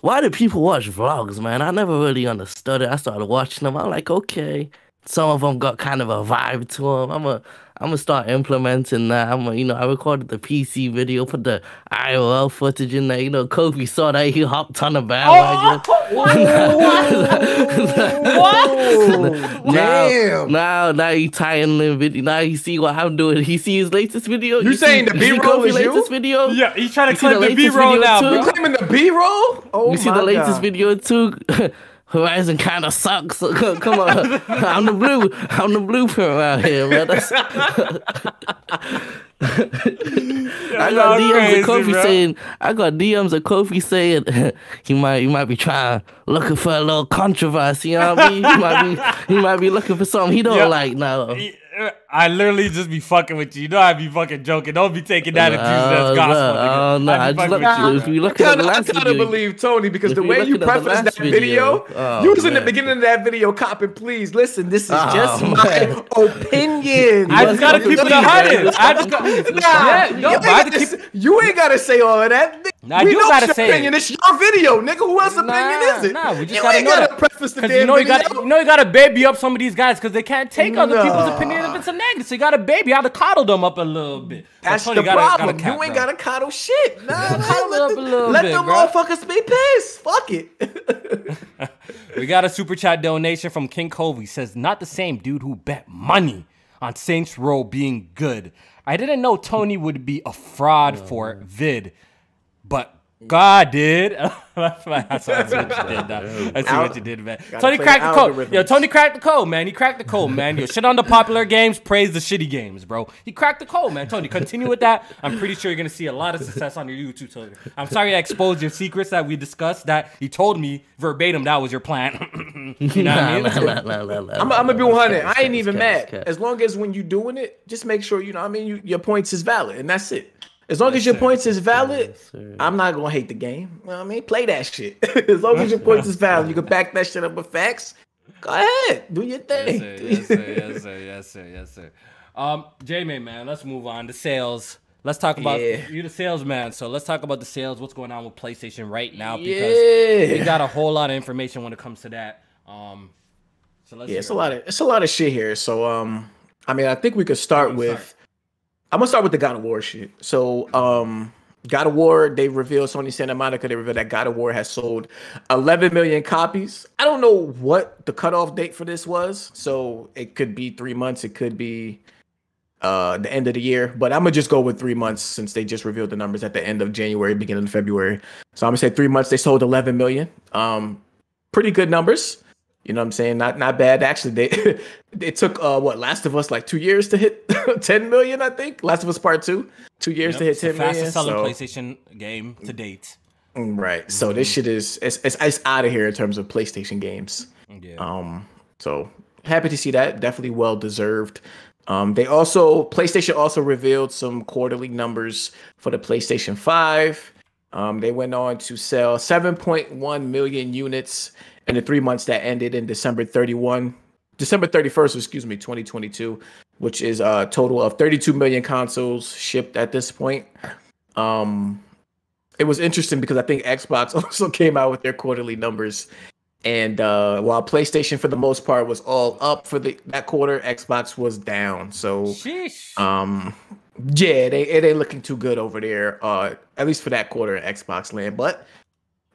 [0.01, 1.61] Why do people watch vlogs, man?
[1.61, 2.89] I never really understood it.
[2.89, 3.77] I started watching them.
[3.77, 4.71] I'm like, okay,
[5.05, 7.11] some of them got kind of a vibe to them.
[7.11, 7.43] I'm a,
[7.81, 9.33] I'm gonna start implementing that.
[9.33, 13.21] I'm, a, you know, I recorded the PC video, put the IOL footage in there.
[13.21, 15.81] You know, Kofi saw that he hopped on the bandwagon.
[15.89, 16.01] Oh,
[19.65, 20.53] Now, damn.
[20.53, 22.23] now, now he tying the video.
[22.23, 23.43] Now he see what I'm doing.
[23.45, 24.61] He see his latest video.
[24.61, 25.93] You see- saying the B-roll Kofi's is you?
[25.93, 26.49] latest video?
[26.49, 28.35] Yeah, he's trying to You see the the B-roll now, too?
[28.35, 29.65] You claiming the B roll?
[29.73, 30.63] Oh You see oh the latest God.
[30.63, 31.35] video too?
[32.11, 33.39] Horizon kind of sucks.
[33.81, 35.31] Come on, I'm the blue.
[35.51, 37.07] I'm the blueprint around here, man.
[37.07, 37.33] That's...
[39.43, 42.03] I got DMs crazy, of Kofi bro.
[42.03, 44.25] saying, I got DMs of Kofi saying
[44.83, 47.91] he might he might be trying looking for a little controversy.
[47.91, 48.45] You know what I mean?
[48.45, 48.83] He might
[49.29, 50.67] be he might be looking for something he don't Yeah.
[50.67, 51.35] like now.
[52.13, 53.63] I literally just be fucking with you.
[53.63, 54.75] You know I be fucking joking.
[54.75, 56.35] Don't be taking that and using it as Oh, gospel.
[56.35, 56.77] no, nigga.
[56.95, 58.13] oh, no, I I just look you, if bro.
[58.15, 59.25] look I at kinda, I last kinda video.
[59.27, 62.55] believe Tony because the way you at prefaced that video, video, oh, you was in
[62.55, 63.93] the beginning of that video, copping.
[63.93, 64.69] Please listen.
[64.71, 65.53] This is Oh, just man.
[65.53, 67.31] my opinion.
[67.31, 68.75] I just gotta Please, keep it a hundred.
[68.77, 70.89] I just got, Nah, yeah, you, no, ain't but I had gotta keep.
[70.89, 72.65] say- you ain't gotta say all of that.
[72.65, 72.71] nigga.
[72.83, 73.95] Nah, I we do know gotta your say it.
[73.95, 74.99] It's your video, nigga.
[74.99, 76.13] Who else's opinion is it?
[76.15, 77.19] nah, we just you gotta ain't know gotta that.
[77.19, 78.29] preface the Cause damn you know you video.
[78.29, 80.77] got you know you gotta baby up some of these guys because they can't take
[80.77, 82.27] other people's opinion if it's a negative.
[82.27, 84.47] So you got a baby, I gotta coddle them up a little bit.
[84.63, 85.57] That's Tony the gotta- problem.
[85.57, 87.05] gotta cap, you ain't gotta coddle shit.
[87.07, 88.75] Nah, nah, coddle let up the- a little let bit, them bro.
[88.75, 89.99] motherfuckers be pissed.
[90.01, 91.71] Fuck it.
[92.17, 94.27] We got a super chat donation from King Covey.
[94.27, 96.45] Says not the same dude who bet money
[96.83, 98.53] on Saints Row being good.
[98.87, 101.93] I didn't know Tony would be a fraud for vid,
[102.65, 104.13] but God did.
[104.55, 106.09] that's what what you did.
[106.09, 106.09] Dog.
[106.09, 107.39] That's what you did, man.
[107.61, 108.53] Tony play cracked the code.
[108.53, 109.67] Yo, Tony cracked the code, man.
[109.67, 110.57] He cracked the code, man.
[110.57, 113.09] Yo, shit on the popular games, praise the shitty games, bro.
[113.25, 114.09] He cracked the code, man.
[114.09, 115.05] Tony, continue with that.
[115.23, 117.31] I'm pretty sure you're gonna see a lot of success on your YouTube.
[117.31, 117.53] Tony.
[117.77, 119.87] I'm sorry I exposed your secrets that we discussed.
[119.87, 122.75] That he told me verbatim that was your plan.
[122.79, 124.31] you know what I mean?
[124.31, 125.25] I'm, I'm gonna be 100.
[125.25, 126.11] I ain't even mad.
[126.11, 126.25] nah, nah.
[126.27, 128.41] As long as when you doing it, just make sure you know.
[128.41, 130.33] I mean, you, your points is valid, and that's it.
[130.71, 132.15] As long as your points is valid,
[132.61, 133.81] I'm not gonna hate the game.
[133.85, 134.99] You know I mean, play that shit.
[135.29, 137.95] as long as your points is valid, you can back that shit up with facts.
[138.41, 139.83] Go ahead, do your thing.
[139.83, 140.55] Yes, sir.
[140.57, 140.99] Yes, sir.
[140.99, 141.47] Yes, sir.
[141.53, 141.91] Yes, sir.
[142.37, 144.79] Um, J-May, man, let's move on to sales.
[145.03, 145.89] Let's talk about Yeah.
[145.89, 146.73] you, the salesman.
[146.73, 147.81] So let's talk about the sales.
[147.81, 149.37] What's going on with PlayStation right now?
[149.37, 150.39] Because Yeah.
[150.39, 152.45] we got a whole lot of information when it comes to that.
[152.69, 153.11] Um,
[153.85, 155.57] so let's Yeah, it's a lot of it's a lot of shit here.
[155.57, 156.31] So um,
[156.69, 158.15] I mean, I think we could start with.
[158.93, 160.11] I'm gonna start with the God of War shit.
[160.21, 161.33] So um,
[161.69, 163.69] God of War, they revealed Sony Santa Monica.
[163.69, 165.09] They revealed that God of War has sold
[165.51, 166.87] 11 million copies.
[166.99, 169.51] I don't know what the cutoff date for this was.
[169.55, 171.23] So it could be three months.
[171.25, 172.01] It could be
[172.83, 173.95] uh the end of the year.
[173.97, 176.53] But I'm gonna just go with three months since they just revealed the numbers at
[176.53, 178.21] the end of January, beginning of February.
[178.55, 179.31] So I'm gonna say three months.
[179.31, 180.29] They sold 11 million.
[180.53, 181.01] Um,
[181.53, 182.43] pretty good numbers.
[182.85, 183.37] You know what I'm saying?
[183.39, 184.03] Not not bad.
[184.03, 184.49] Actually, they
[185.21, 187.47] it took uh what Last of Us like two years to hit
[187.83, 188.83] 10 million, I think.
[188.83, 189.69] Last of Us Part Two,
[189.99, 190.95] two years Yep, to hit it's the 10 million.
[190.95, 193.17] fastest selling so- PlayStation game to date.
[193.57, 194.11] Mm, right.
[194.11, 194.55] So this Mm-hmm.
[194.55, 197.49] shit is it's, it's it's out of here in terms of PlayStation games.
[197.83, 197.97] Yeah.
[197.97, 198.47] Um,
[198.79, 199.11] so
[199.45, 200.21] happy to see that.
[200.21, 201.41] Definitely well deserved.
[201.87, 207.33] Um, they also PlayStation also revealed some quarterly numbers for the PlayStation 5.
[207.73, 211.33] Um, they went on to sell 7.1 million units
[211.71, 213.95] in the three months that ended in December 31,
[214.37, 216.39] December 31st, excuse me, 2022,
[216.79, 220.47] which is a total of 32 million consoles shipped at this point.
[221.15, 221.83] Um,
[222.59, 226.09] it was interesting because I think Xbox also came out with their quarterly numbers.
[226.65, 230.61] And uh, while PlayStation for the most part was all up for the that quarter,
[230.61, 231.91] Xbox was down.
[231.91, 232.99] So Sheesh.
[232.99, 233.55] um
[234.15, 237.57] yeah, they it ain't looking too good over there, uh, at least for that quarter
[237.57, 238.37] in Xbox land.
[238.37, 238.67] But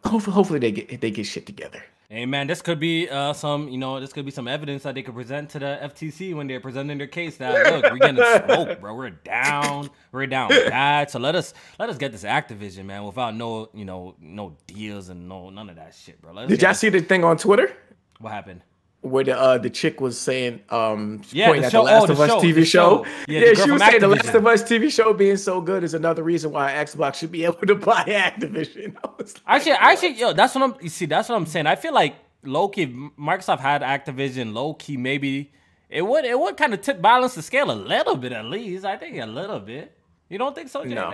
[0.04, 1.84] hopefully, hopefully they get they get shit together.
[2.10, 4.94] Hey man, this could be uh, some, you know, this could be some evidence that
[4.94, 7.38] they could present to the FTC when they're presenting their case.
[7.38, 8.94] That look, we're getting smoked, bro.
[8.94, 11.10] We're down, we're down bad.
[11.10, 15.10] So let us let us get this Activision, man, without no, you know, no deals
[15.10, 16.34] and no none of that shit, bro.
[16.34, 17.76] Let's Did y'all see the thing on Twitter
[18.20, 18.62] what happened?
[19.06, 22.04] Where the uh the chick was saying um Yeah, pointing the at show- the Last
[22.04, 22.66] oh, the of Us show, TV show?
[22.66, 23.06] show.
[23.28, 25.94] Yeah, Yeah, she was saying the Last of Us TV show being so good is
[25.94, 28.96] another reason why Xbox should be able to buy Activision.
[29.04, 30.76] I like, Actually, actually, yo, that's what I'm.
[30.82, 31.68] You see, that's what I'm saying.
[31.68, 32.88] I feel like low key,
[33.18, 34.54] Microsoft had Activision.
[34.54, 35.52] Low key, maybe
[35.90, 38.86] it would it would kind of tip balance the scale a little bit at least.
[38.86, 39.96] I think a little bit.
[40.30, 40.96] You don't think so, Jay?
[40.96, 41.14] No.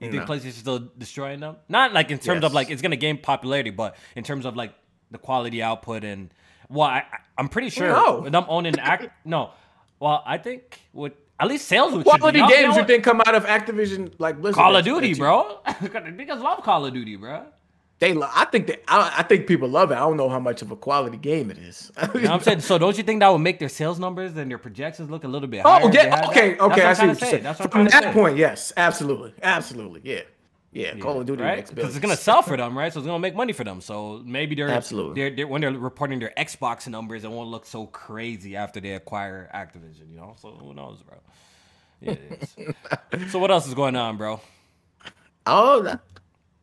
[0.00, 0.34] You think No.
[0.34, 1.56] PlayStation's still destroying them?
[1.68, 4.72] Not like in terms of like it's gonna gain popularity, but in terms of like
[5.10, 6.32] the quality output and
[6.70, 7.04] well, I,
[7.36, 8.20] I'm pretty oh, sure No.
[8.20, 9.08] with them owning act.
[9.24, 9.50] No,
[9.98, 13.04] well, I think with at least sales would quality should be, games you know think
[13.04, 15.60] come out of Activision like Blizzard Call of Duty, bro.
[16.16, 17.46] Because love Call of Duty, bro.
[17.98, 19.94] They, lo- I think that I, I think people love it.
[19.94, 21.92] I don't know how much of a quality game it is.
[22.14, 22.60] You know what I'm saying?
[22.60, 25.28] So don't you think that would make their sales numbers and their projections look a
[25.28, 25.84] little bit oh, higher?
[25.84, 26.82] Oh yeah, okay, okay.
[26.82, 27.30] I see what I'm what you're say.
[27.30, 27.42] saying.
[27.42, 30.20] That's what I'm From that point, yes, absolutely, absolutely, yeah,
[30.72, 30.96] yeah.
[30.98, 31.68] Call of Duty right?
[31.68, 32.92] Because it's gonna sell for them, right?
[32.92, 33.80] So it's gonna make money for them.
[33.80, 35.14] So maybe they're Absolutely.
[35.20, 38.92] They're, they're when they're reporting their Xbox numbers, it won't look so crazy after they
[38.92, 40.10] acquire Activision.
[40.10, 40.36] You know?
[40.38, 41.16] So who knows, bro?
[42.00, 42.48] Yeah, it
[43.16, 43.32] is.
[43.32, 44.40] so what else is going on, bro?
[45.46, 46.00] Oh, that,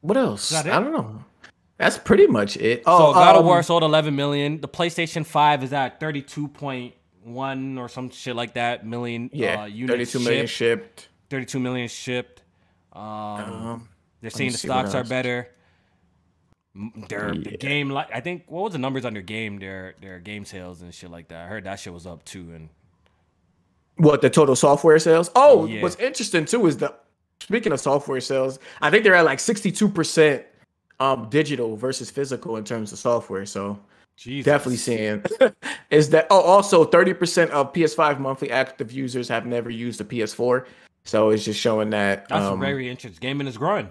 [0.02, 0.54] what else?
[0.54, 1.24] I don't know.
[1.78, 2.86] That's pretty much it.
[2.86, 4.62] So Oh, God of um, War sold 11 million.
[4.62, 10.12] The PlayStation 5 is at 32.1 or some shit like that million Yeah, uh, units
[10.14, 11.02] 32 million shipped.
[11.02, 11.10] shipped.
[11.30, 12.42] 32 million shipped.
[12.94, 13.90] Um, Um,
[14.22, 15.50] they're saying the stocks are better.
[17.10, 17.58] Their the Yeah.
[17.58, 20.82] game like I think what was the numbers on their game their their game sales
[20.82, 21.46] and shit like that.
[21.46, 22.70] I heard that shit was up too and
[23.96, 25.32] What the total software sales?
[25.36, 25.82] Oh, Yeah.
[25.82, 26.94] what's interesting too is the
[27.40, 30.44] speaking of software sales, I think they're at like 62%
[31.00, 33.46] um digital versus physical in terms of software.
[33.48, 33.80] So
[34.16, 34.46] Jesus.
[34.46, 35.24] definitely seeing
[35.90, 40.66] is that oh also 30% of PS5 monthly active users have never used a PS4.
[41.06, 43.20] So it's just showing that That's um, very interesting.
[43.20, 43.90] Gaming is growing.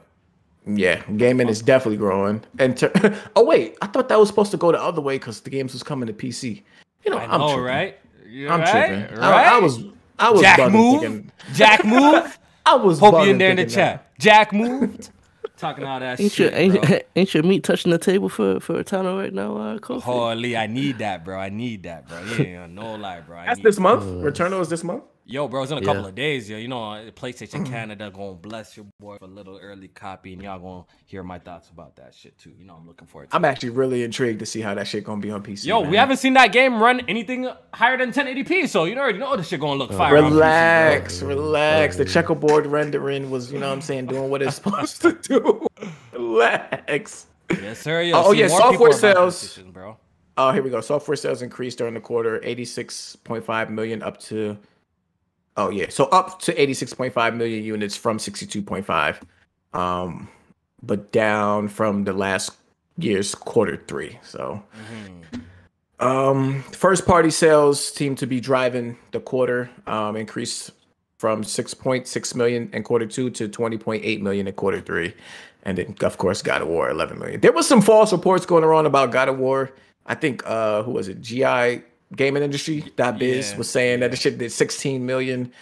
[0.66, 2.42] Yeah, gaming is definitely growing.
[2.58, 2.92] And ter-
[3.36, 5.72] oh wait, I thought that was supposed to go the other way because the games
[5.72, 6.62] was coming to PC.
[7.04, 7.64] You know, I am know, tripping.
[7.64, 7.98] right?
[8.28, 8.88] You're I'm right?
[8.88, 9.16] tripping.
[9.18, 9.46] Right?
[9.46, 9.84] I, I was
[10.18, 11.00] I was Jack move.
[11.02, 12.38] thinking- Jack move.
[12.64, 13.92] I was Hope you bugging in there in the thinking that.
[14.14, 14.18] chat.
[14.18, 15.10] Jack moved.
[15.56, 16.82] Talking all that Ain't your, shit, bro.
[16.90, 20.02] ain't, ain't your meat touching the table for for Returnal right now, uh, Kofi?
[20.02, 21.38] Holy, I need that, bro.
[21.38, 22.22] I need that, bro.
[22.38, 23.38] Yeah, no lie, bro.
[23.38, 24.02] I That's need this month.
[24.04, 25.04] Returnal is this month.
[25.28, 26.08] Yo, bro, it's in a couple Yeah.
[26.08, 26.56] of days, yo.
[26.56, 27.68] You know, uh, PlayStation Mm.
[27.68, 31.40] Canada gonna bless your boy for a little early copy, and y'all gonna hear my
[31.40, 32.52] thoughts about that shit too.
[32.56, 33.34] You know, I'm looking forward to.
[33.36, 35.66] I'm actually really intrigued to see how that shit gonna be on PC.
[35.66, 35.90] Yo, man.
[35.90, 39.48] we haven't seen that game run anything higher than 1080p, so you already know this
[39.48, 40.16] shit gonna look fire.
[40.16, 40.30] on PC.
[40.34, 41.96] Relax, relax.
[41.96, 45.66] The checkerboard rendering was, you know what I'm saying, doing what it's supposed to do.
[46.12, 47.26] Relax.
[47.50, 48.02] Yes, sir.
[48.02, 49.58] Yo, Oh, yeah, software sales.
[49.72, 49.96] Bro.
[50.38, 50.80] Oh, here we go.
[50.80, 54.56] Software sales increased during the quarter, 86.5 million up to
[55.56, 59.22] Oh yeah, so up to 86.5 million units from 62.5.
[59.78, 60.28] Um
[60.82, 62.52] but down from the last
[62.98, 64.18] year's quarter 3.
[64.22, 64.62] So
[65.98, 70.70] um first party sales seem to be driving the quarter um increase
[71.18, 75.14] from 6.6 million in quarter 2 to 20.8 million in quarter 3
[75.62, 77.40] and then of course God of War 11 million.
[77.40, 79.72] There was some false reports going around about God of War.
[80.04, 81.22] I think uh who was it?
[81.22, 81.82] GI
[82.14, 85.52] Gaming Industry that biz Yeah, was saying that the shit did 16 million.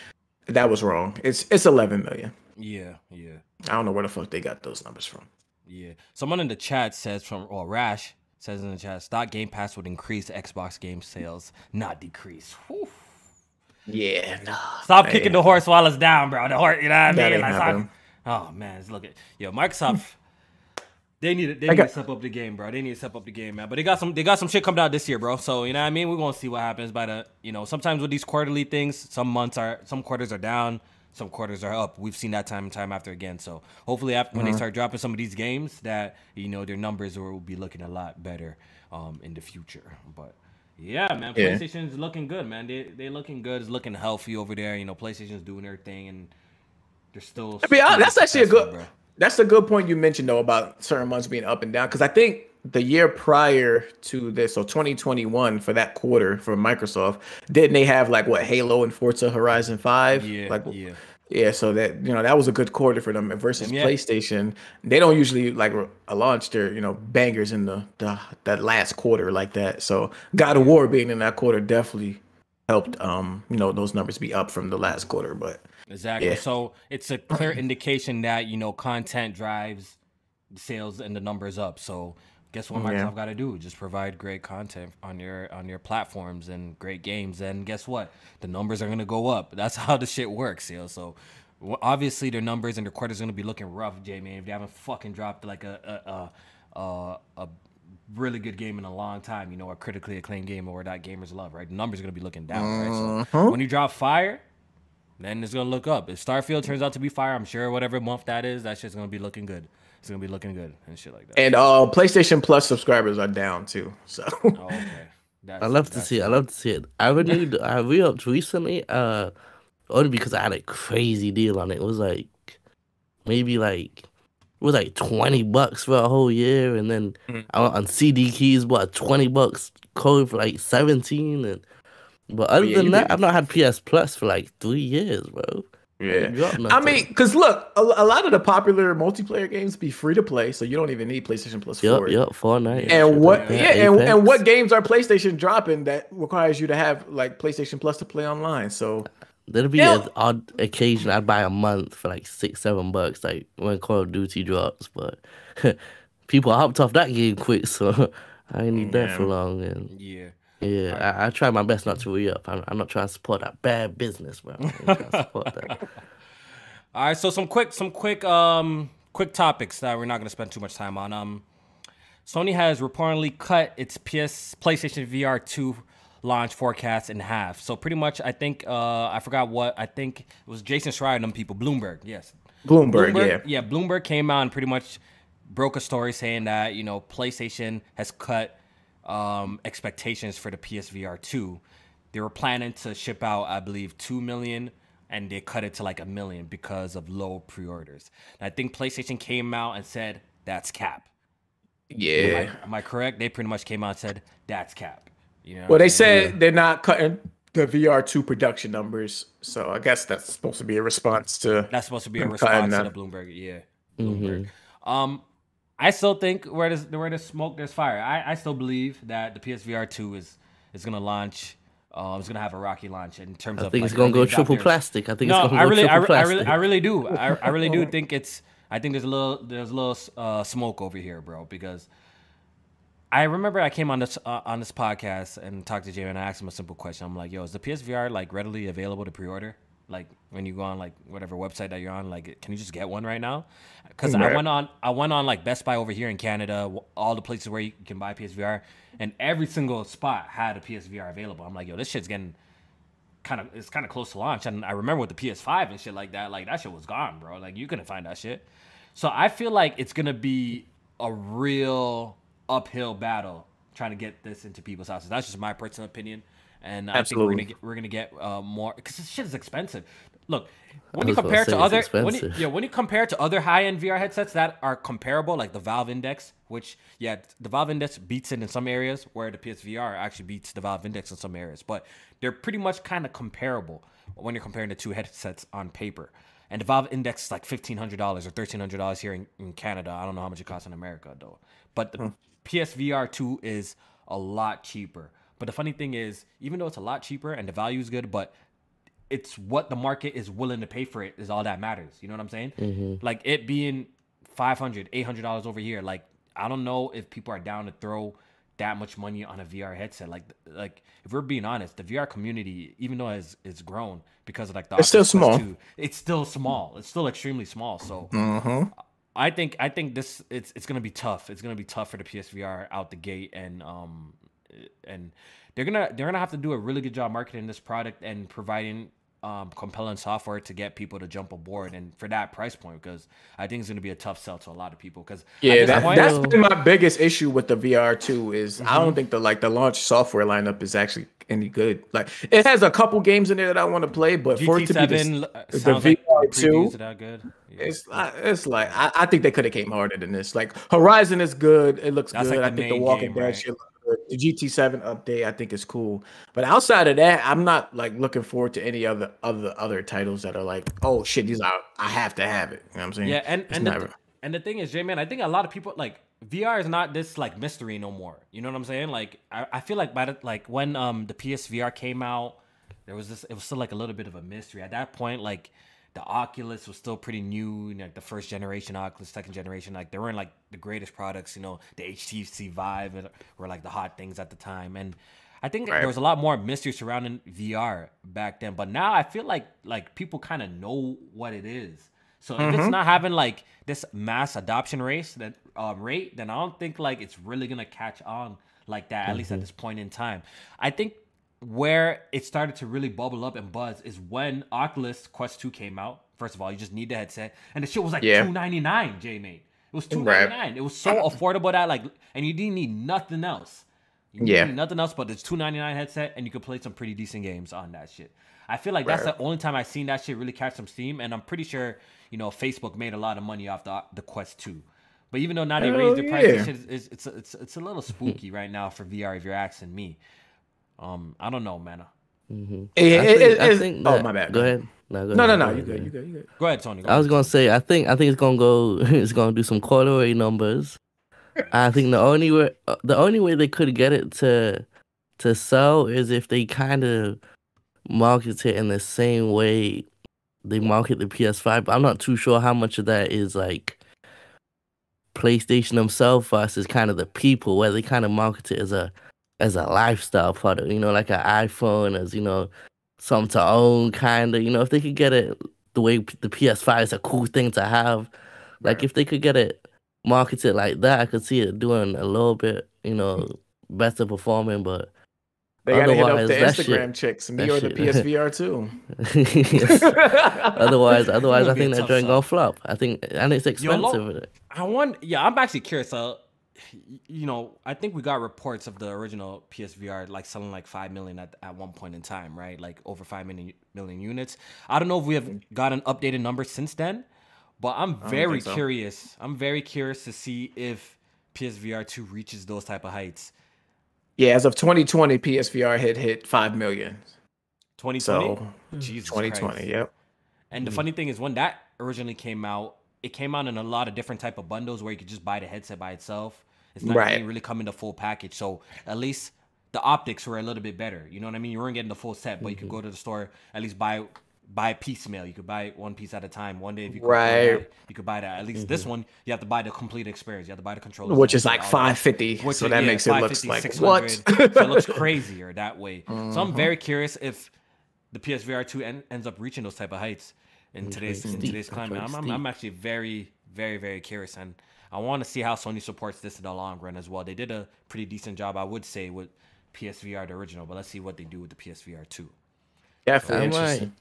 [0.47, 1.17] That was wrong.
[1.25, 2.33] It's it's 11 million.
[2.57, 3.39] Yeah, yeah.
[3.69, 5.23] I don't know where the fuck they got those numbers from.
[5.67, 5.93] Yeah.
[6.13, 9.77] Someone in the chat says from or Rash says in the chat, stock Game Pass
[9.77, 12.55] would increase Xbox game sales, not decrease.
[12.69, 12.87] Whew.
[13.87, 14.81] Yeah, nah.
[14.83, 15.13] Stop man.
[15.13, 16.49] kicking the horse while it's down, bro.
[16.49, 17.41] The horse, you know what I mean?
[17.41, 17.89] Like, stop-
[18.27, 20.05] oh man, look at Yo, Microsoft.
[21.21, 22.71] They need to, they I need got- to step up the game, bro.
[22.71, 23.69] They need to step up the game, man.
[23.69, 25.37] But they got some they got some shit coming out this year, bro.
[25.37, 26.09] So you know what I mean?
[26.11, 29.29] We're gonna see what happens by the you know, sometimes with these quarterly things, some
[29.29, 30.81] months are some quarters are down,
[31.13, 31.99] some quarters are up.
[31.99, 33.39] We've seen that time and time after again.
[33.39, 34.45] So hopefully after, Uh-huh.
[34.45, 37.57] when they start dropping some of these games that you know their numbers will be
[37.57, 38.57] looking a lot better
[38.93, 39.97] um in the future.
[40.15, 40.35] But
[40.79, 41.57] yeah, man, Yeah.
[41.57, 42.67] PlayStation's looking good, man.
[42.67, 43.63] They they looking good.
[43.63, 44.77] It's looking healthy over there.
[44.77, 46.29] You know, PlayStation's doing their thing and
[47.13, 47.61] they're still.
[47.63, 48.71] Honest, still that's actually a good.
[48.75, 48.85] bro.
[49.19, 52.03] That's a good point you mentioned though about certain months being up and down because
[52.03, 57.21] I think the year prior to this, so 2021 for that quarter for Microsoft,
[57.53, 60.27] didn't they have like what Halo and Forza Horizon Five?
[60.27, 60.93] Yeah, like yeah.
[61.29, 61.51] yeah.
[61.51, 63.31] So that you know that was a good quarter for them.
[63.39, 63.85] Versus Yeah.
[63.85, 65.75] PlayStation, they don't usually like
[66.11, 69.83] launch their you know bangers in the, the that last quarter like that.
[69.83, 72.21] So God of War being in that quarter definitely
[72.69, 75.61] helped um you know those numbers be up from the last quarter, but.
[75.89, 76.31] Exactly.
[76.31, 76.37] Yeah.
[76.37, 79.99] So it's a clear indication that you know content drives
[80.57, 81.79] sales and the numbers up.
[81.79, 82.17] So
[82.53, 83.05] guess what Yeah.
[83.05, 83.59] Microsoft got to do?
[83.59, 87.41] Just provide great content on your on your platforms and great games.
[87.41, 88.13] And guess what?
[88.41, 89.55] The numbers are gonna go up.
[89.55, 90.87] That's how the shit works, yo.
[90.87, 91.17] So
[91.83, 94.39] obviously their numbers and their quarters are gonna be looking rough, J man.
[94.39, 97.49] If they haven't fucking dropped like a a a, a, a
[98.15, 101.03] really good game in a long time, you know, a critically acclaimed game or that
[101.03, 101.69] gamers love, right?
[101.69, 102.87] The numbers are gonna be looking down, right?
[102.87, 103.51] So mm-hmm.
[103.51, 104.41] when you drop fire,
[105.21, 106.11] then it's gonna look up.
[106.11, 108.95] If Starfield turns out to be fire, I'm sure whatever month that is, that shit's
[108.95, 109.67] gonna be looking good.
[110.01, 111.39] It's gonna be looking good and shit like that.
[111.39, 113.93] And uh, PlayStation Plus subscribers are down too.
[114.07, 115.09] So oh, okay.
[115.45, 116.23] That's, I love to see it.
[116.23, 116.85] I love to see it.
[116.99, 117.59] I renewed.
[117.61, 118.83] I re-upped recently.
[118.89, 119.31] Uh,
[119.91, 121.77] only because I had a crazy deal on it.
[121.77, 122.27] It was like
[123.27, 124.07] maybe like it
[124.61, 127.45] was like twenty bucks for a whole year, and then Mhm.
[127.53, 131.61] I went on CD keys bought twenty bucks code for like seventeen, and
[132.37, 135.65] but other yeah, than that, I've not had PS Plus for like three years, bro.
[136.01, 136.53] yeah.
[136.71, 140.23] I mean, because look, a, a lot of the popular multiplayer games be free to
[140.23, 142.13] play, so you don't even need PlayStation Plus Yup, for it.
[142.13, 142.91] yup, Fortnite.
[142.91, 143.41] And what?
[143.41, 147.09] like Yeah, that, and, and what games are PlayStation dropping that requires you to have
[147.09, 148.71] like PlayStation Plus to play online?
[148.71, 149.05] So
[149.47, 153.47] There'll be an odd occasion I'd buy a month for like six, seven bucks, like
[153.57, 154.89] when Call of Duty drops.
[154.89, 155.19] But
[156.29, 158.13] people hopped off that game quick, so
[158.51, 159.63] I ain't need that for long.
[159.63, 160.29] And Yeah.
[160.65, 162.49] Yeah, I, I try my best not to re up.
[162.49, 164.57] I'm, I'm not trying to support that bad business, bro.
[164.59, 165.89] I ain't trying to support that.
[166.95, 170.51] All right, so some quick, some quick, um, quick topics that we're not gonna spend
[170.53, 171.13] too much time on.
[171.13, 171.43] Um,
[172.27, 175.77] Sony has reportedly cut its PS PlayStation VR 2
[176.23, 177.61] launch forecast in half.
[177.61, 181.17] So pretty much, I think uh, I forgot what I think it was Jason Schreier
[181.17, 181.55] and them people.
[181.55, 182.33] Bloomberg, yes.
[182.67, 183.41] Bloomberg, yeah.
[183.45, 183.63] yeah.
[183.63, 184.99] Bloomberg came out and pretty much
[185.51, 188.59] broke a story saying that you know PlayStation has cut
[189.07, 191.61] um, expectations for the PSVR 2.
[192.13, 194.71] They were planning to ship out, I believe, two million,
[195.11, 198.11] and they cut it to like a million because of low pre-orders.
[198.41, 201.09] And I think PlayStation came out and said that's cap.
[201.91, 202.53] Am Yeah.
[202.61, 203.19] I, am I correct?
[203.19, 205.11] They pretty much came out and said that's cap.
[205.43, 205.67] You know.
[205.69, 206.31] Well, they I'm saying?
[206.31, 207.19] said they're not cutting
[207.53, 211.69] the VR2 production numbers, so I guess that's supposed to be a response to.
[211.71, 212.91] That's supposed to be a I'm response to the.
[212.91, 213.31] Bloomberg.
[213.35, 213.59] Yeah.
[213.99, 214.25] Mm-hmm.
[214.25, 214.49] Bloomberg.
[214.85, 215.23] Um,
[215.79, 217.99] I still think where there's where there's smoke, there's fire.
[218.01, 220.39] I, I still believe that the PSVR two is
[220.73, 221.57] is gonna launch.
[221.93, 223.67] Um, it's gonna have a rocky launch in terms I of.
[223.69, 225.09] I think like, it's gonna go triple plastic.
[225.09, 226.39] I think No, it's gonna I go really, I, triple I plastic.
[226.39, 227.09] really, I really do.
[227.09, 228.43] I, I really do think it's.
[228.71, 231.45] I think there's a little, there's a little uh, smoke over here, bro.
[231.45, 231.89] Because
[233.13, 236.19] I remember I came on this uh, on this podcast and talked to Jay and
[236.19, 237.07] I asked him a simple question.
[237.07, 239.57] I'm like, "Yo, is the PSVR like readily available to pre-order?
[239.89, 242.73] Like when you go on like whatever website that you're on, like can you just
[242.73, 243.47] get one right now?"
[243.89, 246.73] Because mm, I went on, I went on like Best Buy over here in Canada,
[246.97, 248.63] all the places where you can buy PSVR,
[248.99, 251.45] and every single spot had a PSVR available.
[251.45, 252.35] I'm like, "Yo, this shit's getting."
[253.25, 255.81] kind of it's kind of close to launch and i remember with the ps5 and
[255.81, 258.47] shit like that like that shit was gone bro like you couldn't find that shit
[258.93, 260.67] so i feel like it's gonna be
[261.01, 262.17] a real
[262.49, 266.23] uphill battle trying to get this into people's houses that's just my personal opinion
[266.65, 269.35] and i think we're gonna get we're gonna get uh, more because this shit is
[269.35, 269.85] expensive.
[270.27, 270.49] Look
[270.93, 273.99] when you compare to other when you, yeah when you compare to other high-end vr
[273.99, 278.41] headsets that are comparable like the valve index which yeah the valve index beats it
[278.41, 281.87] in some areas where the psvr actually beats the valve index in some areas but
[282.21, 283.85] they're pretty much kind of comparable
[284.15, 286.11] when you're comparing the two headsets on paper.
[286.51, 289.91] And the valve index is like $1500 or $1300 here in, in canada.
[289.91, 291.39] I don't know how much it costs in america though.
[291.75, 292.13] But the
[292.45, 293.77] psvr 2 is
[294.07, 295.11] a lot cheaper
[295.45, 297.91] but the funny thing is even though it's a lot cheaper and the value is
[297.91, 298.33] good but
[299.11, 301.93] it's what the market is willing to pay for it is all that matters.
[302.01, 302.53] You know what I'm saying?
[303.03, 303.89] Like it being
[304.37, 305.83] 500 $800 over here.
[305.83, 306.03] Like,
[306.35, 308.17] I don't know if people are down to throw
[308.57, 310.09] that much money on a VR headset.
[310.09, 314.49] Like, like if we're being honest, the VR community, even though it's, it's grown because
[314.49, 315.39] of like the It's still small.
[315.39, 316.75] 2, it's still small.
[316.79, 317.79] It's still extremely small.
[317.79, 318.71] So Mm-hmm.
[319.17, 321.31] I think I think this it's it's gonna be tough.
[321.31, 324.15] It's gonna be tough for the PSVR out the gate, and um,
[324.85, 325.13] and
[325.55, 328.29] they're gonna they're gonna have to do a really good job marketing this product and
[328.29, 328.91] providing
[329.23, 333.09] um compelling software to get people to jump aboard and for that price point because
[333.39, 335.65] I think it's gonna be a tough sell to a lot of people because Yeah,
[335.65, 338.33] that, point, that's been my biggest issue with the VR too.
[338.35, 338.75] Is I Mm-hmm.
[338.75, 341.83] don't think the like the launch software lineup is actually any good.
[341.95, 344.59] Like it has a couple games in there that I want to play, but for
[344.61, 347.23] it to be GT7 this, uh, the sounds like VR2 previews are good.
[347.49, 347.63] Yeah.
[347.65, 350.35] it's uh, it's like I, I think they could have came harder than this.
[350.35, 352.41] Like Horizon is good, it looks That's good.
[352.43, 353.35] like I think the Walking game, Dead right?
[353.37, 353.55] shit.
[354.09, 356.03] The GT7 update I think is cool,
[356.33, 360.23] but outside of that, I'm not like looking forward to any other other other titles
[360.23, 362.63] that are like, oh shit, these are I have to have it.
[362.73, 363.09] You know what I'm saying?
[363.09, 363.91] Yeah, and It's and the, never-
[364.23, 366.67] and the thing is, J man, I think a lot of people like VR is
[366.69, 368.19] not this like mystery no more.
[368.31, 368.89] You know what I'm saying?
[368.89, 372.37] Like I, I feel like by the like when um the PSVR came out,
[372.87, 374.63] there was this it was still like a little bit of a mystery.
[374.63, 375.51] At that point, like
[375.95, 379.73] the Oculus was still pretty new, you know, like the first generation Oculus, second generation,
[379.75, 383.09] like they weren't like the greatest products, you know, the HTC Vive and-
[383.39, 384.77] were like the hot things at the time.
[384.77, 384.97] And
[385.43, 385.79] I think Right.
[385.79, 388.55] there was a lot more mystery surrounding VR back then.
[388.55, 391.79] But now I feel like like people kind of know what it is.
[392.21, 392.61] So if Mm-hmm.
[392.61, 396.79] it's not having like this mass adoption race that uh, rate, then I don't think
[396.79, 399.11] like it's really gonna catch on like that.
[399.11, 399.35] At least Mm-hmm.
[399.35, 400.23] at this point in time,
[400.59, 400.95] I think
[401.49, 405.79] where it started to really bubble up and buzz is when Oculus Quest Two came
[405.79, 406.03] out.
[406.19, 408.25] First of all, you just need the headset, and the shit was like Yeah.
[408.25, 409.01] two ninety nine.
[409.01, 409.43] J mate,
[409.73, 410.57] it was two ninety nine.
[410.57, 411.83] It was so affordable that like,
[412.15, 413.65] and you didn't need nothing else.
[414.13, 414.45] You didn't Yeah.
[414.45, 416.95] need nothing else but this two ninety nine headset, and you could play some pretty
[416.95, 418.13] decent games on that shit.
[418.49, 419.17] I feel like that's Right.
[419.17, 421.79] the only time I've seen that shit really catch some steam, and I'm pretty sure
[422.11, 424.63] you know Facebook made a lot of money off the the Quest Two.
[425.11, 426.53] But even though now they Hell raised the price, yeah.
[426.53, 429.75] is, is, it's it's it's a little spooky right now for VR if you're asking
[429.75, 429.99] me.
[430.79, 431.83] Um, I don't know, man.
[432.33, 432.69] Mhm.
[432.77, 434.33] It- I it- think, it- I it's- think oh my bad.
[434.33, 434.67] Go ahead.
[434.91, 435.45] No, go No, no, ahead, no.
[435.47, 435.85] go You ahead, good?
[435.85, 436.07] You good?
[436.09, 436.27] You good?
[436.39, 436.83] Go ahead, Tony.
[436.83, 439.43] Go I was gonna say I think I think it's gonna go it's gonna do
[439.43, 440.77] some quarterly numbers.
[441.53, 444.65] I think the only way uh, the only way they could get it to
[445.19, 447.19] to sell is if they kind of
[447.89, 449.85] market it in the same way
[450.45, 451.65] they market the PS5.
[451.65, 453.79] But I'm not too sure how much of that is like
[455.15, 458.93] PlayStation themselves versus kind of the people where they kind of market it as a
[459.45, 462.49] as a lifestyle product, you know, like an iPhone, as you know,
[462.99, 464.43] something to own, kind of.
[464.43, 465.39] You know, if they could get it
[465.75, 468.09] the way the PS5 is a cool thing to have,
[468.63, 468.85] like Right.
[468.85, 469.67] if they could get it
[470.07, 473.29] marketed like that, I could see it doing a little bit, you know,
[473.69, 474.63] better performing.
[474.63, 474.91] But
[475.67, 478.71] They gotta hit up the Instagram shit- chicks, me that or the shit- PSVR too.
[480.57, 482.09] otherwise, otherwise, I think that tough joint sell.
[482.11, 482.61] gonna flop.
[482.65, 484.25] I think, and it's Yo, lo- expensive.
[484.51, 485.03] I want.
[485.03, 485.93] Yeah, I'm actually curious.
[485.93, 486.15] Uh,
[487.07, 490.93] you know, I think we got reports of the original PSVR like selling like five
[490.93, 492.61] million at, at one point in time, right?
[492.61, 494.37] Like over five million million units.
[494.69, 497.05] I don't know if we have got an updated number since then,
[497.61, 498.55] but I'm very so.
[498.55, 499.17] curious.
[499.21, 500.97] I'm very curious to see if
[501.35, 503.33] PSVR two reaches those type of heights.
[504.17, 506.99] Yeah, as of 2020, PSVR hit hit five million.
[507.79, 508.01] 2020.
[508.01, 509.69] So Jesus 2020, Christ.
[509.69, 509.93] yep.
[510.51, 510.77] And the hmm.
[510.77, 513.95] funny thing is, when that originally came out, it came out in a lot of
[513.95, 516.45] different type of bundles where you could just buy the headset by itself.
[516.75, 517.25] It's not Right.
[517.25, 518.35] really, in the full package.
[518.35, 519.33] So at least
[519.73, 521.07] the optics were a little bit better.
[521.11, 521.53] You know what I mean?
[521.53, 522.77] You weren't getting the full set, but you could mm-hmm.
[522.77, 524.05] go to the store at least buy
[524.53, 525.25] buy piecemeal.
[525.25, 526.61] You could buy one piece at a time.
[526.61, 527.47] One day if you could Right.
[527.61, 528.41] that, you could buy that.
[528.41, 528.91] At least this mm-hmm.
[528.91, 530.47] one, you have to buy the complete experience.
[530.47, 532.39] You have to buy the controller, Which is like 550.
[532.39, 533.83] which so that yeah, makes it looks 550, like 600.
[533.83, 534.55] what?
[534.55, 536.05] so it looks crazier that way.
[536.07, 536.23] So Uh-huh.
[536.23, 536.57] I'm mm-hmm.
[536.57, 537.51] very curious if
[538.13, 540.35] the PSVR 2 en- ends up reaching those type of heights
[540.75, 542.03] in today's in today's climate.
[542.03, 542.31] I'm, I'm.
[542.31, 544.55] I'm actually very very very curious and
[544.95, 547.25] I want to see how Sony supports this in the long run as well.
[547.25, 549.29] They did a pretty decent job, I would say, with
[549.75, 552.31] PSVR the original, but let's see what they do with the PSVR 2.
[553.05, 553.93] Definitely I interesting.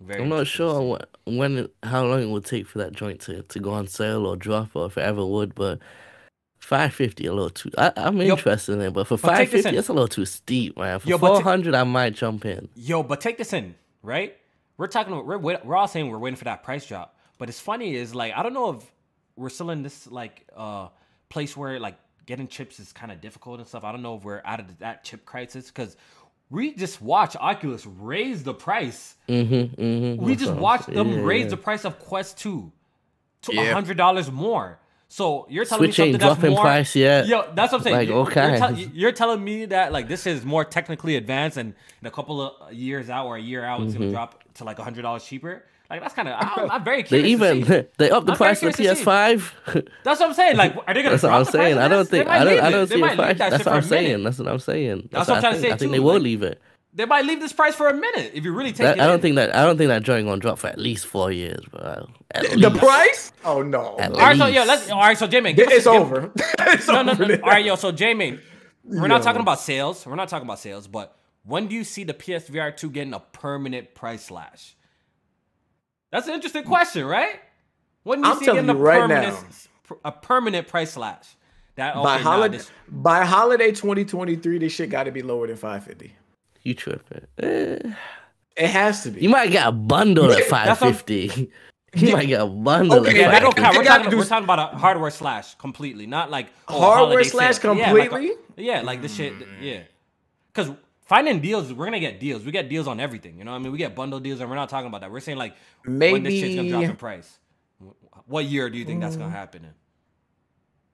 [0.00, 3.60] Very I'm not sure when, how long it would take for that joint to, to
[3.60, 5.54] go on sale or drop, or if it ever would.
[5.54, 5.78] But
[6.58, 7.70] 550 a little too.
[7.78, 9.74] I, I'm Yo, interested in it, but for but take this 550, in.
[9.76, 10.98] that's a little too steep, man.
[10.98, 12.68] For ta- 400, I might jump in.
[12.74, 14.36] Yo, but take this in, right?
[14.78, 15.14] We're talking.
[15.24, 17.14] We're we're all saying we're waiting for that price drop.
[17.38, 18.90] But it's funny is like I don't know if
[19.40, 20.88] we're still in this like uh
[21.28, 21.96] place where like
[22.26, 23.82] getting chips is kind of difficult and stuff.
[23.84, 25.96] I don't know if we're out of that chip crisis because
[26.50, 29.16] we just watched Oculus raise the price.
[29.28, 30.22] Mm-hmm, mm-hmm.
[30.22, 32.72] We just watched them raise the price of Quest Two
[33.42, 34.78] to a hundred dollars more.
[35.12, 37.26] So you're telling Switch me ain't something that's dropping more, price yet.
[37.26, 37.96] Yo, that's what I'm saying.
[37.96, 38.48] Like, You- okay.
[38.50, 42.12] you're, tell- you're telling me that like this is more technically advanced, and in a
[42.12, 44.02] couple of years out or a year out, it's Mm-hmm.
[44.02, 45.64] gonna drop to like a hundred dollars cheaper.
[45.90, 47.40] Like that's kind of I'm, I'm very They curious.
[47.40, 47.88] to even see.
[47.98, 49.10] they up the I'm price very of the curious to see.
[49.10, 49.88] PS5.
[50.04, 50.56] That's what I'm saying.
[50.56, 51.78] Like, are they gonna That's what I'm saying.
[51.78, 52.70] I don't think I don't leave I it.
[52.70, 53.38] don't They see a price.
[53.38, 54.06] that That's what I'm for a minute.
[54.08, 54.24] saying.
[54.24, 55.08] That's what I'm saying.
[55.10, 55.70] That's what what I'm trying I to think.
[55.70, 56.60] say I think they will leave it.
[56.92, 59.00] They might leave this price for a minute if you really take That, it.
[59.00, 59.20] I don't in.
[59.22, 62.08] think that I don't think that joint gonna drop for at least four years, bro.
[62.32, 62.76] At The least.
[62.78, 63.32] price?
[63.44, 63.96] Oh no.
[63.98, 64.68] At All right, so yeah, least.
[64.68, 64.90] let's.
[64.90, 66.32] All right, so J-Man, give us- It's over.
[66.60, 67.26] it's No, no, over.
[67.26, 67.34] no.
[67.42, 67.76] All right, yo.
[67.76, 68.40] So J-Man,
[68.84, 70.04] we're not talking about sales.
[70.06, 73.20] We're not talking about sales, but when do you see the PSVR 2 getting a
[73.20, 74.74] permanent price slash?
[76.10, 77.40] That's an interesting question, right?
[78.02, 79.44] When do you I'm see it telling getting a right permanent,
[79.90, 79.96] now.
[80.04, 81.36] a permanent price slash?
[81.76, 85.46] That okay, by nah, holiday this- by holiday 2023, this shit got to be lower
[85.46, 86.14] than 550.
[86.62, 87.26] You tripping?
[87.38, 87.78] Eh.
[88.56, 89.20] It has to be.
[89.22, 91.48] You might get a bundle at Yeah, five that's.
[91.94, 93.00] You might get a bundle.
[93.00, 93.62] Okay, at Yeah, that don't 550.
[93.62, 93.76] count.
[93.76, 97.58] We're talking, do- we're talking about a hardware slash completely, not like oh, Hardware slash
[97.58, 97.74] sale.
[97.76, 98.36] Yeah, like a- completely?
[98.56, 99.32] Yeah, like this shit.
[99.60, 99.80] Yeah,
[100.52, 100.70] because
[101.10, 102.44] finding deals, we're gonna get deals.
[102.44, 103.36] We get deals on everything.
[103.36, 105.10] You know, what I mean, we get bundle deals, and we're not talking about that.
[105.10, 107.38] We're saying like when this shit's gonna drop in price.
[108.26, 109.32] What year do you think that's gonna mm.
[109.32, 109.74] happen in?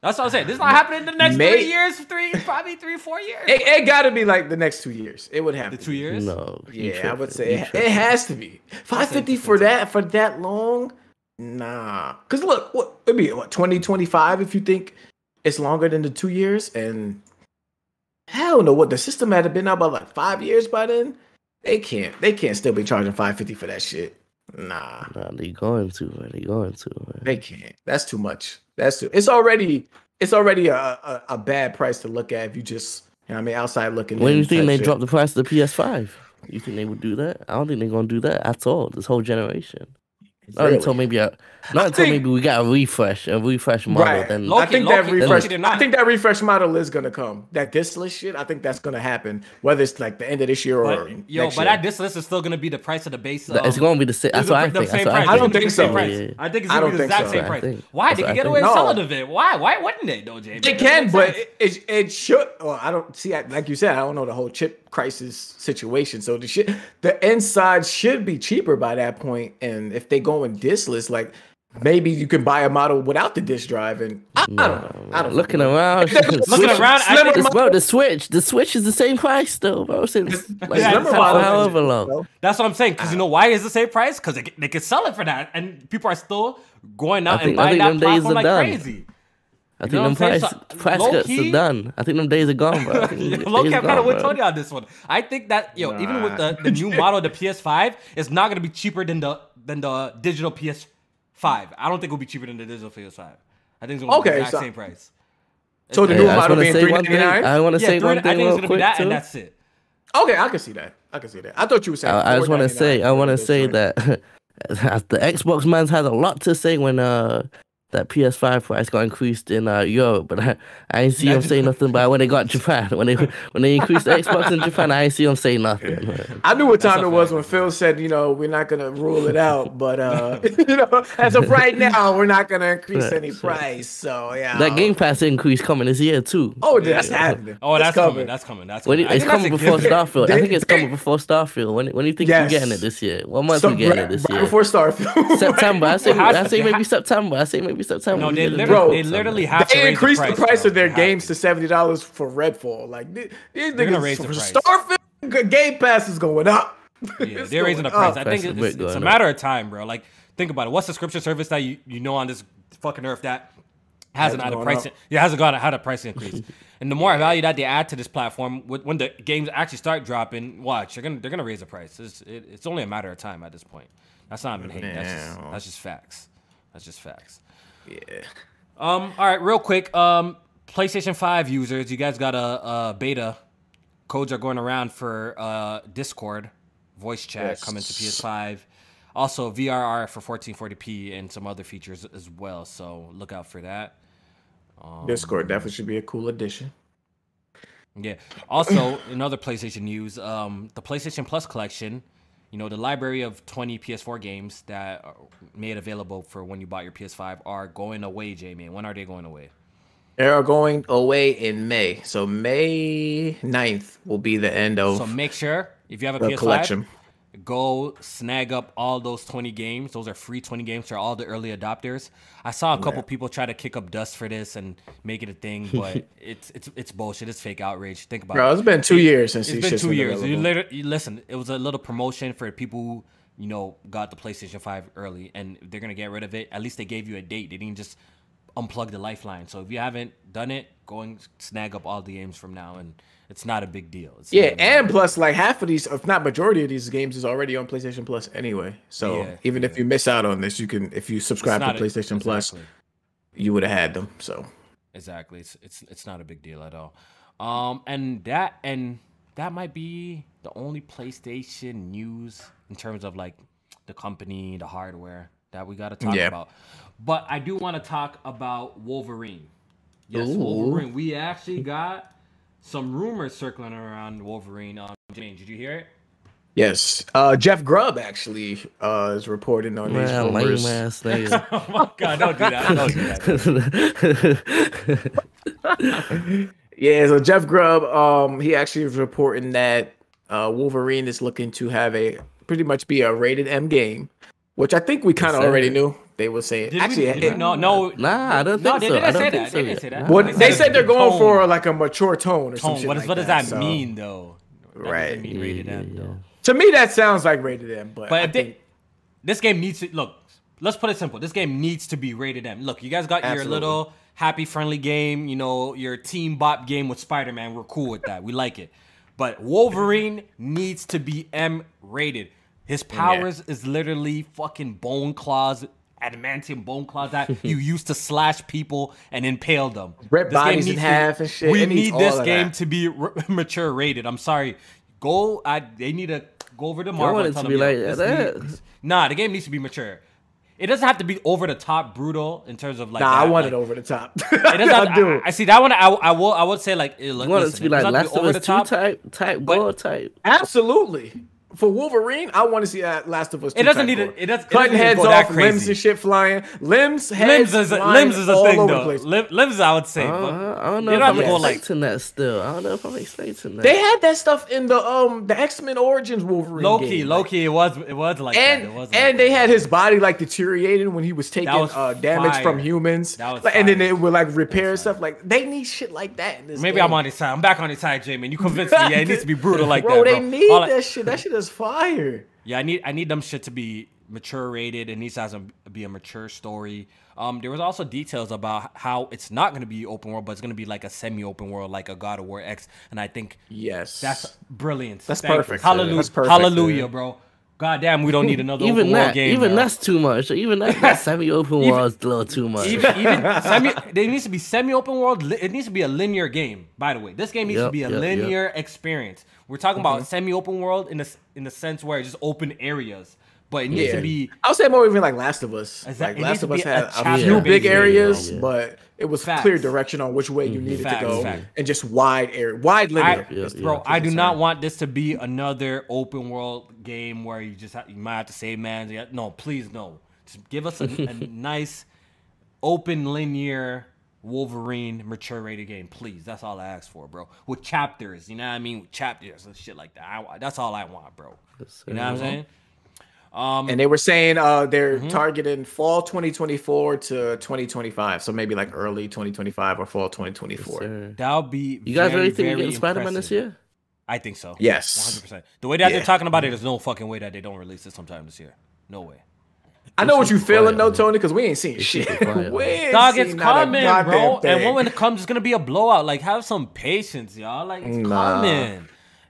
[0.01, 0.47] That's what I'm saying.
[0.47, 3.43] This is not happening in the next May- three years, three probably three, four years.
[3.47, 5.29] It, it got to be like the next two years.
[5.33, 6.25] It would have the to two years.
[6.25, 6.63] No.
[6.73, 10.93] Yeah, I would say it, it has to be 550 for that for that long.
[11.39, 14.95] Nah, because look, what it'd be what 2025 if you think
[15.45, 17.21] it's longer than the two years, and
[18.29, 21.17] hell no, what the system had been out by like five years by then.
[21.63, 22.19] They can't.
[22.21, 24.17] They can't still be charging 550 for that shit.
[24.57, 26.31] Nah, Nah, they going to, man.
[26.33, 27.21] They going to, man.
[27.23, 27.75] they can't.
[27.85, 28.59] That's too much.
[28.77, 29.11] That's too.
[29.13, 29.89] It's already.
[30.21, 33.05] It's already a, a, a bad price to look at if you just.
[33.29, 34.21] You know what I mean, outside looking.
[34.21, 34.85] When do you think they shit.
[34.85, 36.09] drop the price of the PS5?
[36.49, 37.43] You think they would do that?
[37.49, 38.89] I don't think they're gonna do that at all.
[38.91, 39.87] This whole generation.
[40.55, 41.37] Not until maybe a,
[41.75, 44.05] not until think- maybe we got a refresh, a refresh model.
[44.05, 44.29] Right.
[44.29, 45.51] Then Low I think key- that refresh.
[45.51, 47.47] low I think that refresh model is gonna come.
[47.53, 48.37] That diskless shit.
[48.37, 49.43] I think that's gonna happen.
[49.63, 51.71] Whether it's like the end of this year or But, yo, next but year.
[51.73, 53.47] at this list is still gonna be the price of the base.
[53.47, 54.31] Th- it's um, gonna be the same.
[54.33, 54.75] That's It's what I think.
[54.89, 55.29] same That's what price.
[55.29, 55.53] I I don't think.
[55.55, 55.93] think It's the same so.
[55.95, 56.13] price.
[56.13, 56.31] Yeah, yeah.
[56.39, 57.33] I think it's gonna be the exact so.
[57.33, 57.63] same price.
[57.63, 57.69] Why?
[57.71, 59.29] did They what can I get away with selling of it.
[59.29, 59.57] Why?
[59.57, 60.65] Why wouldn't they, though, James?
[60.65, 62.47] They can, but it, it, it should.
[62.61, 63.33] Well, I don't see.
[63.33, 66.23] Like you said, I don't know the whole chip crisis situation.
[66.23, 66.71] So the shit,
[67.03, 69.53] the inside should be cheaper by that point.
[69.61, 71.35] And if they go in diskless, like
[71.83, 74.01] maybe you can buy a model without the disk drive.
[74.01, 75.09] And I, I don't know.
[75.13, 75.37] I don't know.
[75.37, 79.19] Looking around, Looking Switch- around, I think, bro, the switch, the switch is the same
[79.19, 80.07] price still, bro.
[80.07, 82.27] Since like Yeah, for it's about- however long.
[82.41, 82.95] That's what I'm saying.
[82.95, 83.23] Because you ah.
[83.25, 84.19] know why is the same price?
[84.19, 86.59] Because they, can- they can sell it for that, and people are still
[86.97, 88.65] going out I think- and I buying that platform like done.
[88.65, 89.05] crazy.
[89.79, 91.93] I You think know them what price So, price cuts key- are done.
[91.99, 93.03] I think them days are gone, bro.
[93.03, 94.23] I think them Low days cap are kind of gone, with.
[94.23, 94.87] Tony on this one.
[95.09, 98.61] I think that yo, even with the, the new model, the PS5 it's not gonna
[98.61, 100.87] be cheaper than the than the digital PS5.
[101.45, 103.21] I don't think it'll be cheaper than the digital PS5.
[103.21, 105.11] I think it's gonna be the exact so- same price.
[105.93, 107.27] So the new I model wanna being say three one ninety thing.
[107.27, 107.45] nine.
[107.45, 108.81] I want to Yeah, say three- one I thing think it's real gonna be quick
[108.81, 109.03] that, too.
[109.05, 109.55] and that's it.
[110.17, 110.95] Okay, I can see that.
[111.13, 111.53] I can see that.
[111.57, 112.15] I thought you were saying.
[112.15, 113.95] I, I just want to say, I want to say that
[114.69, 117.43] the Xbox man's had a lot to say when uh
[117.97, 120.57] that PS5 price got increased in uh Europe, but I,
[120.91, 122.89] I ain't see him say nothing about when they got Japan.
[122.91, 126.09] When they when they increased the Xbox in Japan, I ain't see him say nothing.
[126.45, 129.27] I knew what time it was when Phil said, you know, we're not gonna rule
[129.27, 133.13] it out, but uh, you know, as of right now, we're not gonna increase Right,
[133.15, 133.41] any right.
[133.41, 133.89] price.
[133.89, 136.55] So yeah, That Game Pass increase coming this year too.
[136.63, 137.59] Oh, that's happening.
[137.63, 138.13] Oh, that's coming.
[138.13, 138.27] coming.
[138.27, 138.67] That's coming.
[138.69, 139.01] That's coming.
[139.01, 139.91] it, it's coming before given.
[139.91, 140.31] Starfield.
[140.31, 141.75] I think it's coming before Starfield.
[141.75, 142.51] When when do you think Yes.
[142.51, 143.23] you're getting it this year?
[143.25, 144.45] What month So, we getting right, it this right year?
[144.45, 145.39] before Starfield.
[145.39, 145.87] September.
[145.87, 147.37] I say I say maybe September.
[147.37, 148.21] I say maybe September.
[148.23, 150.75] No, We they literally, Bro, they literally have to They raise increased the price, of
[150.75, 151.29] their They games to.
[151.29, 152.89] to seventy dollars for Redfall.
[152.89, 154.53] Like these these They're gonna niggas raise for the price.
[154.53, 156.79] Starfield Game Pass is going up.
[157.21, 158.17] Yeah, they're raising the price.
[158.17, 158.27] up.
[158.27, 159.85] I think Price it's, it's, a matter of time, bro.
[159.85, 160.05] Like,
[160.37, 160.71] think about it.
[160.71, 162.43] What subscription service that you, you know on this
[162.81, 163.53] fucking earth that
[164.15, 164.87] hasn't Hasn't had a price?
[164.87, 164.93] up.
[165.11, 166.41] Yeah, hasn't got had a price increase.
[166.81, 170.05] and the more value that they add to this platform, when the games actually start
[170.07, 172.01] dropping, watch they're gonna they're gonna raise the price.
[172.01, 173.89] It's it, it's only a matter of time at this point.
[174.31, 174.95] That's not even hating.
[174.95, 176.29] That's just, that's just facts.
[176.73, 177.41] That's just facts.
[177.89, 178.23] Yeah.
[178.79, 179.13] Um.
[179.19, 179.95] All right, real quick.
[179.97, 180.37] Um,
[180.67, 182.39] PlayStation Five users, you guys got a,
[182.91, 183.37] a beta.
[184.09, 186.51] Codes are going around for uh Discord,
[186.99, 187.65] voice chat Yes.
[187.65, 188.59] coming to PS5.
[189.15, 192.65] Also VRR for 1440p and some other features as well.
[192.67, 193.97] So look out for that.
[195.07, 196.71] Discord definitely should be a cool addition.
[197.99, 198.17] Yeah.
[198.51, 202.03] Also, in other PlayStation news, um, the PlayStation Plus collection,
[202.51, 205.17] you know, the library of 20 PS4 games that are
[205.55, 208.69] made available for when you bought your PS5 are going away, Jamie.
[208.69, 209.51] When are they going away?
[210.17, 212.01] They are going away in May.
[212.03, 216.19] So May 9th will be the end of So make sure if you have a
[216.21, 216.87] the PS5, collection.
[217.45, 219.93] Go snag up all those 20 games.
[219.93, 222.11] Those are free 20 games for all the early adopters.
[222.45, 225.29] I saw a couple people try to kick up dust for this and make it
[225.29, 227.29] a thing, but it's it's it's bullshit.
[227.29, 228.07] It's fake outrage.
[228.07, 228.49] Think about Bro, it.
[228.49, 230.23] Bro, it's been two years since It's been two years.
[230.23, 231.23] You, literally, listen.
[231.29, 233.05] It was a little promotion for people who
[233.39, 236.49] you know got the PlayStation Five early, and they're gonna get rid of it.
[236.53, 237.51] At least they gave you a date.
[237.51, 237.99] They didn't just
[238.57, 239.49] unplug the lifeline.
[239.49, 242.77] So if you haven't done it, go and snag up all the games from now,
[242.77, 242.95] and
[243.29, 244.17] it's not a big deal.
[244.21, 246.69] It's Yeah, not a big and plus, like half of these, if not majority of
[246.69, 248.75] these games, is already on PlayStation Plus anyway.
[248.89, 251.67] So Yeah, even if you miss out on this, you can if you subscribe to
[251.67, 252.67] not a- PlayStation Plus, exactly.
[253.35, 254.09] you would have had them.
[254.19, 254.45] So
[254.95, 255.41] Exactly.
[255.41, 256.95] It's it's it's not a big deal at all.
[257.39, 258.99] Um, and that and
[259.35, 263.35] that might be the only PlayStation news in terms of like
[263.87, 266.29] the company, the hardware that we got to talk Yeah.
[266.29, 266.49] about.
[266.99, 269.49] But I do want to talk about Wolverine.
[270.09, 270.39] Yes, Ooh.
[270.39, 270.95] Wolverine.
[270.95, 272.16] We actually got
[272.67, 274.79] some rumors circling around Wolverine.
[274.79, 275.87] Um, Jane, did you hear it?
[276.55, 280.67] yes, uh, Jeff Grubb actually uh, is reporting on these Man, lame rumors.
[280.67, 281.47] ass nigga.
[281.53, 282.19] Oh my god!
[282.19, 282.77] Don't do that!
[282.77, 284.35] Don't do
[285.63, 286.51] that.
[286.79, 289.95] Yeah, so Jeff Grubb, um, he actually is reporting that
[290.29, 294.11] uh, Wolverine is looking to have a pretty much be a rated M game,
[294.57, 295.73] which I think we kind of already it.
[295.73, 295.95] knew.
[296.17, 298.79] They were saying Did actually, we, did it- we- no, no, Nah, I don't no,
[298.79, 298.95] think they so.
[298.95, 299.51] didn't I say think that.
[299.53, 300.09] so They didn't say that.
[300.09, 301.19] what they it said they're going tone.
[301.19, 302.59] for like a mature tone or tone.
[302.59, 302.87] something.
[302.89, 304.37] What, like what does that, that so- mean though?
[304.75, 305.21] That Right.
[305.21, 306.17] mean rated Yeah, M, yeah, though.
[306.45, 308.57] To me, that sounds like rated M, but, But I if they, think
[309.25, 310.15] this game needs to look.
[310.61, 311.19] Let's put it simple.
[311.19, 312.63] This game needs to be rated M.
[312.63, 315.29] Look, you guys got your little happy, friendly game.
[315.29, 317.55] You know, your team bop game with Spider Man.
[317.55, 318.23] We're cool with that.
[318.23, 318.73] We like it.
[319.19, 322.29] But Wolverine needs to be M rated.
[322.65, 325.65] His powers is literally fucking bone claws,
[326.13, 329.95] adamantium bone claws that you used to slash people and impale them.
[330.11, 331.51] Rip This bodies in to- half and shit.
[331.51, 332.55] We It need this game that.
[332.55, 334.07] to be r- mature rated.
[334.07, 334.57] I'm sorry.
[335.01, 335.43] Go.
[335.45, 335.61] I.
[335.61, 336.25] They need to
[336.57, 337.15] go over to I Marvel.
[337.15, 338.43] want and it tell to them, be like this that.
[338.43, 340.01] needs- Nah, the game needs to be mature.
[340.59, 343.01] It doesn't have to be over the top brutal in terms of like.
[343.03, 344.13] nah, I want like- it over the top.
[344.33, 345.15] It doesn't have, I do.
[345.17, 345.71] I, I see that one.
[345.73, 346.33] I, I will.
[346.33, 346.93] I would say like.
[346.99, 348.75] eh, look, You want it listen, to be like doesn't have Last of Us 2
[348.77, 350.19] type, type, but- type.
[350.25, 351.13] Absolutely.
[351.57, 353.53] For Wolverine, I want to see that Last of Us.
[353.57, 354.07] It doesn't need gore.
[354.07, 356.43] it- it does- it Cutting doesn't need heads go that off, limbs and shit flying.
[356.61, 358.85] Limbs, heads, Limbs is a, limbs is a thing over though.
[358.85, 359.03] place.
[359.03, 360.05] Lim, limbs, I would say.
[360.07, 361.57] I but don't, I don't know you if don't I'm have to go like.
[361.57, 362.43] expecting that still.
[362.43, 363.63] I don't know if I'm expecting that.
[363.63, 366.65] They had that stuff in the um the X Men Origins Wolverine.
[366.65, 366.89] Low game.
[366.91, 368.69] key, low key, it was it was like And that.
[368.69, 371.95] It was and they had his body like deteriorating when he was taking was uh,
[371.95, 372.43] damage fire.
[372.43, 373.17] from humans.
[373.17, 373.87] That was Like, and then fire.
[373.89, 375.01] they would like repair stuff.
[375.01, 376.61] Like they need shit like that in this.
[376.61, 376.85] Maybe game.
[376.85, 377.33] I'm on his side.
[377.33, 378.29] I'm back on his side, Jamie.
[378.29, 378.79] You convinced me.
[378.91, 380.13] Yeah, it needs to be brutal like bro, that, bro.
[380.13, 381.07] they need that shit.
[381.07, 382.27] That shit is fire.
[382.45, 384.89] Yeah, I need I need them shit to be mature rated.
[384.89, 386.89] It needs to some, be a mature story.
[387.19, 390.33] Um, there was also details about how it's not going to be open world, but
[390.33, 392.69] it's going to be like a semi-open world, like a God of War X.
[392.91, 395.01] And I think Yes, that's brilliant.
[395.07, 395.37] That's Thank you.
[395.39, 395.63] perfect.
[395.65, 396.91] Hallelujah, That's perfect, hallelujah, dude.
[396.93, 397.17] bro.
[397.59, 399.33] Goddamn, we don't need another even open that, world game.
[399.33, 399.57] even bro.
[399.57, 400.31] that's too much.
[400.31, 402.67] Even that, that semi-open world is a little too much.
[402.67, 405.33] even even semi, there needs to be semi-open world.
[405.33, 406.69] It needs to be a linear game.
[406.79, 408.01] By the way, this game needs to be a yep, yep.
[408.01, 409.25] linear experience.
[409.49, 413.17] We're talking about semi-open world in the in the sense where it's just open areas,
[413.51, 413.97] but it needs Yeah.
[413.97, 415.87] to be I would say more even like Last of Us.
[415.87, 418.41] Is that- like Last of Us be a had a few big areas, yeah.
[418.41, 419.43] but it was Facts.
[419.43, 420.69] clear direction on which way you mm-hmm.
[420.69, 421.43] needed Facts, to go, facts.
[421.57, 423.27] and just wide area, wide linear.
[423.31, 427.25] I, Yeah, is bro, I do not want this to be another open world game
[427.25, 429.09] where you just have, you might have to save man.
[429.13, 430.01] No, please no.
[430.25, 431.85] Just give us a, a nice
[432.63, 433.87] open linear
[434.23, 436.25] Wolverine mature rated game, please.
[436.25, 437.29] That's all I ask for, bro.
[437.47, 438.81] With chapters, you know what I mean?
[438.81, 440.05] With chapters and shit like that.
[440.05, 441.39] I, that's all I want, bro.
[441.87, 442.47] You know what I'm saying?
[443.37, 445.09] Um, And they were saying uh, they're Mm-hmm.
[445.09, 450.81] targeting fall 2024 to 2025, so maybe like early 2025 or fall 2024.
[450.83, 451.15] Sir.
[451.19, 451.81] that'll be.
[451.85, 453.57] You guys very, really think we're getting Spider-Man this year?
[454.09, 454.57] I think so.
[454.59, 455.21] Yes.
[455.23, 455.43] 100%.
[455.61, 455.97] The way that Yeah.
[455.99, 458.41] they're talking about it, there's no fucking way that they don't release it sometime this
[458.41, 458.55] year.
[458.89, 459.17] No way.
[459.99, 460.91] I know what you super feeling though.
[460.91, 462.07] Tony, because we ain't seen shit.
[462.09, 464.33] super quiet on we ain't Dog, it's seen not coming, bro.
[464.35, 464.65] And thing.
[464.65, 466.05] when, when it comes, it's gonna be a blowout.
[466.07, 467.67] Like, have some patience, y'all.
[467.67, 468.35] Like, it's Nah.
[468.43, 468.89] coming.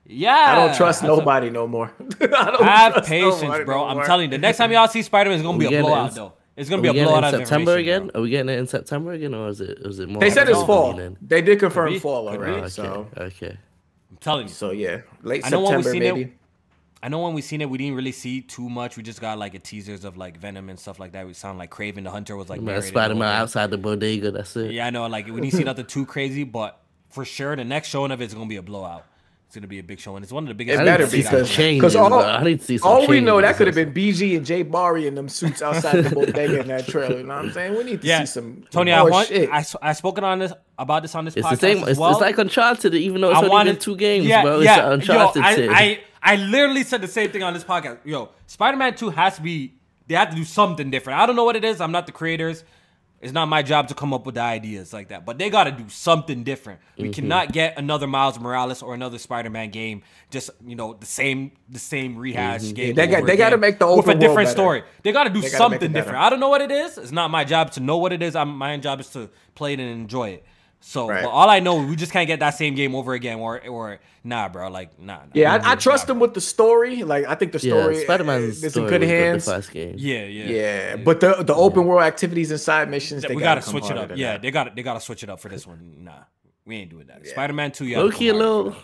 [0.09, 0.35] Yeah.
[0.35, 1.93] I don't trust That's a- nobody no more.
[2.21, 3.79] I don't Have trust patience, bro.
[3.79, 5.81] no I'm telling you, the next time y'all see Spider Man, it's gonna be a
[5.83, 6.33] blowout, though.
[6.57, 8.07] It's gonna be a blowout in September information, again?
[8.09, 8.21] bro.
[8.21, 10.21] Are we getting it in September again, or is it is it more?
[10.21, 10.95] They said it's fall.
[10.95, 11.19] Then?
[11.21, 11.99] They did confirm be.
[11.99, 12.57] fall Could already.
[12.61, 12.69] Okay.
[12.69, 13.59] So, okay.
[14.11, 14.53] I'm telling you.
[14.55, 16.31] so yeah, late I know when we September seen maybe.
[16.31, 16.37] it.
[17.03, 18.97] I know when we seen it, we didn't really see too much.
[18.97, 21.27] We just got like a teasers of like Venom and stuff like that.
[21.27, 24.31] We sound like Kraven the Hunter was like Man, Spider Man outside the bodega.
[24.31, 24.71] That's it.
[24.73, 25.07] Yeah, I know.
[25.07, 26.81] Like we didn't see nothing too crazy, but
[27.11, 29.05] for sure, the next showing of it is gonna be a blowout.
[29.57, 30.83] It's gonna be a big show, and it's one of the biggest.
[30.83, 32.13] It better be because all.
[32.13, 34.45] Uh, I need to see some all we know that could have been BG and
[34.45, 37.17] Jay Barry in them suits outside the bodega in that trailer.
[37.17, 37.75] You know what I'm saying?
[37.75, 39.29] We need to Yeah, see some Tony, more I want.
[39.29, 39.49] shit.
[39.51, 41.83] I I spoken on this about this on this It's podcast the same.
[41.85, 42.11] as It's, well.
[42.11, 44.61] it's like Uncharted, even though it's I only wanted been two games, yeah, bro.
[44.61, 45.71] Yeah, It's an Uncharted yo, I, thing.
[45.71, 48.01] I I literally said the same thing on this podcast.
[48.05, 49.73] Yo, Spider Man Two has to be.
[50.07, 51.19] They have to do something different.
[51.19, 51.81] I don't know what it is.
[51.81, 52.63] I'm not the creators.
[53.21, 55.25] It's not my job to come up with the ideas like that.
[55.25, 56.81] But they got to do something different.
[56.99, 57.13] We Mm-hmm.
[57.13, 60.03] cannot get another Miles Morales or another Spider Man game.
[60.31, 62.75] Just you know the same the same rehash Mm-hmm.
[62.75, 62.95] game.
[62.95, 64.51] they got- they gotta make the with a different better.
[64.51, 64.83] story.
[65.03, 66.19] They got to do They gotta make it something different.
[66.19, 66.99] I don't know what it is.
[66.99, 68.37] It's not my job to know what it is.
[68.37, 70.45] I'm, my job is to play it and enjoy it.
[70.81, 71.25] So, Right.
[71.25, 73.99] but all I know, we just can't get that same game over again, or or
[74.23, 74.69] nah, bro.
[74.71, 75.17] Like, nah.
[75.17, 75.23] nah.
[75.35, 77.03] yeah, I, I trust them with the story.
[77.03, 79.45] Like I think the story yeah, Spider Man's is in good was hands.
[79.47, 79.95] The first game.
[79.99, 83.43] Yeah, yeah, Yeah, but the the open world activities and side missions, Yeah, they we
[83.43, 84.13] gotta, gotta switch it up.
[84.15, 84.43] Yeah, that.
[84.43, 86.05] they got to they got to switch it up for this one.
[86.05, 86.13] Nah,
[86.65, 87.27] we ain't doing that.
[87.27, 87.99] Spider Man Two, yeah.
[87.99, 88.77] Low a little,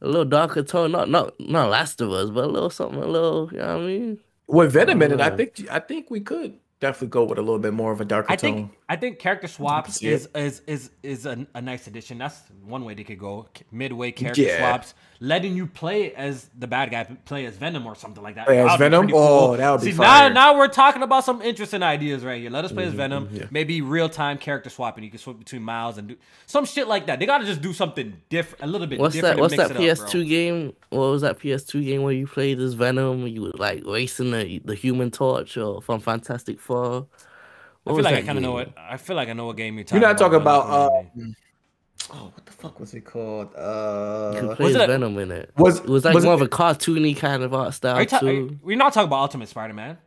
[0.00, 0.92] a little darker tone.
[0.92, 3.50] Not not not Last of Us, but a little something, a little.
[3.52, 4.18] You know what I mean?
[4.46, 7.42] With Venom in it, I Uh, think I think we could definitely go with a
[7.42, 8.52] little bit more of a darker I tone.
[8.54, 12.18] think I think character swaps is, is is is a, a nice addition.
[12.18, 13.46] That's one way they could go.
[13.70, 14.58] Midway character Yeah.
[14.58, 18.46] swaps, letting you play as the bad guy, play as Venom or something like that.
[18.46, 19.00] Play as That would be Venom?
[19.06, 20.28] pretty Oh, that would be See fire.
[20.28, 22.50] now now we're talking about some interesting ideas right here.
[22.50, 23.48] Let us play Mm-hmm, as Venom.
[23.52, 25.04] Maybe real time character swapping.
[25.04, 26.16] You can swap between Miles and do
[26.46, 27.20] some shit like that.
[27.20, 29.36] They got to just do something different, a little bit What's different.
[29.36, 29.40] that?
[29.40, 30.24] What's that mix it up, PS2 bro.
[30.24, 30.72] game?
[30.90, 33.26] What was that PS2 game where you played as Venom?
[33.28, 37.06] You were like racing the the Human Torch or from Fantastic Four.
[37.86, 38.68] I feel like I kind of know game?
[38.68, 38.72] it.
[38.76, 40.02] I feel like I know what game you're talking.
[40.02, 41.34] You're talking not talking but about uh, gonna name
[42.12, 43.48] oh, what the fuck was it called?
[43.52, 45.50] You Uh, could Was play as it Venom in it.
[45.56, 48.00] was- it was like was more it- of a cartoony kind of art style Are
[48.00, 48.26] you ta- are too.
[48.32, 49.98] you- we're not talking about Ultimate Spider-Man.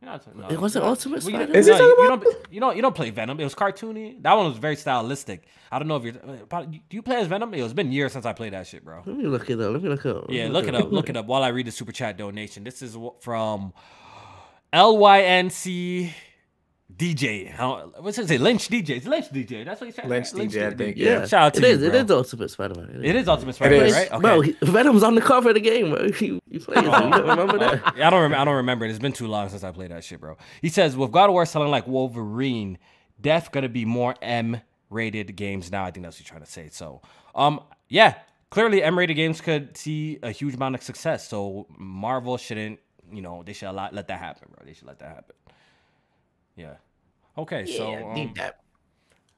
[0.00, 1.56] You're not talking- no, It wasn't you're Ultimate well, you- Spider-Man?
[1.56, 2.36] Is he no, talking you, you about- don't.
[2.52, 2.76] You don't.
[2.76, 3.38] You don't play Venom.
[3.38, 4.20] It was cartoony.
[4.22, 5.44] That one was very stylistic.
[5.70, 6.12] I don't know if you're.
[6.12, 7.54] Do you play as Venom?
[7.54, 9.02] It's been years since I played that shit, bro.
[9.06, 9.72] Let me look it up.
[9.72, 10.24] Let me look it up.
[10.28, 10.90] Yeah, look it up.
[10.90, 12.64] Look it up while I read the super chat donation.
[12.64, 13.72] This is from
[14.72, 16.12] LYNC
[16.96, 17.50] DJ.
[17.50, 18.38] How, what's it say?
[18.38, 18.90] Lynch DJ.
[18.90, 19.64] It's Lynch DJ.
[19.64, 20.08] That's what he said.
[20.08, 21.82] Lynch DJ, I think, Yeah, Shout out to it you, is.
[21.82, 22.00] It bro.
[22.00, 23.00] is Ultimate Spider-Man.
[23.04, 24.10] It is Ultimate Spider-Man, right?
[24.10, 24.20] Okay.
[24.20, 26.10] Bro, he, Venom's on the cover of the game, bro.
[26.12, 26.84] He, he plays it.
[26.84, 27.96] You don't remember that?
[27.96, 28.36] Yeah, I don't remember.
[28.40, 28.90] I don't remember it.
[28.90, 30.36] It's been too long since I played that shit, bro.
[30.60, 32.78] He says with God of War selling like Wolverine,
[33.20, 35.84] Death gonna be more M-rated games now.
[35.84, 36.68] I think that's what he's trying to say.
[36.70, 37.00] So,
[37.34, 38.14] um, yeah,
[38.50, 41.28] clearly M-rated games could see a huge amount of success.
[41.28, 42.80] So Marvel shouldn't,
[43.12, 44.64] you know, they should allow, let that happen, bro.
[44.66, 45.34] They should let that happen.
[46.56, 46.74] Yeah.
[47.36, 48.58] Okay, so um, that.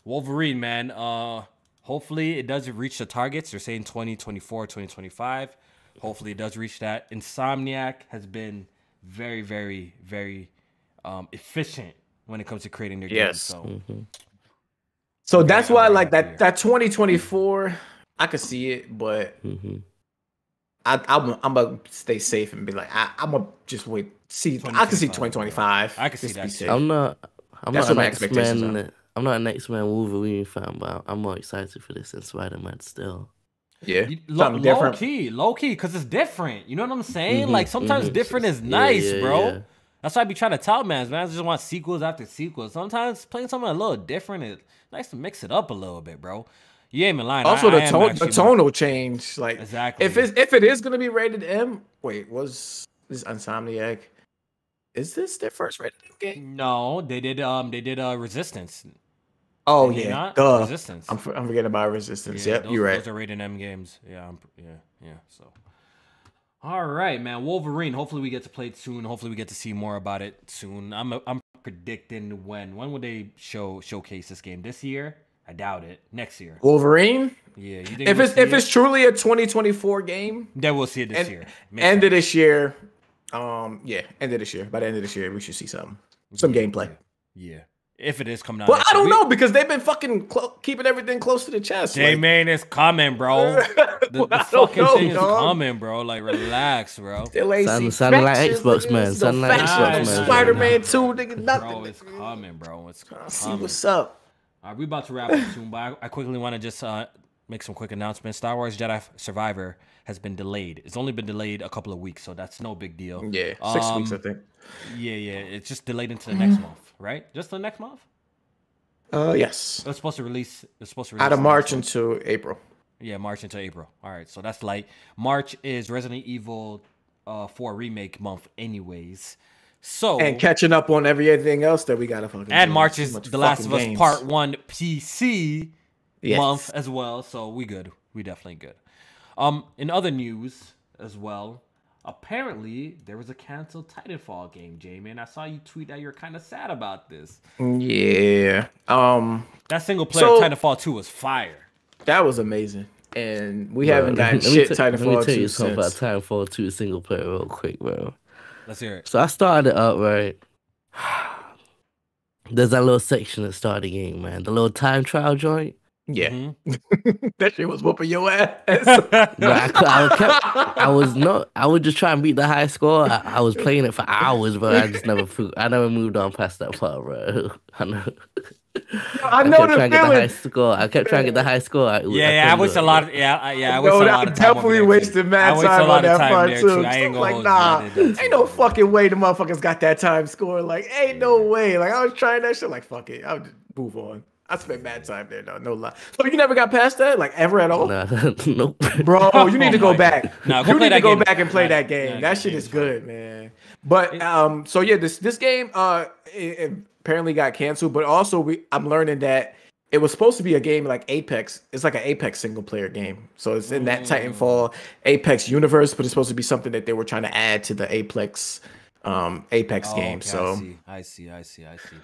[0.05, 0.91] Wolverine, man.
[0.91, 1.45] Uh,
[1.83, 3.51] hopefully it does reach the targets.
[3.51, 5.57] They're saying 2024, 2025.
[6.01, 7.11] Hopefully it does reach that.
[7.11, 8.67] Insomniac has been
[9.05, 10.51] very, very, very
[11.05, 11.95] um, efficient
[12.27, 13.19] when it comes to creating their games.
[13.19, 13.43] Yes.
[13.43, 13.81] So
[15.23, 17.75] So that's why, very like happy that that 2024,
[18.19, 19.77] I could see it, but hmm
[20.87, 24.13] I, I'm I'm gonna stay safe and be like, I, I'm gonna just wait.
[24.35, 25.95] See, I can see 2025.
[25.97, 26.57] I can see just to that be too.
[26.57, 26.69] safe.
[26.71, 27.19] I'm not.
[27.63, 28.93] I'm That's not an what my X expectations Men.
[29.17, 32.59] I'm not an X Men Wolverine fan, but I'm more excited for this than Spider
[32.59, 33.31] Man still.
[33.85, 34.97] Yeah, You- Low, something different.
[34.97, 36.69] key, low key, because it's different.
[36.69, 37.47] You know what I'm saying?
[37.49, 38.13] Mhm, like sometimes mhm.
[38.15, 39.47] different is nice, yeah, bro.
[39.47, 39.59] yeah.
[40.03, 41.27] That's why I be trying to tell man, man.
[41.27, 42.73] I just want sequels after sequels.
[42.73, 44.59] Sometimes playing something a little different is
[44.93, 46.45] nice to mix it up a little bit, bro.
[46.91, 47.47] You ain't even lying.
[47.47, 50.05] Also, I, the I tone, the actually- tonal change, like Exactly.
[50.07, 53.99] if it's if it is gonna be rated M, wait, was this Insomniac?
[54.95, 56.57] Is this their first rated M game?
[56.57, 57.41] No, they did.
[57.41, 58.85] Um, they did uh Resistance.
[59.67, 60.61] Oh Did yeah, duh.
[60.61, 61.07] Resistance.
[61.09, 62.45] I'm, I'm forgetting about Resistance.
[62.47, 62.99] Yeah, yep, those, you're right.
[62.99, 63.99] Those are rated M games.
[64.09, 64.65] Yeah, I'm, yeah,
[65.03, 65.15] yeah.
[65.29, 65.53] So,
[66.63, 67.45] all right, man.
[67.45, 67.95] Wolverine.
[67.95, 69.05] Hopefully, we get to play it soon.
[69.05, 70.93] Hopefully, we get to see more about it soon.
[70.93, 72.77] I'm I'm predicting when.
[72.77, 74.63] When will they show showcase this game?
[74.63, 75.17] This year?
[75.49, 76.01] I doubt it.
[76.13, 76.59] Next year.
[76.63, 77.35] Wolverine.
[77.57, 77.81] Yeah.
[77.81, 78.57] You think If we'll it's if it?
[78.57, 81.47] it's truly a 2024 game, then we'll see it this and, year.
[81.71, 82.75] Makes end of this year,
[83.35, 84.65] um, yeah, end of this year.
[84.65, 85.97] By the end of this year, we should see something,
[86.35, 86.97] some Yeah, gameplay.
[87.35, 87.61] Yeah.
[87.97, 88.69] If it is coming out.
[88.69, 89.17] Well, I don't year.
[89.17, 91.95] know because they've been fucking clo- keeping everything close to the chest.
[91.95, 93.63] J like- Man is coming, bro.
[94.11, 96.03] The, the fucking know, thing is coming, bro.
[96.03, 97.25] Like, relax, bro.
[97.27, 99.07] Still ain't Sound- sounding like Xbox, man.
[99.15, 100.25] Still Sounding like Xbox, man.
[100.27, 101.69] Spider-Man 2, nigga, nothing.
[101.71, 102.89] Bro, it's coming, bro.
[102.89, 104.21] It's I see what's up.
[104.63, 106.85] All right, we about to wrap up soon, but I, I quickly want to just
[106.85, 107.07] uh,
[107.49, 108.39] make some quick announcements.
[108.39, 110.83] Star Wars Jedi Survivor has been delayed.
[110.85, 113.25] It's only been delayed a couple of weeks, so that's no big deal.
[113.33, 114.39] Yeah, six weeks, I Um, think.
[114.97, 115.33] Yeah, yeah.
[115.57, 117.33] It's just delayed into the next month, right?
[117.35, 118.01] Just the next month.
[119.13, 119.81] Uh, yes.
[119.81, 120.65] It was supposed to release.
[120.81, 121.87] It's supposed to release Out of March month.
[121.87, 122.59] into April.
[123.01, 123.89] Yeah, March into April.
[124.03, 124.87] All right, so that's like
[125.17, 126.83] March is Resident Evil
[127.27, 129.37] uh 4 remake month, anyways.
[129.81, 132.53] So And catching up on everything else that we gotta fucking.
[132.53, 132.75] and do.
[132.75, 133.99] March is The Last of fucking Us games.
[133.99, 135.71] Part One PC
[136.23, 136.39] Yes.
[136.39, 137.23] month as well.
[137.23, 137.93] So we good.
[138.15, 138.75] We definitely good.
[139.37, 141.63] Um, in other news as well,
[142.05, 145.19] apparently there was a canceled Titanfall game, J man.
[145.19, 147.41] I saw you tweet that you're kind of sad about this.
[147.59, 148.67] Yeah.
[148.89, 151.67] Um, That single player So- Titanfall 2 was fire.
[152.05, 152.87] that was amazing,
[153.17, 155.49] and we Bro, haven't gotten let me shit ta- Let me Titanfall tell 2 you
[155.49, 155.93] something about.
[155.93, 158.15] Titanfall 2 single player real quick, bro.
[158.67, 159.09] Let's hear it.
[159.09, 160.39] So I started it up, right?
[162.51, 164.43] There's that little section at the start the game, man.
[164.43, 165.77] The little time trial joint.
[166.07, 167.33] Yeah, Mhm.
[167.39, 168.53] that shit was whooping your ass.
[168.69, 170.47] I, I, was kept,
[170.79, 171.51] I was not.
[171.57, 173.05] I would just try and beat the high score.
[173.11, 175.27] I, I was playing it for hours, but I just never.
[175.57, 177.53] I never moved on past that part, bro.
[177.79, 178.05] I know.
[179.23, 180.29] I know kept the trying to get the high feeling.
[180.29, 180.75] score.
[180.75, 181.89] I kept trying to get the high score.
[181.89, 184.03] I, Yeah, yeah, I couldn't wish do a lot of yeah, I, yeah, I No,
[184.03, 184.87] a lot I of time definitely there, too.
[184.89, 186.61] wasted mad time a on that time part too.
[186.61, 186.85] too.
[186.85, 187.51] I ain't like, hold you.
[187.51, 190.61] I nah, ain't too, no fucking way the motherfuckers got that time score.
[190.61, 191.79] Like, ain't no way.
[191.79, 192.69] Like, I was trying that shit.
[192.69, 194.25] Like, fuck it, I'll just move on.
[194.49, 195.59] I spent mad time there, though.
[195.59, 195.95] No lie.
[196.21, 198.05] So you never got past that, like ever at all, Nah,
[198.47, 198.77] nope.
[199.05, 199.31] bro.
[199.35, 200.23] You need to Oh go back.
[200.25, 200.33] God.
[200.47, 201.25] Nah, you need to go game.
[201.25, 202.07] back and play Nah, that game.
[202.07, 203.51] nah, that that shit is good, man.
[203.85, 207.93] But um, so yeah, this this game uh it, it apparently got canceled.
[207.95, 209.55] But also, we I'm learning that
[209.93, 211.63] it was supposed to be a game like Apex.
[211.73, 213.29] It's like an Apex single player game.
[213.37, 214.75] So it's in that Titanfall
[215.07, 217.75] Apex universe, but it's supposed to be something that they were trying to add to
[217.75, 218.61] the Apex
[219.05, 220.19] um Apex Oh, game.
[220.19, 221.97] okay, so I see, I see, I see, I see.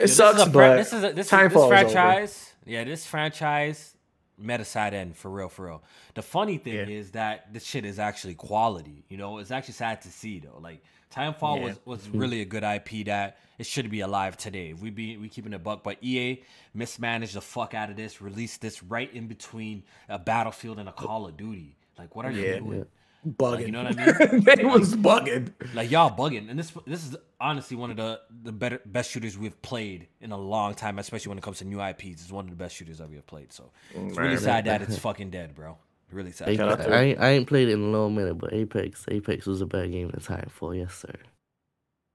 [0.00, 1.68] It sucks, this is a, but this is a, this, is, this is over.
[1.68, 2.54] franchise.
[2.66, 3.94] Yeah, this franchise
[4.38, 5.82] meta side end for real, for real.
[6.14, 6.86] The funny thing Yeah.
[6.86, 9.04] is that this shit is actually quality.
[9.08, 10.58] You know, it's actually sad to see though.
[10.60, 10.82] Like
[11.14, 11.64] Titanfall Yeah.
[11.64, 14.72] was was really a good IP that it should be alive today.
[14.72, 16.42] We be we keeping a buck, but EA
[16.74, 18.20] mismanaged the fuck out of this.
[18.22, 21.76] Released this right in between a Battlefield and a Call of Duty.
[21.98, 22.54] Like, what are Yeah.
[22.54, 22.86] you doing?
[23.26, 23.66] Bugging.
[23.66, 24.40] you know what I mean?
[24.44, 25.52] they was bugging.
[25.74, 29.36] Like y'all bugging, and this this is honestly one of the the better best shooters
[29.36, 32.22] we've played in a long time, especially when it comes to new IPs.
[32.22, 33.52] It's one of the best shooters that we have played.
[33.52, 34.38] So it's really man.
[34.38, 35.76] sad that it's fucking dead, bro.
[36.12, 36.48] Really sad.
[36.48, 39.60] Apex, I, ain't, I ain't played it in a long minute, but Apex, Apex was
[39.60, 41.14] a better game than Titanfall, yes sir.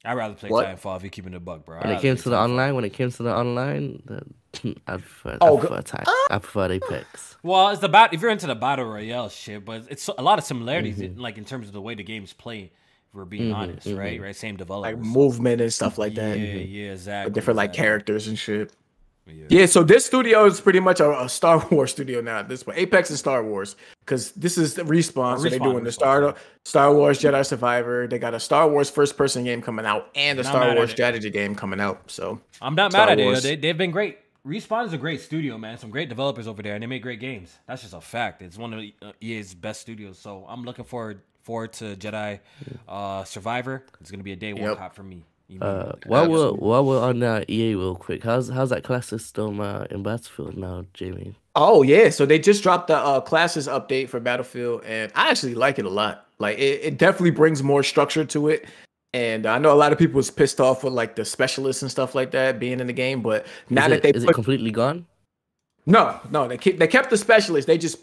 [0.03, 0.67] I'd rather play What?
[0.67, 1.79] Titanfall if you're keeping the buck, bro.
[1.79, 2.39] When it came to the Titanfall.
[2.39, 4.21] online, when it came to the online, the,
[4.87, 7.37] I prefer, Oh, I go- prefer Titan, I prefer Apex.
[7.43, 8.13] Well, it's the bat.
[8.13, 11.03] If you're into the battle royale shit, but it's a lot of similarities, Mm-hmm.
[11.03, 12.71] in, like in terms of the way the games play.
[13.09, 14.19] If we're being honest, right?
[14.19, 14.95] Right, same developers.
[14.95, 16.37] Like movement and stuff like yeah, that.
[16.39, 17.27] yeah, exactly.
[17.29, 18.73] With different like characters and shit.
[19.27, 19.45] Yeah.
[19.49, 22.37] Yeah, so this studio is pretty much a, a Star Wars studio now.
[22.39, 25.33] At this point, Apex and Star Wars, because this is the respawn.
[25.33, 26.33] Oh, so they're Respawn, doing the Star yeah.
[26.63, 28.05] Star Wars Jedi Survivor.
[28.05, 30.91] They got a Star Wars first person game coming out and a Not Star Wars
[30.91, 32.11] strategy game coming out.
[32.11, 33.23] So I'm not Star mad at it.
[33.25, 33.41] Wars.
[33.41, 34.19] They, they've been great.
[34.45, 35.77] Respawn is a great studio, man.
[35.79, 37.57] Some great developers over there, and they make great games.
[37.67, 38.43] That's just a fact.
[38.43, 40.19] It's one of uh, EA's best studios.
[40.19, 42.39] So I'm looking forward forward to Jedi
[42.87, 43.83] uh, Survivor.
[43.99, 44.77] It's gonna be a day one Yep.
[44.77, 45.23] cop for me.
[45.49, 46.01] Uh, immediately.
[46.09, 49.85] while we're while we're on uh, EA real quick, how's how's that class system uh,
[49.89, 51.35] in Battlefield now, Jamie?
[51.55, 55.55] Oh yeah, so they just dropped the uh, classes update for Battlefield, and I actually
[55.55, 56.27] like it a lot.
[56.37, 58.65] Like it, it definitely brings more structure to it.
[59.15, 61.89] And I know a lot of people was pissed off with like the specialists and
[61.89, 64.33] stuff like that being in the game, but now is that they is put it
[64.33, 65.05] completely gone?
[65.85, 67.65] no, no, they keep they kept the specialists.
[67.65, 67.97] They just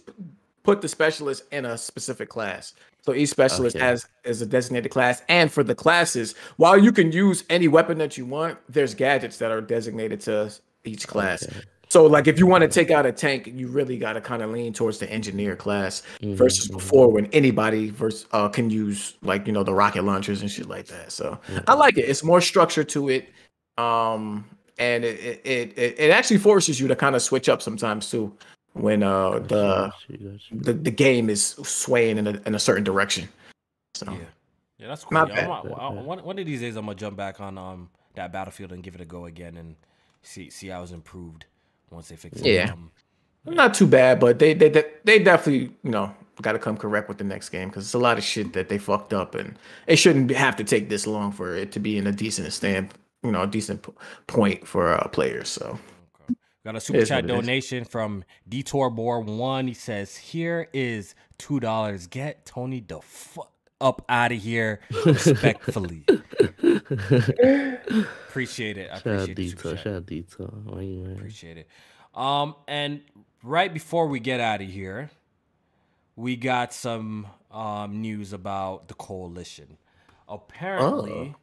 [0.62, 2.72] put the specialist in a specific class.
[3.02, 3.84] So each specialist Okay.
[3.84, 7.98] has is a designated class, and for the classes, while you can use any weapon
[7.98, 10.50] that you want, there's gadgets that are designated to
[10.84, 11.42] each class.
[11.42, 11.60] Okay.
[11.92, 14.40] So like if you want to take out a tank, you really got to kind
[14.40, 16.72] of lean towards the engineer class versus Mhm.
[16.78, 20.68] before when anybody versus uh, can use like you know the rocket launchers and shit
[20.70, 21.12] like that.
[21.12, 21.38] So
[21.68, 22.08] I like it.
[22.08, 23.28] It's more structure to it,
[23.76, 24.48] um,
[24.78, 28.08] and it it, it it it actually forces you to kind of switch up sometimes
[28.10, 28.32] too
[28.72, 30.60] when uh the Got you, got you.
[30.62, 33.28] the, the game is swaying in a in a certain direction.
[33.96, 34.18] So Yeah,
[34.78, 35.12] yeah, that's cool.
[35.18, 35.48] Not Yeah, I bad.
[35.50, 36.04] want- Not I- bad.
[36.06, 38.94] one, one of these days, I'm gonna jump back on um that battlefield and give
[38.94, 39.76] it a go again and
[40.22, 41.44] see see how it's improved
[41.92, 42.46] once they fix it.
[42.46, 42.72] Yeah.
[42.72, 42.90] Um,
[43.44, 47.08] not too bad, but they they they, they definitely you know got to come correct
[47.08, 49.56] with the next game because it's a lot of shit that they fucked up and
[49.86, 52.92] it shouldn't have to take this long for it to be in a decent stand
[53.22, 53.92] you know a decent p-
[54.26, 55.48] point for uh, players.
[55.48, 55.78] So
[56.64, 57.46] Got a super chat what it is.
[57.46, 59.66] donation from Detour Bor One.
[59.66, 62.06] He says, "Here is two dollars.
[62.06, 63.51] Get Tony the fuck
[63.82, 66.04] up out of here, respectfully."
[68.28, 68.90] appreciate it.
[68.92, 69.74] I appreciate the super Detour.
[69.74, 69.84] chat.
[69.84, 70.46] Shout out Detour.
[70.64, 71.12] Why you man?
[71.16, 71.68] Appreciate it.
[72.14, 73.00] Um, and
[73.42, 75.10] right before we get out of here,
[76.16, 79.76] we got some um news about the coalition.
[80.28, 81.36] Apparently, Oh.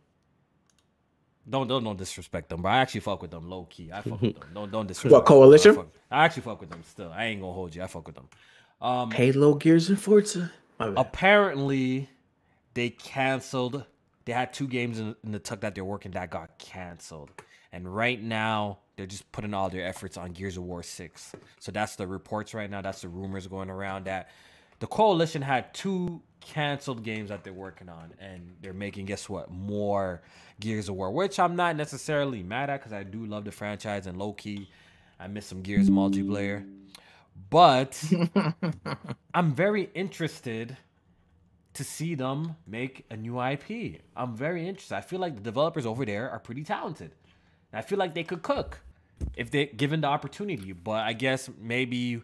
[1.50, 3.92] don't don't don't disrespect them, but I actually fuck with them low key.
[3.92, 4.50] I fuck with them.
[4.54, 5.12] Don't don't disrespect.
[5.12, 5.86] What, them, I Coalition?
[6.12, 7.12] I, actually fuck with them still.
[7.12, 7.84] I ain't gonna hold you.
[7.84, 8.30] I fuck with them.
[8.82, 10.52] Um, Halo, Gears, and Forza.
[10.80, 12.10] Apparently
[12.74, 13.86] they canceled
[14.26, 17.32] they had two games in, in the tuck that they're working that got canceled.
[17.72, 21.72] And right now they're just putting all their efforts on gears of war 6 so
[21.72, 24.30] that's the reports right now that's the rumors going around that
[24.80, 29.50] the coalition had two canceled games that they're working on and they're making guess what
[29.52, 30.22] more
[30.60, 34.06] gears of war which i'm not necessarily mad at because i do love the franchise
[34.06, 34.70] and low-key
[35.20, 36.66] i miss some gears multiplayer.
[37.50, 38.04] But
[39.34, 40.78] I'm very interested
[41.80, 44.02] to see them make a new IP.
[44.14, 44.96] I'm very interested.
[44.96, 47.12] I feel like the developers over there are pretty talented.
[47.72, 48.82] And I feel like they could cook
[49.38, 50.74] if they given the opportunity.
[50.74, 52.22] But I guess maybe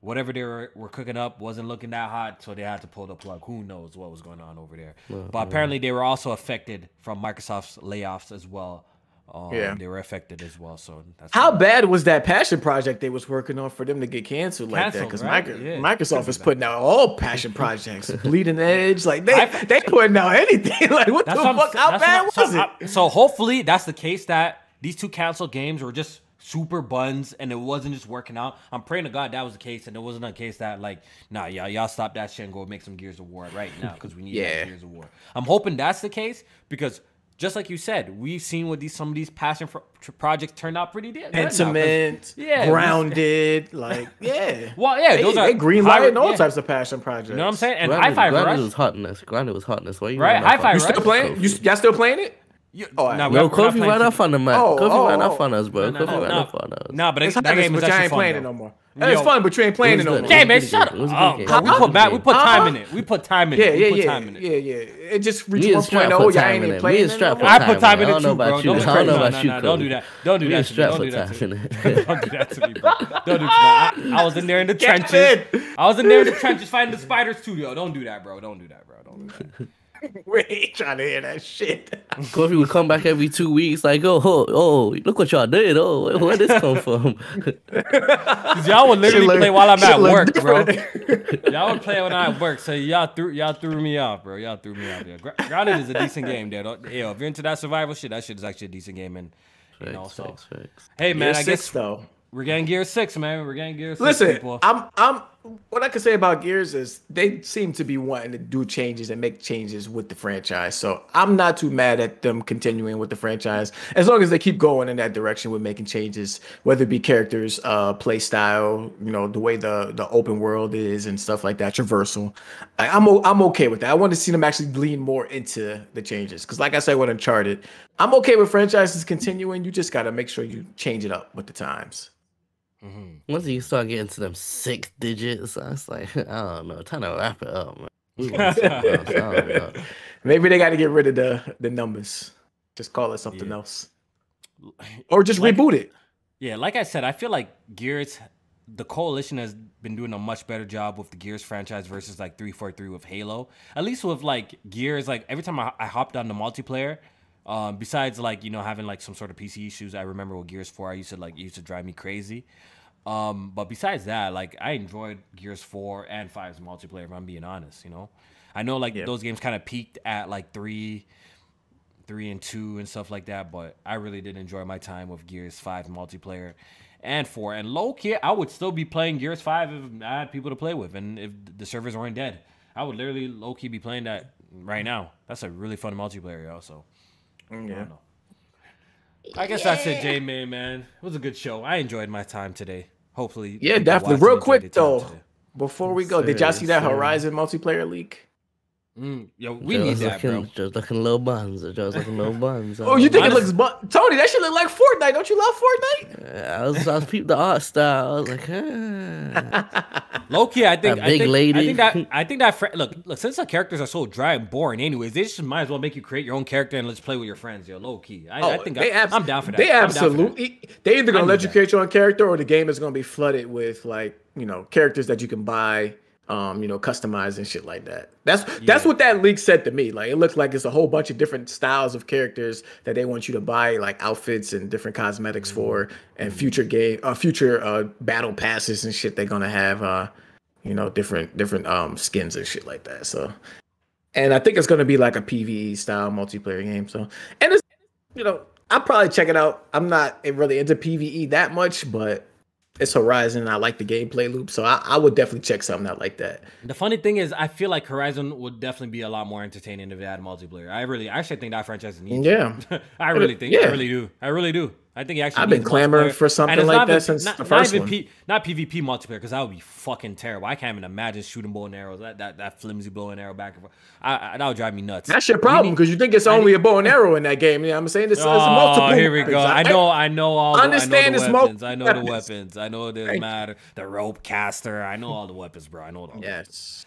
[0.00, 3.06] whatever they were, were cooking up wasn't looking that hot, so they had to pull
[3.06, 3.44] the plug.
[3.44, 4.94] Who knows what was going on over there?
[5.30, 8.86] but apparently they were also affected from Microsoft's layoffs as well.
[9.32, 9.74] Um, Yeah.
[9.74, 10.76] they were affected as well.
[10.78, 14.06] So that's How bad was that passion project they was working on for them to
[14.06, 15.04] get canceled like that?
[15.04, 15.46] Because right?
[15.46, 15.76] Yeah.
[15.78, 20.34] Microsoft is putting out all passion projects, Bleeding Edge, like they I- they putting out
[20.36, 20.90] anything.
[20.90, 21.74] like what the fuck?
[21.74, 22.70] How bad what- was so, it?
[22.82, 27.32] I- so hopefully that's the case that these two canceled games were just super buns
[27.32, 28.56] and it wasn't just working out.
[28.70, 31.00] I'm praying to God that was the case and it wasn't a case that like,
[31.28, 33.94] nah, y'all, y'all stop that shit and go make some Gears of War right now
[33.94, 34.64] because we need Yeah.
[34.66, 35.06] Gears of War.
[35.34, 37.00] I'm hoping that's the case because
[37.38, 40.52] just like you said, we've seen what these some of these passion pro- tr- projects
[40.58, 41.32] turned out pretty good.
[41.32, 44.72] now, 'cause- Pentiment, Yeah, grounded, like yeah.
[44.76, 46.36] Well, yeah, they, those are they green high- lighting all yeah.
[46.36, 47.30] types of passion projects.
[47.30, 47.76] You know what I'm saying?
[47.78, 48.58] And Granted, Hi-Fi granted Rush.
[48.60, 49.22] was hotness.
[49.26, 50.00] Granted was hotness.
[50.00, 51.40] Why you Right, running off You still playing?
[51.42, 52.38] You y'all still playing it?
[52.72, 54.38] You, Oh, nah, I- we- No, we're not Kofi playing ran too- off on the
[54.38, 54.60] map.
[54.60, 55.30] Oh, Kofi oh, ran oh.
[55.32, 55.90] off on us, bro.
[55.90, 56.38] No, no, Kofi no, ran no.
[56.38, 56.86] off on us.
[56.92, 58.16] Nah, but it, It's that hotness, game was but y'all actually ain't fun.
[58.18, 58.38] playing though.
[58.38, 58.74] it no more.
[58.98, 59.24] It's Yo.
[59.24, 60.20] fun, but you ain't playing It it no more.
[60.22, 60.26] good.
[60.32, 60.98] Okay, man, shut game.
[60.98, 61.36] It was a up.
[61.36, 62.44] good Oh, we put back, we put Uh-huh.
[62.46, 62.92] time in it.
[62.92, 63.78] We put time in Yeah, it.
[63.78, 64.42] yeah, we put yeah, time in it.
[64.42, 64.74] yeah, yeah.
[65.14, 66.12] It just reached one Strap point.
[66.14, 67.44] Oh, y'all ain't even playing it Strap no?
[67.44, 68.12] I put time in in it.
[68.12, 68.62] it I don't too, bro.
[68.62, 70.04] Don't I don't know about you, Don't do that.
[70.24, 70.74] Don't do that and to me.
[70.74, 72.04] Strap Don't do that to me.
[72.06, 72.90] Don't do that to me, bro.
[73.26, 73.94] Don't do that.
[73.98, 75.46] I, I was in there in the trenches.
[75.76, 77.74] I was in there in the trenches fighting the spider studio.
[77.74, 78.40] Don't do that, bro.
[78.40, 78.96] Don't do that, bro.
[79.04, 79.68] Don't do that.
[80.26, 81.90] We ain't trying to hear that shit.
[82.10, 85.76] Kofi would come back every two weeks, like, oh, oh, oh look what y'all did.
[85.76, 87.14] Oh, where, where this come from?
[87.14, 90.64] 'Cause y'all would literally look- play while I'm at look work, bro.
[91.52, 92.58] Y'all would play when I'm at work.
[92.58, 94.36] So y'all threw y'all threw me off, bro.
[94.36, 95.04] Y'all threw me off.
[95.06, 95.16] Yeah.
[95.18, 96.64] Gra- Grounded is a decent game, dude.
[96.64, 99.16] Don't- Yo, if you're into that survival shit, that shit is actually a decent game.
[99.16, 99.30] And
[99.80, 100.90] you know, Facts, so facts, facts.
[100.98, 102.06] hey, man, Gear I six, guess though.
[102.32, 103.46] we're getting Gear Six, man.
[103.46, 104.00] We're getting Gear Six.
[104.00, 104.58] Listen, people.
[104.62, 105.22] I'm I'm
[105.70, 109.10] what I can say about Gears is they seem to be wanting to do changes
[109.10, 110.74] and make changes with the franchise.
[110.74, 114.38] So I'm not too mad at them continuing with the franchise as long as they
[114.38, 118.90] keep going in that direction with making changes, whether it be characters, uh, play style,
[119.04, 122.34] you know, the way the the open world is and stuff like that, traversal.
[122.78, 123.90] I, I'm o- I'm okay with that.
[123.90, 126.94] I want to see them actually lean more into the changes because, like I said,
[126.94, 127.66] with Uncharted,
[127.98, 129.64] I'm okay with franchises continuing.
[129.64, 132.10] You just got to make sure you change it up with the times.
[132.84, 133.20] Mhm.
[133.28, 137.02] Once you start getting to them six digits, I was like, I don't know, time
[137.02, 137.88] to wrap it up, man.
[138.18, 139.72] We want something else, I don't know.
[140.24, 142.32] Maybe they got to get rid of the the numbers.
[142.74, 143.54] Just call it something Yeah.
[143.56, 143.88] else,
[145.10, 145.92] or just Like- reboot it.
[146.38, 148.18] Yeah, like I said, I feel like Gears,
[148.68, 152.36] the coalition has been doing a much better job with the Gears franchise versus like
[152.36, 153.48] 343 with Halo.
[153.74, 156.98] At least with like Gears, like every time I, I hopped on the multiplayer,
[157.46, 160.48] um, besides like, you know, having like some sort of PC issues, I remember with
[160.48, 162.44] Gears 4, I used to like, used to drive me crazy.
[163.06, 167.04] Um, but besides that, like I enjoyed Gears Four and 5's multiplayer.
[167.04, 168.08] If I'm being honest, you know,
[168.54, 171.06] I know like those games kind of peaked at like three,
[172.08, 173.52] three and two and stuff like that.
[173.52, 176.54] But I really did enjoy my time with Gears Five multiplayer
[177.00, 177.54] and four.
[177.54, 180.56] And low key, I would still be playing Gears Five if I had people to
[180.56, 182.40] play with, and if the servers weren't dead,
[182.74, 185.12] I would literally low key be playing that right now.
[185.28, 186.84] That's a really fun multiplayer, yo.
[187.50, 187.74] Mm, so I Yeah.
[187.80, 187.98] don't know.
[189.36, 190.80] I guess that's it, J Main, man.
[190.80, 191.62] It was a good show.
[191.64, 192.88] I enjoyed my time today.
[193.12, 194.24] Hopefully, Yeah, definitely.
[194.26, 195.20] Real quick though, today.
[195.56, 196.82] before we go, Yes, did y'all see that.
[196.82, 198.25] Horizon multiplayer leak?
[198.98, 200.50] Mm, yo, we need that, looking, bro.
[200.54, 201.60] Joe's looking little buns.
[201.74, 202.80] Joe's looking little buns.
[202.80, 204.16] Oh, you think it looks bu- Tony?
[204.16, 205.12] That should look like Fortnite.
[205.12, 206.44] Don't you love Fortnite?
[206.50, 208.16] I was, I was peeped the art style.
[208.16, 210.02] I was like, huh.
[210.30, 212.66] Low key, I think That I big think, I think that I think that fr-
[212.74, 215.68] look look since the characters are so dry and boring, anyways, they just might as
[215.68, 217.76] well make you create your own character and let's play with your friends, yo.
[217.78, 219.58] Low key, I, I think I, abs- I'm down for that.
[219.58, 220.04] They I'm down for that.
[220.06, 220.62] absolutely.
[220.82, 221.52] They either gonna let you that.
[221.52, 224.64] create your own character, or the game is gonna be flooded with like you know
[224.64, 225.94] characters that you can buy,
[226.28, 228.10] um, you know, customize and shit like that.
[228.24, 229.92] That's that's what that leak said to me.
[229.92, 233.04] Like it looks like it's a whole bunch of different styles of characters that they
[233.04, 237.62] want you to buy, like outfits and different cosmetics for, and future game, uh, future
[237.62, 239.14] uh, battle passes and shit.
[239.14, 240.08] They're gonna have, uh,
[240.64, 243.06] you know, different different um skins and shit like that.
[243.06, 243.32] So.
[244.14, 246.88] And I think it's going to be like a PVE style multiplayer game.
[246.88, 247.06] So,
[247.42, 247.60] and it's
[248.14, 248.40] you know,
[248.70, 249.66] I'll probably check it out.
[249.72, 252.26] I'm not really into PVE that much, but
[252.80, 253.42] it's Horizon.
[253.42, 256.18] And I like the gameplay loop, so I, I would definitely check something out like
[256.18, 256.42] that.
[256.64, 259.90] The funny thing is, I feel like Horizon would definitely be a lot more entertaining
[259.90, 260.70] if it had multiplayer.
[260.70, 262.26] I really, I actually think that franchise needs.
[262.26, 262.58] Yeah.
[263.00, 263.52] I really think.
[263.52, 263.60] Yeah.
[263.60, 264.10] I really do.
[264.20, 264.72] I really do.
[264.98, 265.42] I think it actually.
[265.42, 267.90] I've been clamoring for something like not that since not, the not first even one.
[267.90, 270.46] P, not PvP multiplayer because that would be fucking terrible.
[270.46, 272.00] I can't even imagine shooting bow and arrows.
[272.00, 273.72] That that, that flimsy bow and arrow back and forth.
[274.00, 275.06] I, I, that would drive me nuts.
[275.10, 277.62] That's your problem because you think it's only a bow and arrow in that game.
[277.62, 278.92] Yeah, I'm saying this is Oh, multiple.
[278.94, 279.38] here we go.
[279.38, 280.56] I know, I know all.
[280.56, 281.62] The, understand I know the weapons.
[281.62, 282.10] I know the weapons.
[282.10, 282.56] weapons.
[282.56, 283.20] I know you.
[283.20, 283.56] matter.
[283.74, 284.82] The rope caster.
[284.82, 285.82] I know all the weapons, bro.
[285.84, 286.20] I know all.
[286.22, 286.86] Yes.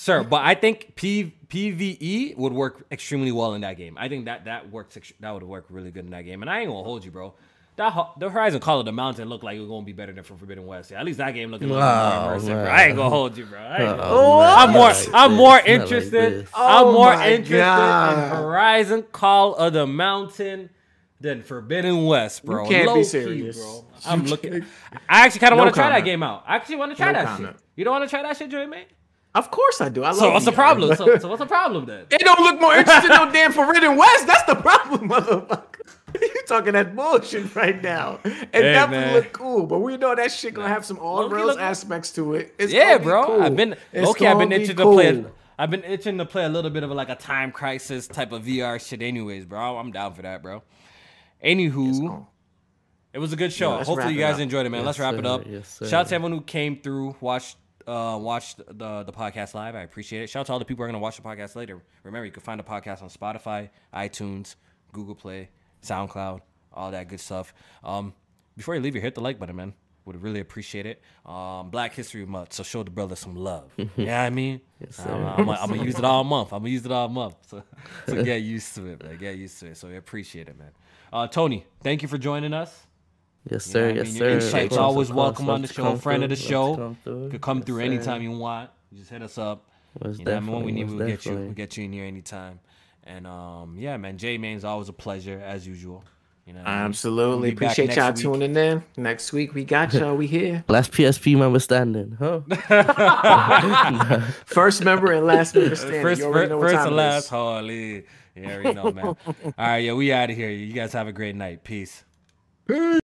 [0.00, 3.98] Sir, but I think P- PVE would work extremely well in that game.
[3.98, 4.96] I think that that works.
[5.20, 6.40] That would work really good in that game.
[6.40, 7.34] And I ain't gonna hold you, bro.
[7.76, 10.24] That the Horizon Call of the Mountain looked like it was gonna be better than
[10.24, 10.90] from Forbidden West.
[10.90, 12.64] Yeah, at least that game looked a little Oh, more immersive, bro.
[12.64, 13.58] I ain't gonna hold you, bro.
[13.60, 14.42] I ain't gonna Oh, more.
[14.44, 16.32] I'm more not like interested.
[16.32, 16.50] this.
[16.54, 18.12] I'm Oh more interested God.
[18.32, 20.70] in Horizon Call of the Mountain
[21.20, 22.62] than Forbidden West, bro.
[22.64, 23.58] You can't be Low key, serious.
[23.58, 23.84] bro.
[24.06, 24.64] I'm looking.
[25.10, 26.44] I actually kind of No want to try that game out.
[26.46, 27.56] I actually want to try No that comment.
[27.56, 27.62] shit.
[27.76, 28.84] You don't want to try that shit, Joey, man?
[29.34, 30.02] Of course I do.
[30.02, 30.96] I love So what's the problem?
[30.96, 32.06] So, so what's the problem then?
[32.10, 34.26] It don't look more interesting than damn Forbidden West.
[34.26, 35.64] That's the problem, motherfucker.
[36.20, 38.18] you talking that bullshit right now.
[38.24, 42.10] It Hey, definitely look cool, but we know that shit gonna have some all aspects
[42.12, 42.54] to it.
[42.58, 43.24] It's Yeah, bro.
[43.26, 43.42] cool.
[43.42, 44.26] I've been It's okay.
[44.26, 45.24] I've been itching to play.
[45.58, 48.44] I've been itching to play a little bit of like a time crisis type of
[48.44, 49.76] VR shit, anyways, bro.
[49.78, 50.62] I'm down for that, bro.
[51.44, 52.26] Anywho,
[53.12, 53.76] it was a good show.
[53.78, 54.80] Yeah, Hopefully, you guys enjoyed it, man.
[54.80, 55.42] Yes, let's wrap it up.
[55.46, 59.74] Yes, Shout out to everyone who came through, watched, uh, watched the the podcast live.
[59.74, 60.30] I appreciate it.
[60.30, 61.82] Shout out to all the people who are gonna watch the podcast later.
[62.04, 64.56] Remember, you can find the podcast on Spotify, iTunes,
[64.92, 65.48] Google Play,
[65.82, 66.40] SoundCloud,
[66.72, 67.54] all that good stuff.
[67.82, 68.14] Um,
[68.56, 69.74] before you leave, here, hit the like button, man.
[70.06, 71.02] Would really appreciate it.
[71.26, 73.70] Um, Black History Month, so show the brother some love.
[73.76, 75.10] yeah, you know I mean, sir.
[75.10, 76.52] I'm, I'm, gonna use it all month.
[76.52, 77.36] I'm gonna use it all month.
[77.46, 77.62] So,
[78.06, 79.18] so get used to it, man.
[79.18, 79.76] Get used to it.
[79.76, 80.70] So we appreciate it, man.
[81.12, 82.86] Uh, Tony, thank you for joining us.
[83.48, 83.88] Yes, You know sir.
[83.88, 84.14] I yes, mean?
[84.16, 84.24] sir.
[84.24, 85.16] Your insights always course.
[85.16, 85.82] welcome on the Love show.
[85.84, 86.76] come Friend of the through, show.
[86.76, 87.30] come through.
[87.30, 87.80] Could come Yes, through sir.
[87.82, 88.70] anytime you want.
[88.92, 89.66] You just hit us up.
[90.04, 90.52] Most You know, I mean?
[90.52, 91.34] when we need, we'll most get you.
[91.36, 92.60] We'll get you in here anytime.
[93.04, 96.04] And um, yeah, man, J Main's always a pleasure as usual.
[96.46, 96.84] You know, what I mean?
[96.86, 97.48] Absolutely.
[97.50, 98.22] We'll Appreciate y'all week.
[98.22, 98.82] tuning in.
[98.96, 100.16] Next week we got y'all.
[100.16, 100.64] We here.
[100.68, 102.40] Last PSP member standing, huh?
[104.46, 106.02] First member and last member standing.
[106.02, 107.24] First, you first, know what first time and it last.
[107.24, 107.30] is.
[107.30, 107.94] Holy,
[108.34, 109.04] you already know, man.
[109.06, 109.16] All
[109.58, 110.50] right, yeah, we out of here.
[110.50, 111.64] You guys have a great night.
[111.64, 112.04] Peace.
[112.66, 112.78] Peace.